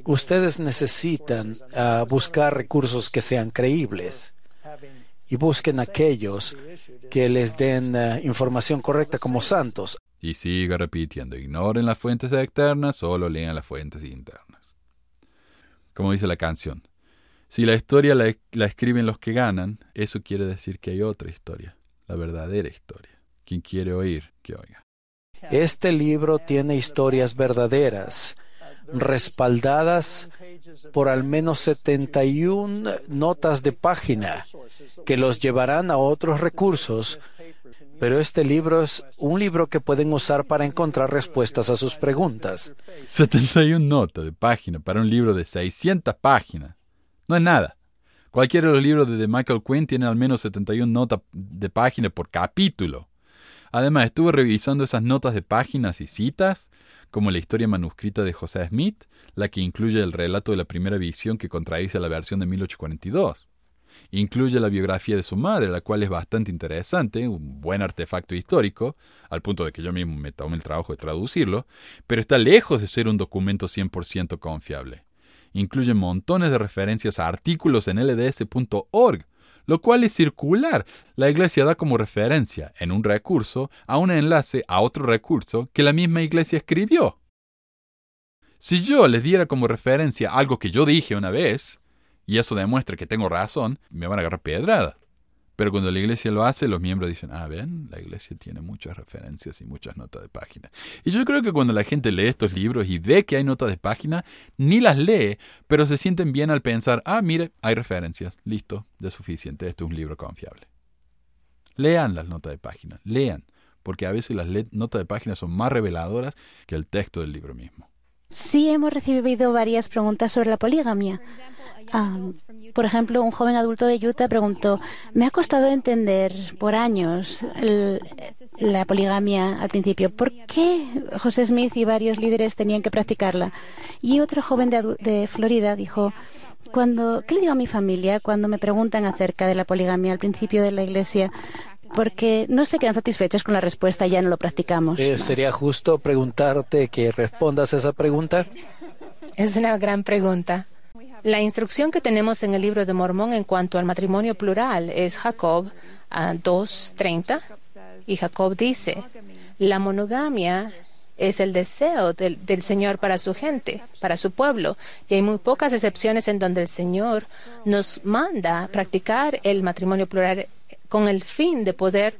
Ustedes 0.04 0.60
necesitan 0.60 1.56
ah, 1.74 2.04
buscar 2.08 2.56
recursos 2.56 3.10
que 3.10 3.20
sean 3.20 3.50
creíbles 3.50 4.34
y 5.28 5.36
busquen 5.36 5.80
aquellos 5.80 6.56
que 7.10 7.28
les 7.28 7.56
den 7.56 7.94
ah, 7.94 8.20
información 8.20 8.80
correcta 8.80 9.18
como 9.18 9.40
santos. 9.40 9.98
Y 10.20 10.34
siga 10.34 10.76
repitiendo, 10.76 11.36
ignoren 11.36 11.86
las 11.86 11.98
fuentes 11.98 12.32
externas, 12.32 12.96
solo 12.96 13.28
lean 13.28 13.54
las 13.54 13.66
fuentes 13.66 14.02
internas. 14.02 14.76
Como 15.94 16.12
dice 16.12 16.26
la 16.26 16.36
canción, 16.36 16.86
si 17.48 17.64
la 17.64 17.74
historia 17.74 18.14
la, 18.14 18.34
la, 18.52 18.66
escriben 18.66 19.06
los 19.06 19.18
que 19.18 19.32
ganan, 19.32 19.78
eso 19.94 20.22
quiere 20.22 20.44
decir 20.44 20.80
que 20.80 20.90
hay 20.90 21.02
otra 21.02 21.30
historia, 21.30 21.76
la 22.06 22.16
verdadera 22.16 22.68
historia. 22.68 23.20
Quien 23.44 23.60
quiere 23.60 23.92
oír, 23.92 24.32
que 24.42 24.54
oiga. 24.54 24.84
Este 25.50 25.92
libro 25.92 26.38
tiene 26.38 26.76
historias 26.76 27.34
verdaderas, 27.34 28.34
respaldadas 28.92 30.28
por 30.92 31.08
al 31.08 31.24
menos 31.24 31.58
71 31.60 32.90
notas 33.08 33.62
de 33.62 33.72
página 33.72 34.44
que 35.04 35.16
los 35.16 35.38
llevarán 35.38 35.90
a 35.90 35.96
otros 35.96 36.40
recursos, 36.40 37.20
pero 37.98 38.20
este 38.20 38.44
libro 38.44 38.82
es 38.82 39.04
un 39.16 39.40
libro 39.40 39.66
que 39.66 39.80
pueden 39.80 40.12
usar 40.12 40.44
para 40.44 40.64
encontrar 40.64 41.10
respuestas 41.10 41.70
a 41.70 41.76
sus 41.76 41.96
preguntas. 41.96 42.74
71 43.06 43.78
notas 43.84 44.24
de 44.24 44.32
página 44.32 44.78
para 44.78 45.00
un 45.00 45.10
libro 45.10 45.34
de 45.34 45.44
600 45.44 46.14
páginas. 46.14 46.76
No 47.26 47.36
es 47.36 47.42
nada. 47.42 47.76
Cualquiera 48.30 48.68
de 48.68 48.74
los 48.74 48.82
libros 48.82 49.08
de 49.08 49.26
Michael 49.26 49.62
Quinn 49.66 49.86
tiene 49.86 50.06
al 50.06 50.16
menos 50.16 50.42
71 50.42 50.86
notas 50.86 51.20
de 51.32 51.70
página 51.70 52.10
por 52.10 52.28
capítulo. 52.30 53.08
Además, 53.72 54.06
estuve 54.06 54.32
revisando 54.32 54.84
esas 54.84 55.02
notas 55.02 55.34
de 55.34 55.42
páginas 55.42 56.00
y 56.00 56.06
citas, 56.06 56.70
como 57.10 57.30
la 57.30 57.38
historia 57.38 57.68
manuscrita 57.68 58.24
de 58.24 58.32
José 58.32 58.66
Smith, 58.68 59.04
la 59.34 59.48
que 59.48 59.60
incluye 59.60 60.02
el 60.02 60.12
relato 60.12 60.52
de 60.52 60.58
la 60.58 60.64
primera 60.64 60.98
visión 60.98 61.38
que 61.38 61.48
contradice 61.48 62.00
la 62.00 62.08
versión 62.08 62.40
de 62.40 62.46
1842. 62.46 63.48
Incluye 64.10 64.60
la 64.60 64.68
biografía 64.68 65.16
de 65.16 65.22
su 65.22 65.36
madre, 65.36 65.68
la 65.68 65.80
cual 65.80 66.02
es 66.02 66.08
bastante 66.08 66.50
interesante, 66.50 67.26
un 67.26 67.60
buen 67.60 67.82
artefacto 67.82 68.34
histórico, 68.34 68.96
al 69.28 69.42
punto 69.42 69.64
de 69.64 69.72
que 69.72 69.82
yo 69.82 69.92
mismo 69.92 70.16
me 70.16 70.32
tomé 70.32 70.56
el 70.56 70.62
trabajo 70.62 70.92
de 70.92 70.98
traducirlo, 70.98 71.66
pero 72.06 72.20
está 72.20 72.38
lejos 72.38 72.80
de 72.80 72.86
ser 72.86 73.08
un 73.08 73.16
documento 73.16 73.66
100% 73.66 74.38
confiable 74.38 75.04
incluye 75.52 75.94
montones 75.94 76.50
de 76.50 76.58
referencias 76.58 77.18
a 77.18 77.28
artículos 77.28 77.88
en 77.88 77.98
lds.org, 78.06 79.26
lo 79.68 79.82
cual 79.82 80.02
es 80.02 80.14
circular. 80.14 80.86
La 81.14 81.28
iglesia 81.28 81.64
da 81.64 81.74
como 81.76 81.98
referencia 81.98 82.72
en 82.78 82.90
un 82.90 83.04
recurso 83.04 83.70
a 83.86 83.98
un 83.98 84.10
enlace 84.10 84.64
a 84.66 84.80
otro 84.80 85.04
recurso 85.04 85.68
que 85.74 85.82
la 85.82 85.92
misma 85.92 86.22
iglesia 86.22 86.56
escribió. 86.56 87.20
Si 88.58 88.82
yo 88.82 89.06
les 89.06 89.22
diera 89.22 89.44
como 89.44 89.68
referencia 89.68 90.32
algo 90.32 90.58
que 90.58 90.70
yo 90.70 90.86
dije 90.86 91.14
una 91.14 91.30
vez, 91.30 91.80
y 92.24 92.38
eso 92.38 92.54
demuestra 92.54 92.96
que 92.96 93.06
tengo 93.06 93.28
razón, 93.28 93.78
me 93.90 94.06
van 94.06 94.18
a 94.18 94.22
agarrar 94.22 94.40
pedrada. 94.40 94.96
Pero 95.58 95.72
cuando 95.72 95.90
la 95.90 95.98
iglesia 95.98 96.30
lo 96.30 96.44
hace, 96.44 96.68
los 96.68 96.80
miembros 96.80 97.08
dicen, 97.08 97.30
ah, 97.32 97.48
ven, 97.48 97.88
la 97.90 98.00
iglesia 98.00 98.36
tiene 98.36 98.60
muchas 98.60 98.96
referencias 98.96 99.60
y 99.60 99.64
muchas 99.64 99.96
notas 99.96 100.22
de 100.22 100.28
página. 100.28 100.70
Y 101.02 101.10
yo 101.10 101.24
creo 101.24 101.42
que 101.42 101.50
cuando 101.50 101.72
la 101.72 101.82
gente 101.82 102.12
lee 102.12 102.26
estos 102.28 102.52
libros 102.52 102.86
y 102.86 103.00
ve 103.00 103.24
que 103.24 103.36
hay 103.36 103.42
notas 103.42 103.68
de 103.68 103.76
página, 103.76 104.24
ni 104.56 104.78
las 104.80 104.96
lee, 104.96 105.36
pero 105.66 105.84
se 105.84 105.96
sienten 105.96 106.30
bien 106.30 106.52
al 106.52 106.62
pensar, 106.62 107.02
ah, 107.04 107.22
mire, 107.22 107.50
hay 107.60 107.74
referencias, 107.74 108.38
listo, 108.44 108.86
ya 109.00 109.08
es 109.08 109.14
suficiente, 109.14 109.66
esto 109.66 109.84
es 109.84 109.90
un 109.90 109.96
libro 109.96 110.16
confiable. 110.16 110.68
Lean 111.74 112.14
las 112.14 112.28
notas 112.28 112.52
de 112.52 112.58
página, 112.58 113.00
lean, 113.02 113.42
porque 113.82 114.06
a 114.06 114.12
veces 114.12 114.36
las 114.36 114.46
notas 114.70 115.00
de 115.00 115.06
página 115.06 115.34
son 115.34 115.50
más 115.50 115.72
reveladoras 115.72 116.36
que 116.68 116.76
el 116.76 116.86
texto 116.86 117.20
del 117.20 117.32
libro 117.32 117.56
mismo. 117.56 117.87
Sí, 118.30 118.68
hemos 118.68 118.92
recibido 118.92 119.52
varias 119.54 119.88
preguntas 119.88 120.32
sobre 120.32 120.50
la 120.50 120.58
poligamia. 120.58 121.20
por 122.74 122.84
ejemplo, 122.84 123.22
un 123.22 123.30
joven 123.30 123.56
adulto 123.56 123.86
de 123.86 124.06
Utah 124.06 124.28
preguntó, 124.28 124.78
me 125.14 125.24
ha 125.24 125.30
costado 125.30 125.68
entender 125.68 126.32
por 126.58 126.74
años 126.74 127.44
la 128.58 128.84
poligamia 128.84 129.60
al 129.62 129.70
principio. 129.70 130.10
¿Por 130.10 130.32
qué 130.46 130.84
José 131.18 131.46
Smith 131.46 131.74
y 131.76 131.86
varios 131.86 132.18
líderes 132.18 132.54
tenían 132.54 132.82
que 132.82 132.90
practicarla? 132.90 133.52
Y 134.02 134.20
otro 134.20 134.42
joven 134.42 134.68
de, 134.68 134.96
de 135.00 135.26
Florida 135.26 135.74
dijo, 135.74 136.12
cuando, 136.70 137.22
¿qué 137.26 137.34
le 137.34 137.40
digo 137.40 137.52
a 137.52 137.56
mi 137.56 137.66
familia 137.66 138.20
cuando 138.20 138.48
me 138.48 138.58
preguntan 138.58 139.06
acerca 139.06 139.46
de 139.46 139.54
la 139.54 139.64
poligamia 139.64 140.12
al 140.12 140.18
principio 140.18 140.62
de 140.62 140.72
la 140.72 140.82
iglesia? 140.82 141.32
Porque 141.94 142.46
no 142.48 142.64
se 142.64 142.78
quedan 142.78 142.94
satisfechos 142.94 143.42
con 143.42 143.54
la 143.54 143.60
respuesta 143.60 144.06
y 144.06 144.10
ya 144.10 144.22
no 144.22 144.28
lo 144.28 144.36
practicamos. 144.36 144.98
Eh, 144.98 145.18
¿Sería 145.18 145.52
justo 145.52 145.98
preguntarte 145.98 146.88
que 146.88 147.12
respondas 147.12 147.74
a 147.74 147.78
esa 147.78 147.92
pregunta? 147.92 148.46
Es 149.36 149.56
una 149.56 149.76
gran 149.78 150.04
pregunta. 150.04 150.66
La 151.22 151.40
instrucción 151.40 151.90
que 151.90 152.00
tenemos 152.00 152.42
en 152.42 152.54
el 152.54 152.62
libro 152.62 152.86
de 152.86 152.92
Mormón 152.92 153.32
en 153.32 153.44
cuanto 153.44 153.78
al 153.78 153.84
matrimonio 153.84 154.34
plural 154.34 154.90
es 154.90 155.18
Jacob 155.18 155.70
2.30 156.10 157.40
y 158.06 158.16
Jacob 158.16 158.56
dice, 158.56 159.02
la 159.58 159.78
monogamia 159.78 160.72
es 161.16 161.40
el 161.40 161.52
deseo 161.52 162.12
del, 162.12 162.44
del, 162.46 162.62
Señor 162.62 162.98
para 162.98 163.18
su 163.18 163.34
gente, 163.34 163.82
para 164.00 164.16
su 164.16 164.30
pueblo. 164.30 164.76
Y 165.08 165.14
hay 165.14 165.22
muy 165.22 165.38
pocas 165.38 165.72
excepciones 165.72 166.28
en 166.28 166.38
donde 166.38 166.62
el 166.62 166.68
Señor 166.68 167.26
nos 167.64 168.00
manda 168.04 168.68
practicar 168.72 169.40
el 169.42 169.64
matrimonio 169.64 170.06
plural 170.06 170.46
con 170.88 171.08
el 171.08 171.22
fin 171.22 171.64
de 171.64 171.74
poder 171.74 172.18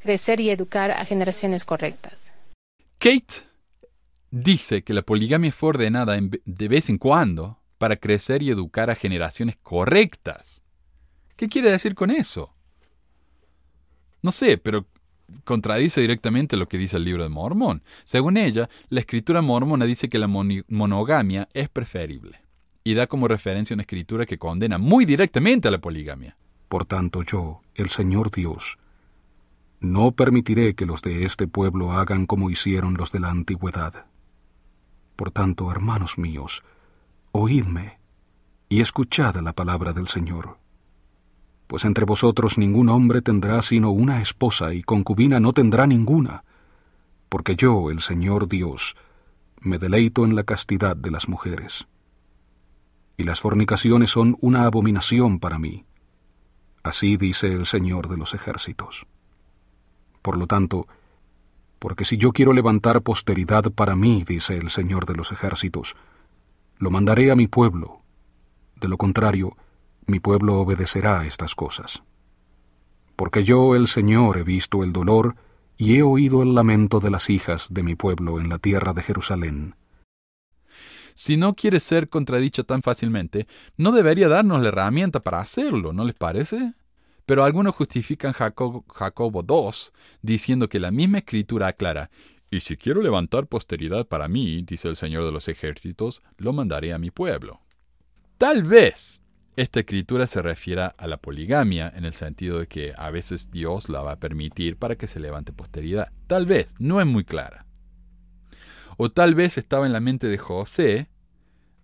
crecer 0.00 0.40
y 0.40 0.50
educar 0.50 0.90
a 0.90 1.04
generaciones 1.04 1.64
correctas. 1.64 2.32
Kate 2.98 3.42
dice 4.30 4.82
que 4.82 4.94
la 4.94 5.02
poligamia 5.02 5.52
fue 5.52 5.70
ordenada 5.70 6.18
de 6.20 6.68
vez 6.68 6.88
en 6.88 6.98
cuando 6.98 7.58
para 7.78 7.96
crecer 7.96 8.42
y 8.42 8.50
educar 8.50 8.90
a 8.90 8.94
generaciones 8.94 9.56
correctas. 9.62 10.62
¿Qué 11.36 11.48
quiere 11.48 11.70
decir 11.70 11.94
con 11.94 12.10
eso? 12.10 12.54
No 14.22 14.32
sé, 14.32 14.58
pero 14.58 14.86
contradice 15.44 16.00
directamente 16.00 16.56
lo 16.56 16.68
que 16.68 16.76
dice 16.76 16.98
el 16.98 17.04
libro 17.04 17.22
de 17.22 17.30
Mormón. 17.30 17.82
Según 18.04 18.36
ella, 18.36 18.68
la 18.88 19.00
escritura 19.00 19.40
mormona 19.40 19.86
dice 19.86 20.08
que 20.08 20.18
la 20.18 20.28
monogamia 20.28 21.48
es 21.54 21.68
preferible 21.68 22.42
y 22.84 22.94
da 22.94 23.06
como 23.06 23.28
referencia 23.28 23.74
una 23.74 23.82
escritura 23.82 24.26
que 24.26 24.38
condena 24.38 24.78
muy 24.78 25.04
directamente 25.04 25.68
a 25.68 25.70
la 25.70 25.80
poligamia. 25.80 26.36
Por 26.70 26.84
tanto 26.84 27.24
yo, 27.24 27.62
el 27.74 27.88
Señor 27.88 28.30
Dios, 28.30 28.78
no 29.80 30.12
permitiré 30.12 30.76
que 30.76 30.86
los 30.86 31.02
de 31.02 31.24
este 31.24 31.48
pueblo 31.48 31.90
hagan 31.90 32.26
como 32.26 32.48
hicieron 32.48 32.94
los 32.94 33.10
de 33.10 33.18
la 33.18 33.28
antigüedad. 33.28 34.06
Por 35.16 35.32
tanto, 35.32 35.72
hermanos 35.72 36.16
míos, 36.16 36.62
oídme 37.32 37.98
y 38.68 38.80
escuchad 38.80 39.34
la 39.38 39.52
palabra 39.52 39.92
del 39.92 40.06
Señor. 40.06 40.58
Pues 41.66 41.84
entre 41.84 42.04
vosotros 42.04 42.56
ningún 42.56 42.88
hombre 42.88 43.20
tendrá 43.20 43.62
sino 43.62 43.90
una 43.90 44.22
esposa 44.22 44.72
y 44.72 44.84
concubina 44.84 45.40
no 45.40 45.52
tendrá 45.52 45.88
ninguna, 45.88 46.44
porque 47.28 47.56
yo, 47.56 47.90
el 47.90 47.98
Señor 47.98 48.46
Dios, 48.46 48.94
me 49.60 49.80
deleito 49.80 50.24
en 50.24 50.36
la 50.36 50.44
castidad 50.44 50.94
de 50.94 51.10
las 51.10 51.28
mujeres. 51.28 51.88
Y 53.16 53.24
las 53.24 53.40
fornicaciones 53.40 54.10
son 54.10 54.36
una 54.40 54.66
abominación 54.66 55.40
para 55.40 55.58
mí 55.58 55.84
Así 56.82 57.16
dice 57.16 57.52
el 57.52 57.66
Señor 57.66 58.08
de 58.08 58.16
los 58.16 58.34
ejércitos. 58.34 59.06
Por 60.22 60.36
lo 60.36 60.46
tanto, 60.46 60.86
porque 61.78 62.04
si 62.04 62.16
yo 62.16 62.32
quiero 62.32 62.52
levantar 62.52 63.02
posteridad 63.02 63.64
para 63.72 63.96
mí, 63.96 64.24
dice 64.26 64.56
el 64.56 64.70
Señor 64.70 65.06
de 65.06 65.14
los 65.14 65.32
ejércitos, 65.32 65.96
lo 66.78 66.90
mandaré 66.90 67.30
a 67.30 67.36
mi 67.36 67.46
pueblo. 67.46 68.00
De 68.76 68.88
lo 68.88 68.96
contrario, 68.96 69.56
mi 70.06 70.20
pueblo 70.20 70.58
obedecerá 70.58 71.20
a 71.20 71.26
estas 71.26 71.54
cosas. 71.54 72.02
Porque 73.16 73.44
yo, 73.44 73.74
el 73.74 73.86
Señor, 73.86 74.38
he 74.38 74.42
visto 74.42 74.82
el 74.82 74.92
dolor 74.92 75.36
y 75.76 75.96
he 75.96 76.02
oído 76.02 76.42
el 76.42 76.54
lamento 76.54 77.00
de 77.00 77.10
las 77.10 77.30
hijas 77.30 77.72
de 77.72 77.82
mi 77.82 77.94
pueblo 77.94 78.40
en 78.40 78.48
la 78.48 78.58
tierra 78.58 78.92
de 78.92 79.02
Jerusalén. 79.02 79.74
Si 81.14 81.36
no 81.36 81.54
quiere 81.54 81.80
ser 81.80 82.08
contradicha 82.08 82.62
tan 82.62 82.82
fácilmente, 82.82 83.46
no 83.76 83.92
debería 83.92 84.28
darnos 84.28 84.62
la 84.62 84.68
herramienta 84.68 85.20
para 85.20 85.40
hacerlo, 85.40 85.92
¿no 85.92 86.04
les 86.04 86.14
parece? 86.14 86.74
Pero 87.26 87.44
algunos 87.44 87.74
justifican 87.74 88.32
Jacob, 88.32 88.84
Jacobo 88.92 89.42
2 89.42 89.92
diciendo 90.22 90.68
que 90.68 90.80
la 90.80 90.90
misma 90.90 91.18
escritura 91.18 91.68
aclara, 91.68 92.10
y 92.50 92.60
si 92.60 92.76
quiero 92.76 93.02
levantar 93.02 93.46
posteridad 93.46 94.08
para 94.08 94.26
mí, 94.26 94.62
dice 94.62 94.88
el 94.88 94.96
Señor 94.96 95.24
de 95.24 95.30
los 95.30 95.46
ejércitos, 95.46 96.22
lo 96.36 96.52
mandaré 96.52 96.92
a 96.92 96.98
mi 96.98 97.12
pueblo. 97.12 97.60
Tal 98.38 98.64
vez 98.64 99.22
esta 99.56 99.80
escritura 99.80 100.26
se 100.26 100.42
refiere 100.42 100.90
a 100.96 101.06
la 101.06 101.18
poligamia 101.18 101.92
en 101.94 102.04
el 102.04 102.14
sentido 102.14 102.58
de 102.58 102.66
que 102.66 102.94
a 102.96 103.10
veces 103.10 103.50
Dios 103.50 103.88
la 103.88 104.02
va 104.02 104.12
a 104.12 104.18
permitir 104.18 104.76
para 104.76 104.96
que 104.96 105.06
se 105.06 105.20
levante 105.20 105.52
posteridad. 105.52 106.10
Tal 106.26 106.46
vez, 106.46 106.72
no 106.78 107.00
es 107.00 107.06
muy 107.06 107.24
clara. 107.24 107.66
O 109.02 109.10
tal 109.10 109.34
vez 109.34 109.56
estaba 109.56 109.86
en 109.86 109.94
la 109.94 110.00
mente 110.00 110.26
de 110.26 110.36
José 110.36 111.08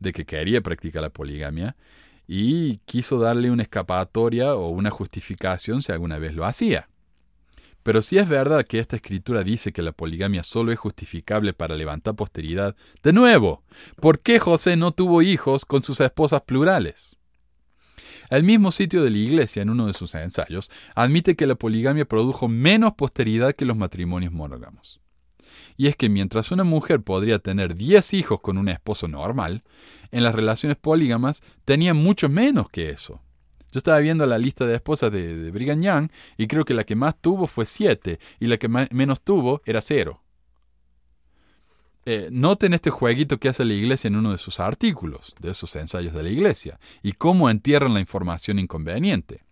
de 0.01 0.13
que 0.13 0.27
quería 0.27 0.61
practicar 0.61 1.01
la 1.01 1.09
poligamia 1.09 1.75
y 2.29 2.77
quiso 2.85 3.19
darle 3.19 3.51
una 3.51 3.63
escapatoria 3.63 4.55
o 4.55 4.69
una 4.69 4.91
justificación 4.91 5.81
si 5.81 5.93
alguna 5.93 6.19
vez 6.19 6.35
lo 6.35 6.45
hacía. 6.45 6.91
Pero 7.83 8.03
si 8.03 8.19
es 8.19 8.29
verdad 8.29 8.67
que 8.67 8.81
esta 8.81 8.97
escritura 8.97 9.45
dice 9.45 9.73
que 9.73 9.81
la 9.81 9.93
poligamia 9.93 10.43
solo 10.43 10.73
es 10.73 10.79
justificable 10.79 11.55
para 11.55 11.75
levantar 11.75 12.17
posteridad, 12.17 12.77
de 13.03 13.15
nuevo, 13.15 13.63
¿por 13.99 14.21
qué 14.21 14.39
José 14.39 14.77
no 14.77 14.93
tuvo 14.93 15.23
hijos 15.23 15.65
con 15.65 15.83
sus 15.83 15.99
esposas 16.01 16.43
plurales? 16.43 17.17
El 18.29 18.43
mismo 18.43 18.73
sitio 18.73 19.03
de 19.03 19.09
la 19.09 19.17
Iglesia, 19.17 19.63
en 19.63 19.71
uno 19.71 19.87
de 19.87 19.95
sus 19.95 20.15
ensayos, 20.15 20.71
admite 20.95 21.35
que 21.35 21.47
la 21.47 21.55
poligamia 21.55 22.05
produjo 22.05 22.47
menos 22.47 22.93
posteridad 22.93 23.55
que 23.55 23.65
los 23.65 23.79
matrimonios 23.79 24.35
monógamos. 24.35 25.01
Y 25.77 25.89
es 25.89 25.97
que 25.97 26.09
mientras 26.09 26.51
una 26.51 26.65
mujer 26.65 27.03
podría 27.03 27.39
tener 27.39 27.75
10 27.75 28.15
hijos 28.15 28.41
con 28.41 28.59
un 28.59 28.69
esposo 28.69 29.09
normal, 29.09 29.63
en 30.11 30.25
las 30.25 30.35
relaciones 30.35 30.77
polígamas 30.79 31.43
tenía 31.65 31.95
mucho 31.95 32.29
menos 32.29 32.69
que 32.71 32.91
eso. 32.91 33.21
Yo 33.73 33.79
estaba 33.79 33.99
viendo 33.99 34.25
la 34.25 34.39
lista 34.39 34.65
de 34.67 34.77
esposas 34.77 35.13
de, 35.13 35.51
Brigham 35.51 35.83
Young 35.83 36.09
y 36.39 36.47
creo 36.47 36.65
que 36.65 36.75
la 36.75 36.85
que 36.85 36.97
más 36.97 37.21
tuvo 37.21 37.47
fue 37.47 37.67
7 37.67 38.19
y 38.41 38.47
la 38.47 38.57
que 38.57 38.69
menos 38.69 39.21
tuvo 39.21 39.61
era 39.67 39.81
0. 39.81 40.23
Eh, 42.09 42.29
noten 42.31 42.73
este 42.73 42.91
jueguito 42.91 43.39
que 43.39 43.49
hace 43.49 43.65
la 43.65 43.75
iglesia 43.75 44.07
en 44.09 44.17
uno 44.17 44.31
de 44.31 44.39
sus 44.39 44.61
artículos, 44.61 45.35
de 45.41 45.51
esos 45.51 45.75
ensayos 45.75 46.15
de 46.15 46.23
la 46.23 46.29
iglesia, 46.29 46.79
y 47.03 47.13
cómo 47.13 47.51
entierran 47.51 47.95
la 47.95 48.01
información 48.01 48.61
inconveniente. 48.61 49.43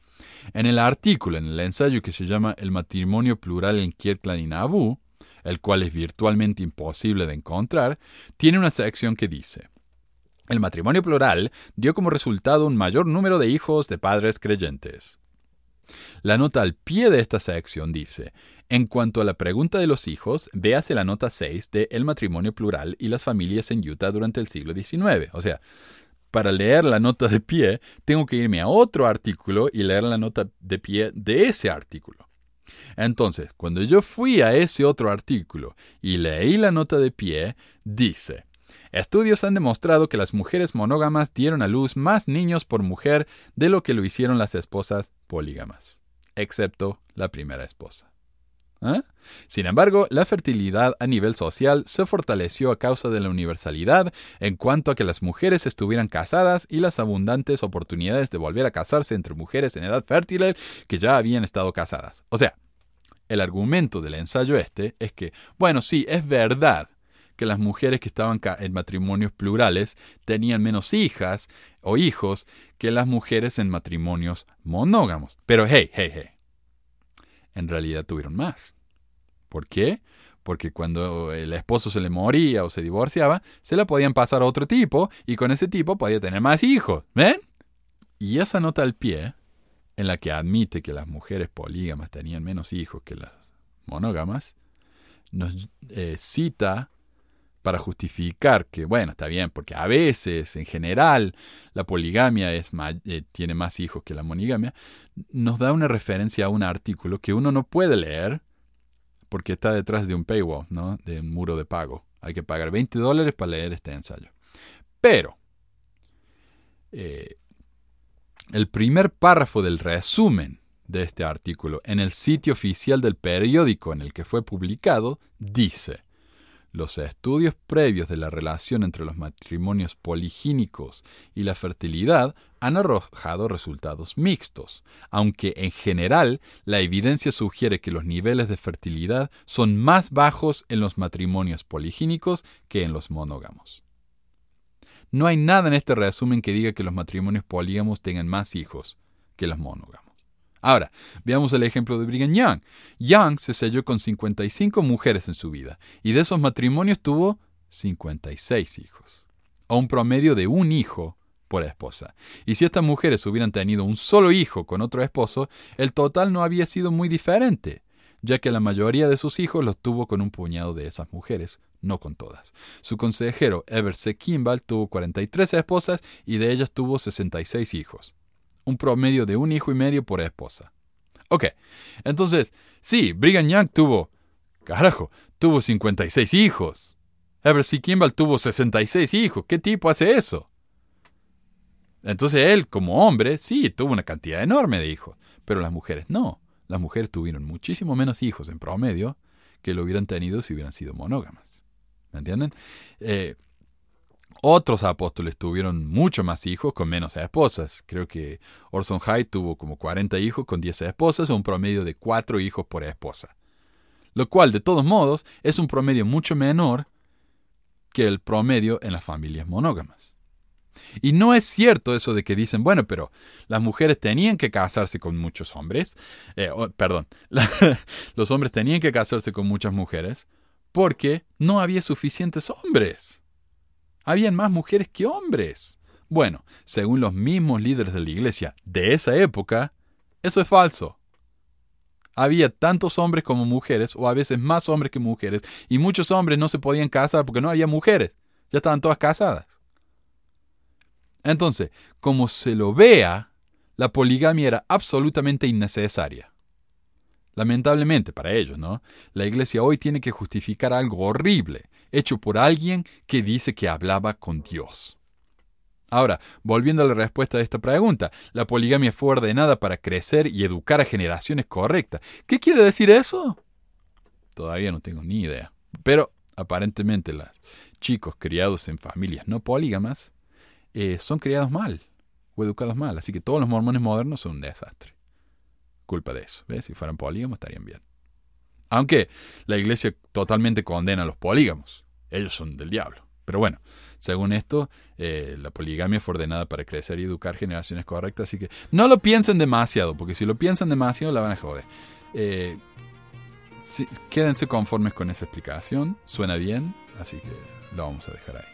En 0.53 0.67
el 0.67 0.79
artículo, 0.79 1.37
en 1.37 1.47
el 1.47 1.61
ensayo 1.61 2.01
que 2.01 2.13
se 2.13 2.27
llama 2.27 2.55
El 2.57 2.71
matrimonio 2.71 3.37
plural 3.37 3.81
en 3.81 3.93
Kirtland 3.93 4.41
y 4.41 4.47
Nauvoo, 4.47 5.01
el 5.45 5.61
cual 5.61 5.83
es 5.83 5.93
virtualmente 5.93 6.63
imposible 6.63 7.27
de 7.27 7.35
encontrar, 7.35 7.99
tiene 8.37 8.59
una 8.59 8.71
sección 8.71 9.15
que 9.15 9.29
dice, 9.29 9.69
el 10.49 10.61
matrimonio 10.61 11.03
plural 11.03 11.53
dio 11.75 11.95
como 11.95 12.11
resultado 12.11 12.67
un 12.67 12.77
mayor 12.77 13.07
número 13.07 13.39
de 13.39 13.49
hijos 13.49 13.89
de 13.89 13.99
padres 13.99 14.39
creyentes. 14.39 15.19
La 16.23 16.39
nota 16.39 16.63
al 16.63 16.75
pie 16.75 17.11
de 17.11 17.21
esta 17.21 17.41
sección 17.41 17.93
dice, 17.93 18.33
en 18.69 18.87
cuanto 18.87 19.21
a 19.21 19.25
la 19.25 19.35
pregunta 19.35 19.79
de 19.79 19.87
los 19.87 20.09
hijos, 20.09 20.51
véase 20.53 20.95
la 20.95 21.05
nota 21.05 21.31
6 21.31 21.71
de 21.71 21.89
El 21.91 22.05
matrimonio 22.05 22.55
plural 22.55 22.97
y 22.99 23.09
las 23.09 23.23
familias 23.23 23.71
en 23.71 23.89
Utah 23.89 24.11
durante 24.11 24.41
el 24.41 24.49
siglo 24.49 24.75
XIX. 24.75 25.31
O 25.33 25.43
sea, 25.43 25.61
para 26.31 26.53
leer 26.53 26.85
la 26.85 27.01
nota 27.01 27.29
de 27.29 27.41
pie, 27.41 27.81
tengo 28.05 28.27
que 28.27 28.37
irme 28.37 28.61
a 28.61 28.67
otro 28.67 29.07
artículo 29.07 29.69
y 29.73 29.83
leer 29.83 30.03
la 30.03 30.19
nota 30.19 30.49
de 30.61 30.79
pie 30.79 31.11
de 31.15 31.47
ese 31.47 31.71
artículo. 31.71 32.29
Entonces, 32.97 33.53
cuando 33.57 33.83
yo 33.83 34.03
fui 34.03 34.43
a 34.43 34.55
ese 34.55 34.85
otro 34.85 35.11
artículo 35.11 35.77
y 36.01 36.17
leí 36.19 36.57
la 36.57 36.71
nota 36.71 36.99
de 36.99 37.11
pie, 37.11 37.57
dice, 37.85 38.45
Estudios 38.93 39.43
han 39.43 39.55
demostrado 39.55 40.09
que 40.09 40.17
las 40.17 40.35
mujeres 40.35 40.77
monógamas 40.77 41.35
dieron 41.35 41.63
a 41.63 41.69
luz 41.69 41.97
más 41.97 42.29
niños 42.29 42.65
por 42.65 42.85
mujer 42.85 43.27
de 43.57 43.69
lo 43.69 43.83
que 43.83 43.93
lo 43.93 44.05
hicieron 44.05 44.39
las 44.39 44.55
esposas 44.55 45.11
polígamas, 45.27 45.99
excepto 46.37 47.01
la 47.15 47.29
primera 47.29 47.65
esposa. 47.65 48.13
¿Eh? 48.83 49.03
Sin 49.49 49.67
embargo, 49.67 50.07
la 50.11 50.25
fertilidad 50.25 50.95
a 51.01 51.07
nivel 51.07 51.35
social 51.35 51.85
se 51.87 52.07
fortaleció 52.07 52.71
a 52.71 52.79
causa 52.79 53.09
de 53.09 53.19
la 53.19 53.31
universalidad 53.31 54.13
en 54.39 54.57
cuanto 54.57 54.91
a 54.91 54.95
que 54.95 55.05
las 55.05 55.23
mujeres 55.23 55.67
estuvieran 55.67 56.07
casadas 56.07 56.67
y 56.71 56.81
las 56.81 57.01
abundantes 57.01 57.63
oportunidades 57.63 58.31
de 58.31 58.39
volver 58.39 58.67
a 58.67 58.71
casarse 58.71 59.15
entre 59.15 59.35
mujeres 59.35 59.77
en 59.77 59.85
edad 59.85 60.05
fértil 60.05 60.55
que 60.87 60.99
ya 60.99 61.17
habían 61.17 61.43
estado 61.43 61.73
casadas. 61.73 62.23
O 62.29 62.39
sea, 62.39 62.55
el 63.29 63.41
argumento 63.41 64.01
del 64.01 64.15
ensayo 64.15 64.57
este 64.57 64.95
es 64.99 65.13
que, 65.13 65.33
bueno, 65.59 65.83
sí, 65.83 66.05
es 66.09 66.27
verdad 66.27 66.91
que 67.37 67.47
las 67.47 67.59
mujeres 67.59 68.01
que 68.01 68.09
estaban 68.09 68.41
en 68.59 68.73
matrimonios 68.73 69.33
plurales 69.33 69.97
tenían 70.25 70.63
menos 70.63 70.95
hijas 70.95 71.49
o 71.81 71.97
hijos 71.97 72.47
que 72.79 72.91
las 72.91 73.07
mujeres 73.07 73.59
en 73.59 73.71
matrimonios 73.71 74.47
monógamos. 74.63 75.39
Pero 75.47 75.67
hey, 75.67 75.91
hey, 75.93 76.11
hey, 76.15 76.31
en 77.55 77.69
realidad 77.69 78.05
tuvieron 78.05 78.37
más. 78.37 78.77
¿Por 79.49 79.67
qué? 79.67 80.03
Porque 80.43 80.73
cuando 80.73 81.33
el 81.33 81.53
esposo 81.53 81.91
se 81.91 82.01
le 82.01 82.11
moría 82.11 82.65
o 82.65 82.71
se 82.71 82.83
divorciaba, 82.83 83.43
se 83.63 83.77
la 83.77 83.87
podían 83.87 84.13
pasar 84.13 84.43
a 84.43 84.47
otro 84.47 84.67
tipo 84.67 85.11
y 85.27 85.37
con 85.37 85.51
ese 85.51 85.69
tipo 85.69 85.97
podía 85.97 86.21
tener 86.21 86.41
más 86.41 86.63
hijos. 86.63 87.05
¿Ven? 87.15 87.37
Y 88.19 88.39
esa 88.39 88.61
nota 88.61 88.83
al 88.83 88.95
pie, 88.95 89.35
en 89.97 90.07
la 90.07 90.17
que 90.17 90.33
admite 90.33 90.83
que 90.83 90.93
las 90.93 91.07
mujeres 91.07 91.49
polígamas 91.49 92.11
tenían 92.11 92.43
menos 92.43 92.73
hijos 92.73 93.03
que 93.05 93.15
las 93.15 93.33
monógamas, 93.87 94.55
nos 95.31 95.69
eh, 95.89 96.17
cita 96.19 96.91
para 97.63 97.79
justificar 97.79 98.67
que, 98.67 98.85
bueno, 98.85 99.13
está 99.13 99.27
bien, 99.27 99.51
porque 99.51 99.75
a 99.75 99.87
veces, 99.87 100.55
en 100.57 100.67
general, 100.67 101.35
la 101.73 101.85
poligamia 101.85 102.53
es 102.53 102.71
eh, 103.07 103.23
tiene 103.33 103.55
más 103.55 103.81
hijos 103.81 104.03
que 104.05 104.15
la 104.15 104.23
monogamia, 104.23 104.75
nos 105.33 105.59
da 105.59 105.73
una 105.73 105.89
referencia 105.89 106.47
a 106.47 106.49
un 106.51 106.63
artículo 106.63 107.21
que 107.21 107.33
uno 107.33 107.53
no 107.53 107.67
puede 107.67 107.97
leer 107.97 108.43
porque 109.29 109.55
está 109.55 109.73
detrás 109.73 110.07
de 110.07 110.15
un 110.15 110.25
paywall, 110.25 110.67
¿no? 110.69 110.99
de 111.05 111.21
un 111.21 111.31
muro 111.31 111.57
de 111.57 111.65
pago. 111.65 112.05
Hay 112.21 112.35
que 112.35 112.43
pagar 112.43 112.71
20 112.71 112.99
dólares 112.99 113.35
para 113.35 113.53
leer 113.53 113.73
este 113.73 113.93
ensayo. 113.93 114.31
Pero, 115.01 115.37
eh, 116.93 117.37
el 118.53 118.69
primer 118.69 119.11
párrafo 119.11 119.63
del 119.63 119.79
resumen 119.79 120.61
de 120.87 121.03
este 121.03 121.25
artículo 121.25 121.81
en 121.85 122.01
el 122.01 122.13
sitio 122.13 122.53
oficial 122.53 123.01
del 123.01 123.15
periódico 123.15 123.93
en 123.93 124.03
el 124.03 124.13
que 124.13 124.25
fue 124.25 124.43
publicado 124.43 125.19
dice, 125.39 126.05
los 126.75 126.99
estudios 126.99 127.55
previos 127.69 128.09
de 128.09 128.17
la 128.17 128.31
relación 128.31 128.83
entre 128.83 129.05
los 129.05 129.17
matrimonios 129.17 129.95
poligínicos 129.95 131.05
y 131.33 131.45
la 131.45 131.55
fertilidad 131.55 132.35
han 132.59 132.77
arrojado 132.77 133.47
resultados 133.47 134.19
mixtos, 134.19 134.83
aunque 135.09 135.55
en 135.57 135.71
general 135.71 136.41
la 136.65 136.81
evidencia 136.81 137.31
sugiere 137.31 137.81
que 137.81 137.93
los 137.93 138.05
niveles 138.05 138.49
de 138.49 138.57
fertilidad 138.57 139.31
son 139.47 139.77
más 139.77 140.11
bajos 140.11 140.65
en 140.69 140.81
los 140.81 140.99
matrimonios 140.99 141.63
poligínicos 141.63 142.45
que 142.67 142.83
en 142.83 142.93
los 142.93 143.09
monógamos. 143.09 143.84
No 145.15 145.29
hay 145.29 145.37
nada 145.37 145.69
en 145.69 145.75
este 145.75 145.95
resumen 145.95 146.43
que 146.43 146.53
diga 146.53 146.73
que 146.73 146.83
los 146.83 146.93
matrimonios 146.93 147.45
polígamos 147.45 148.01
tengan 148.01 148.27
más 148.27 148.57
hijos 148.57 148.99
que 149.37 149.47
los 149.47 149.59
monógamos. 149.59 150.13
Ahora, 150.61 150.91
veamos 151.23 151.53
el 151.53 151.63
ejemplo 151.63 152.01
de 152.01 152.07
Brigham 152.07 152.35
Young. 152.35 152.63
Young 152.99 153.39
se 153.39 153.55
selló 153.55 153.85
con 153.85 154.01
55 154.01 154.83
mujeres 154.83 155.29
en 155.29 155.35
su 155.35 155.53
vida 155.53 155.79
y 156.03 156.15
de 156.15 156.23
esos 156.23 156.41
matrimonios 156.41 156.99
tuvo 156.99 157.39
56 157.69 158.81
hijos, 158.81 159.25
o 159.69 159.77
un 159.77 159.87
promedio 159.87 160.35
de 160.35 160.49
un 160.49 160.73
hijo 160.73 161.17
por 161.47 161.63
esposa. 161.63 162.17
Y 162.45 162.57
si 162.57 162.65
estas 162.65 162.83
mujeres 162.83 163.25
hubieran 163.25 163.53
tenido 163.53 163.85
un 163.85 163.97
solo 163.97 164.33
hijo 164.33 164.67
con 164.67 164.81
otro 164.81 165.01
esposo, 165.01 165.49
el 165.77 165.93
total 165.93 166.33
no 166.33 166.43
había 166.43 166.67
sido 166.67 166.91
muy 166.91 167.09
diferente, 167.09 167.84
ya 168.25 168.39
que 168.39 168.51
la 168.51 168.61
mayoría 168.61 169.09
de 169.09 169.17
sus 169.17 169.39
hijos 169.39 169.65
los 169.65 169.77
tuvo 169.77 170.07
con 170.07 170.21
un 170.21 170.31
puñado 170.31 170.75
de 170.75 170.87
esas 170.87 171.13
mujeres, 171.13 171.61
no 171.81 171.99
con 171.99 172.15
todas. 172.15 172.53
Su 172.81 172.97
consejero 172.97 173.65
Everett 173.67 174.19
Kimball 174.19 174.63
tuvo 174.63 174.89
43 174.89 175.55
esposas 175.55 176.01
y 176.25 176.39
de 176.39 176.51
ellas 176.53 176.73
tuvo 176.73 176.99
66 176.99 177.75
hijos 177.75 178.15
un 178.65 178.77
promedio 178.77 179.27
de 179.27 179.37
un 179.37 179.53
hijo 179.53 179.71
y 179.71 179.75
medio 179.75 180.03
por 180.03 180.21
esposa. 180.21 180.73
Ok, 181.29 181.47
entonces, 182.05 182.53
sí, 182.81 183.13
Brigham 183.13 183.49
Young 183.49 183.69
tuvo, 183.73 184.11
carajo, 184.65 185.11
tuvo 185.39 185.61
56 185.61 186.35
hijos. 186.35 186.97
Everett 187.43 187.81
Kimball 187.83 188.15
tuvo 188.15 188.39
66 188.39 189.13
hijos. 189.15 189.45
¿Qué 189.47 189.59
tipo 189.59 189.91
hace 189.91 190.13
eso? 190.13 190.51
Entonces 192.03 192.47
él, 192.47 192.69
como 192.69 193.07
hombre, 193.07 193.39
sí, 193.39 193.71
tuvo 193.71 193.93
una 193.93 194.03
cantidad 194.03 194.43
enorme 194.43 194.79
de 194.79 194.89
hijos, 194.89 195.17
pero 195.45 195.61
las 195.61 195.73
mujeres 195.73 196.07
no. 196.09 196.41
Las 196.67 196.81
mujeres 196.81 197.11
tuvieron 197.11 197.45
muchísimo 197.45 197.95
menos 197.95 198.23
hijos 198.23 198.49
en 198.49 198.59
promedio 198.59 199.17
que 199.63 199.75
lo 199.75 199.83
hubieran 199.83 200.07
tenido 200.07 200.43
si 200.43 200.55
hubieran 200.55 200.73
sido 200.73 200.95
monógamas. 200.95 201.63
¿Me 202.13 202.19
entienden? 202.19 202.53
Eh, 203.01 203.37
otros 204.43 204.83
apóstoles 204.83 205.37
tuvieron 205.37 205.87
mucho 205.87 206.25
más 206.25 206.47
hijos 206.47 206.73
con 206.73 206.89
menos 206.89 207.17
esposas. 207.17 207.83
Creo 207.87 208.07
que 208.07 208.41
Orson 208.71 209.01
Hyde 209.01 209.25
tuvo 209.25 209.57
como 209.57 209.77
40 209.77 210.19
hijos 210.19 210.45
con 210.45 210.61
10 210.61 210.83
esposas 210.83 211.31
un 211.31 211.43
promedio 211.43 211.85
de 211.85 211.95
4 211.95 212.41
hijos 212.41 212.67
por 212.67 212.85
esposa. 212.85 213.37
Lo 214.13 214.29
cual, 214.29 214.53
de 214.53 214.61
todos 214.61 214.85
modos, 214.85 215.27
es 215.43 215.59
un 215.59 215.67
promedio 215.67 216.05
mucho 216.05 216.37
menor 216.37 216.87
que 217.93 218.07
el 218.07 218.21
promedio 218.21 218.79
en 218.83 218.93
las 218.93 219.05
familias 219.05 219.47
monógamas. 219.47 220.14
Y 221.03 221.13
no 221.13 221.35
es 221.35 221.45
cierto 221.45 221.95
eso 221.95 222.15
de 222.15 222.25
que 222.25 222.37
dicen, 222.37 222.65
bueno, 222.65 222.87
pero 222.87 223.11
las 223.47 223.63
mujeres 223.63 223.99
tenían 223.99 224.37
que 224.37 224.51
casarse 224.51 224.99
con 224.99 225.17
muchos 225.17 225.55
hombres, 225.57 225.95
eh, 226.37 226.51
perdón, 226.77 227.07
los 228.15 228.31
hombres 228.31 228.53
tenían 228.53 228.81
que 228.81 228.93
casarse 228.93 229.33
con 229.33 229.47
muchas 229.47 229.73
mujeres 229.73 230.29
porque 230.73 231.25
no 231.39 231.61
había 231.61 231.83
suficientes 231.83 232.51
hombres. 232.51 233.23
Habían 234.05 234.35
más 234.35 234.51
mujeres 234.51 234.89
que 234.89 235.07
hombres. 235.07 235.79
Bueno, 236.09 236.45
según 236.65 237.01
los 237.01 237.13
mismos 237.13 237.63
líderes 237.63 237.95
de 237.95 238.01
la 238.01 238.11
iglesia 238.11 238.55
de 238.65 238.93
esa 238.93 239.17
época, 239.17 239.73
eso 240.23 240.41
es 240.41 240.49
falso. 240.49 240.99
Había 242.17 242.49
tantos 242.49 242.99
hombres 242.99 243.25
como 243.25 243.45
mujeres, 243.45 243.95
o 243.97 244.09
a 244.09 244.15
veces 244.15 244.39
más 244.39 244.69
hombres 244.69 244.91
que 244.91 244.99
mujeres, 244.99 245.43
y 245.69 245.79
muchos 245.79 246.11
hombres 246.11 246.39
no 246.39 246.49
se 246.49 246.59
podían 246.59 246.89
casar 246.89 247.25
porque 247.25 247.41
no 247.41 247.51
había 247.51 247.67
mujeres, 247.67 248.13
ya 248.51 248.59
estaban 248.59 248.81
todas 248.81 248.99
casadas. 248.99 249.47
Entonces, 251.25 251.71
como 252.01 252.29
se 252.29 252.55
lo 252.55 252.75
vea, 252.75 253.33
la 253.77 253.89
poligamia 253.89 254.47
era 254.47 254.65
absolutamente 254.69 255.47
innecesaria. 255.47 256.33
Lamentablemente 257.35 258.13
para 258.13 258.33
ellos, 258.33 258.59
¿no? 258.59 258.83
La 259.15 259.27
iglesia 259.27 259.63
hoy 259.63 259.79
tiene 259.79 260.01
que 260.01 260.13
justificar 260.13 260.73
algo 260.73 260.99
horrible, 261.07 261.71
hecho 261.91 262.19
por 262.19 262.39
alguien 262.39 262.85
que 263.07 263.23
dice 263.23 263.55
que 263.55 263.69
hablaba 263.69 264.15
con 264.15 264.43
Dios. 264.43 264.99
Ahora, 265.91 266.21
volviendo 266.43 266.83
a 266.83 266.87
la 266.87 266.95
respuesta 266.95 267.39
de 267.39 267.45
esta 267.45 267.59
pregunta, 267.59 268.11
la 268.33 268.47
poligamia 268.47 268.93
fue 268.93 269.11
ordenada 269.13 269.59
para 269.59 269.77
crecer 269.77 270.27
y 270.27 270.45
educar 270.45 270.81
a 270.81 270.85
generaciones 270.85 271.47
correctas. 271.47 272.01
¿Qué 272.27 272.39
quiere 272.39 272.63
decir 272.63 272.91
eso? 272.91 273.39
Todavía 274.35 274.73
no 274.73 274.81
tengo 274.81 275.03
ni 275.03 275.23
idea. 275.23 275.53
Pero 275.83 276.13
aparentemente 276.37 277.13
los 277.13 277.29
chicos 277.81 278.15
criados 278.19 278.69
en 278.69 278.79
familias 278.79 279.29
no 279.29 279.41
polígamas 279.41 280.14
eh, 280.75 280.99
son 280.99 281.19
criados 281.19 281.51
mal 281.51 281.81
o 282.35 282.45
educados 282.45 282.77
mal. 282.77 282.99
Así 282.99 283.13
que 283.13 283.21
todos 283.21 283.41
los 283.41 283.49
mormones 283.49 283.81
modernos 283.81 284.21
son 284.21 284.33
un 284.33 284.41
desastre. 284.41 284.95
Culpa 285.87 286.13
de 286.13 286.23
eso. 286.23 286.45
¿ves? 286.49 286.67
Si 286.67 286.75
fueran 286.75 286.97
polígamos 286.97 287.37
estarían 287.37 287.65
bien. 287.65 287.81
Aunque 288.71 289.09
la 289.47 289.57
iglesia 289.57 289.95
totalmente 290.13 290.65
condena 290.65 291.05
a 291.05 291.07
los 291.07 291.17
polígamos. 291.17 291.85
Ellos 292.11 292.35
son 292.35 292.57
del 292.57 292.71
diablo. 292.71 293.07
Pero 293.25 293.39
bueno, 293.39 293.61
según 293.99 294.33
esto, 294.33 294.69
eh, 294.99 295.37
la 295.41 295.51
poligamia 295.51 296.01
fue 296.01 296.15
ordenada 296.15 296.47
para 296.47 296.65
crecer 296.65 296.99
y 296.99 297.05
educar 297.05 297.37
generaciones 297.37 297.85
correctas. 297.85 298.29
Así 298.29 298.39
que 298.39 298.51
no 298.71 298.89
lo 298.89 298.99
piensen 298.99 299.39
demasiado, 299.39 299.97
porque 299.97 300.15
si 300.15 300.27
lo 300.27 300.35
piensan 300.37 300.69
demasiado 300.69 301.13
la 301.13 301.21
van 301.21 301.33
a 301.33 301.37
joder. 301.37 301.65
Eh, 302.13 302.59
quédense 304.11 304.47
conformes 304.47 304.93
con 304.93 305.11
esa 305.11 305.25
explicación. 305.25 305.97
Suena 306.05 306.37
bien, 306.37 306.75
así 307.01 307.19
que 307.19 307.31
lo 307.75 307.85
vamos 307.85 308.09
a 308.09 308.13
dejar 308.13 308.37
ahí. 308.37 308.54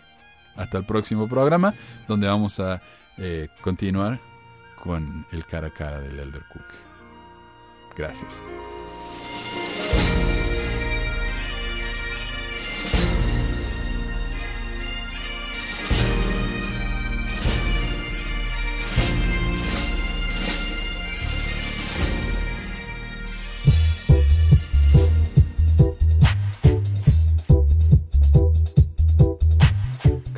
Hasta 0.60 0.76
el 0.76 0.84
próximo 0.84 1.26
programa, 1.26 1.72
donde 2.06 2.26
vamos 2.26 2.60
a 2.60 2.82
eh, 3.16 3.48
continuar 3.62 4.18
con 4.82 5.26
el 5.32 5.46
cara 5.46 5.68
a 5.68 5.70
cara 5.70 6.00
del 6.00 6.18
Elder 6.18 6.42
Cook. 6.52 6.64
Gracias. 7.96 8.44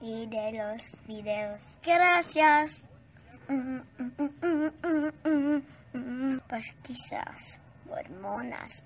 Y 0.00 0.26
de 0.26 0.52
los 0.52 0.82
videos. 1.06 1.62
Gracias. 1.84 2.86
Pues 6.48 6.74
quizás 6.82 7.60
hormonas. 7.88 8.82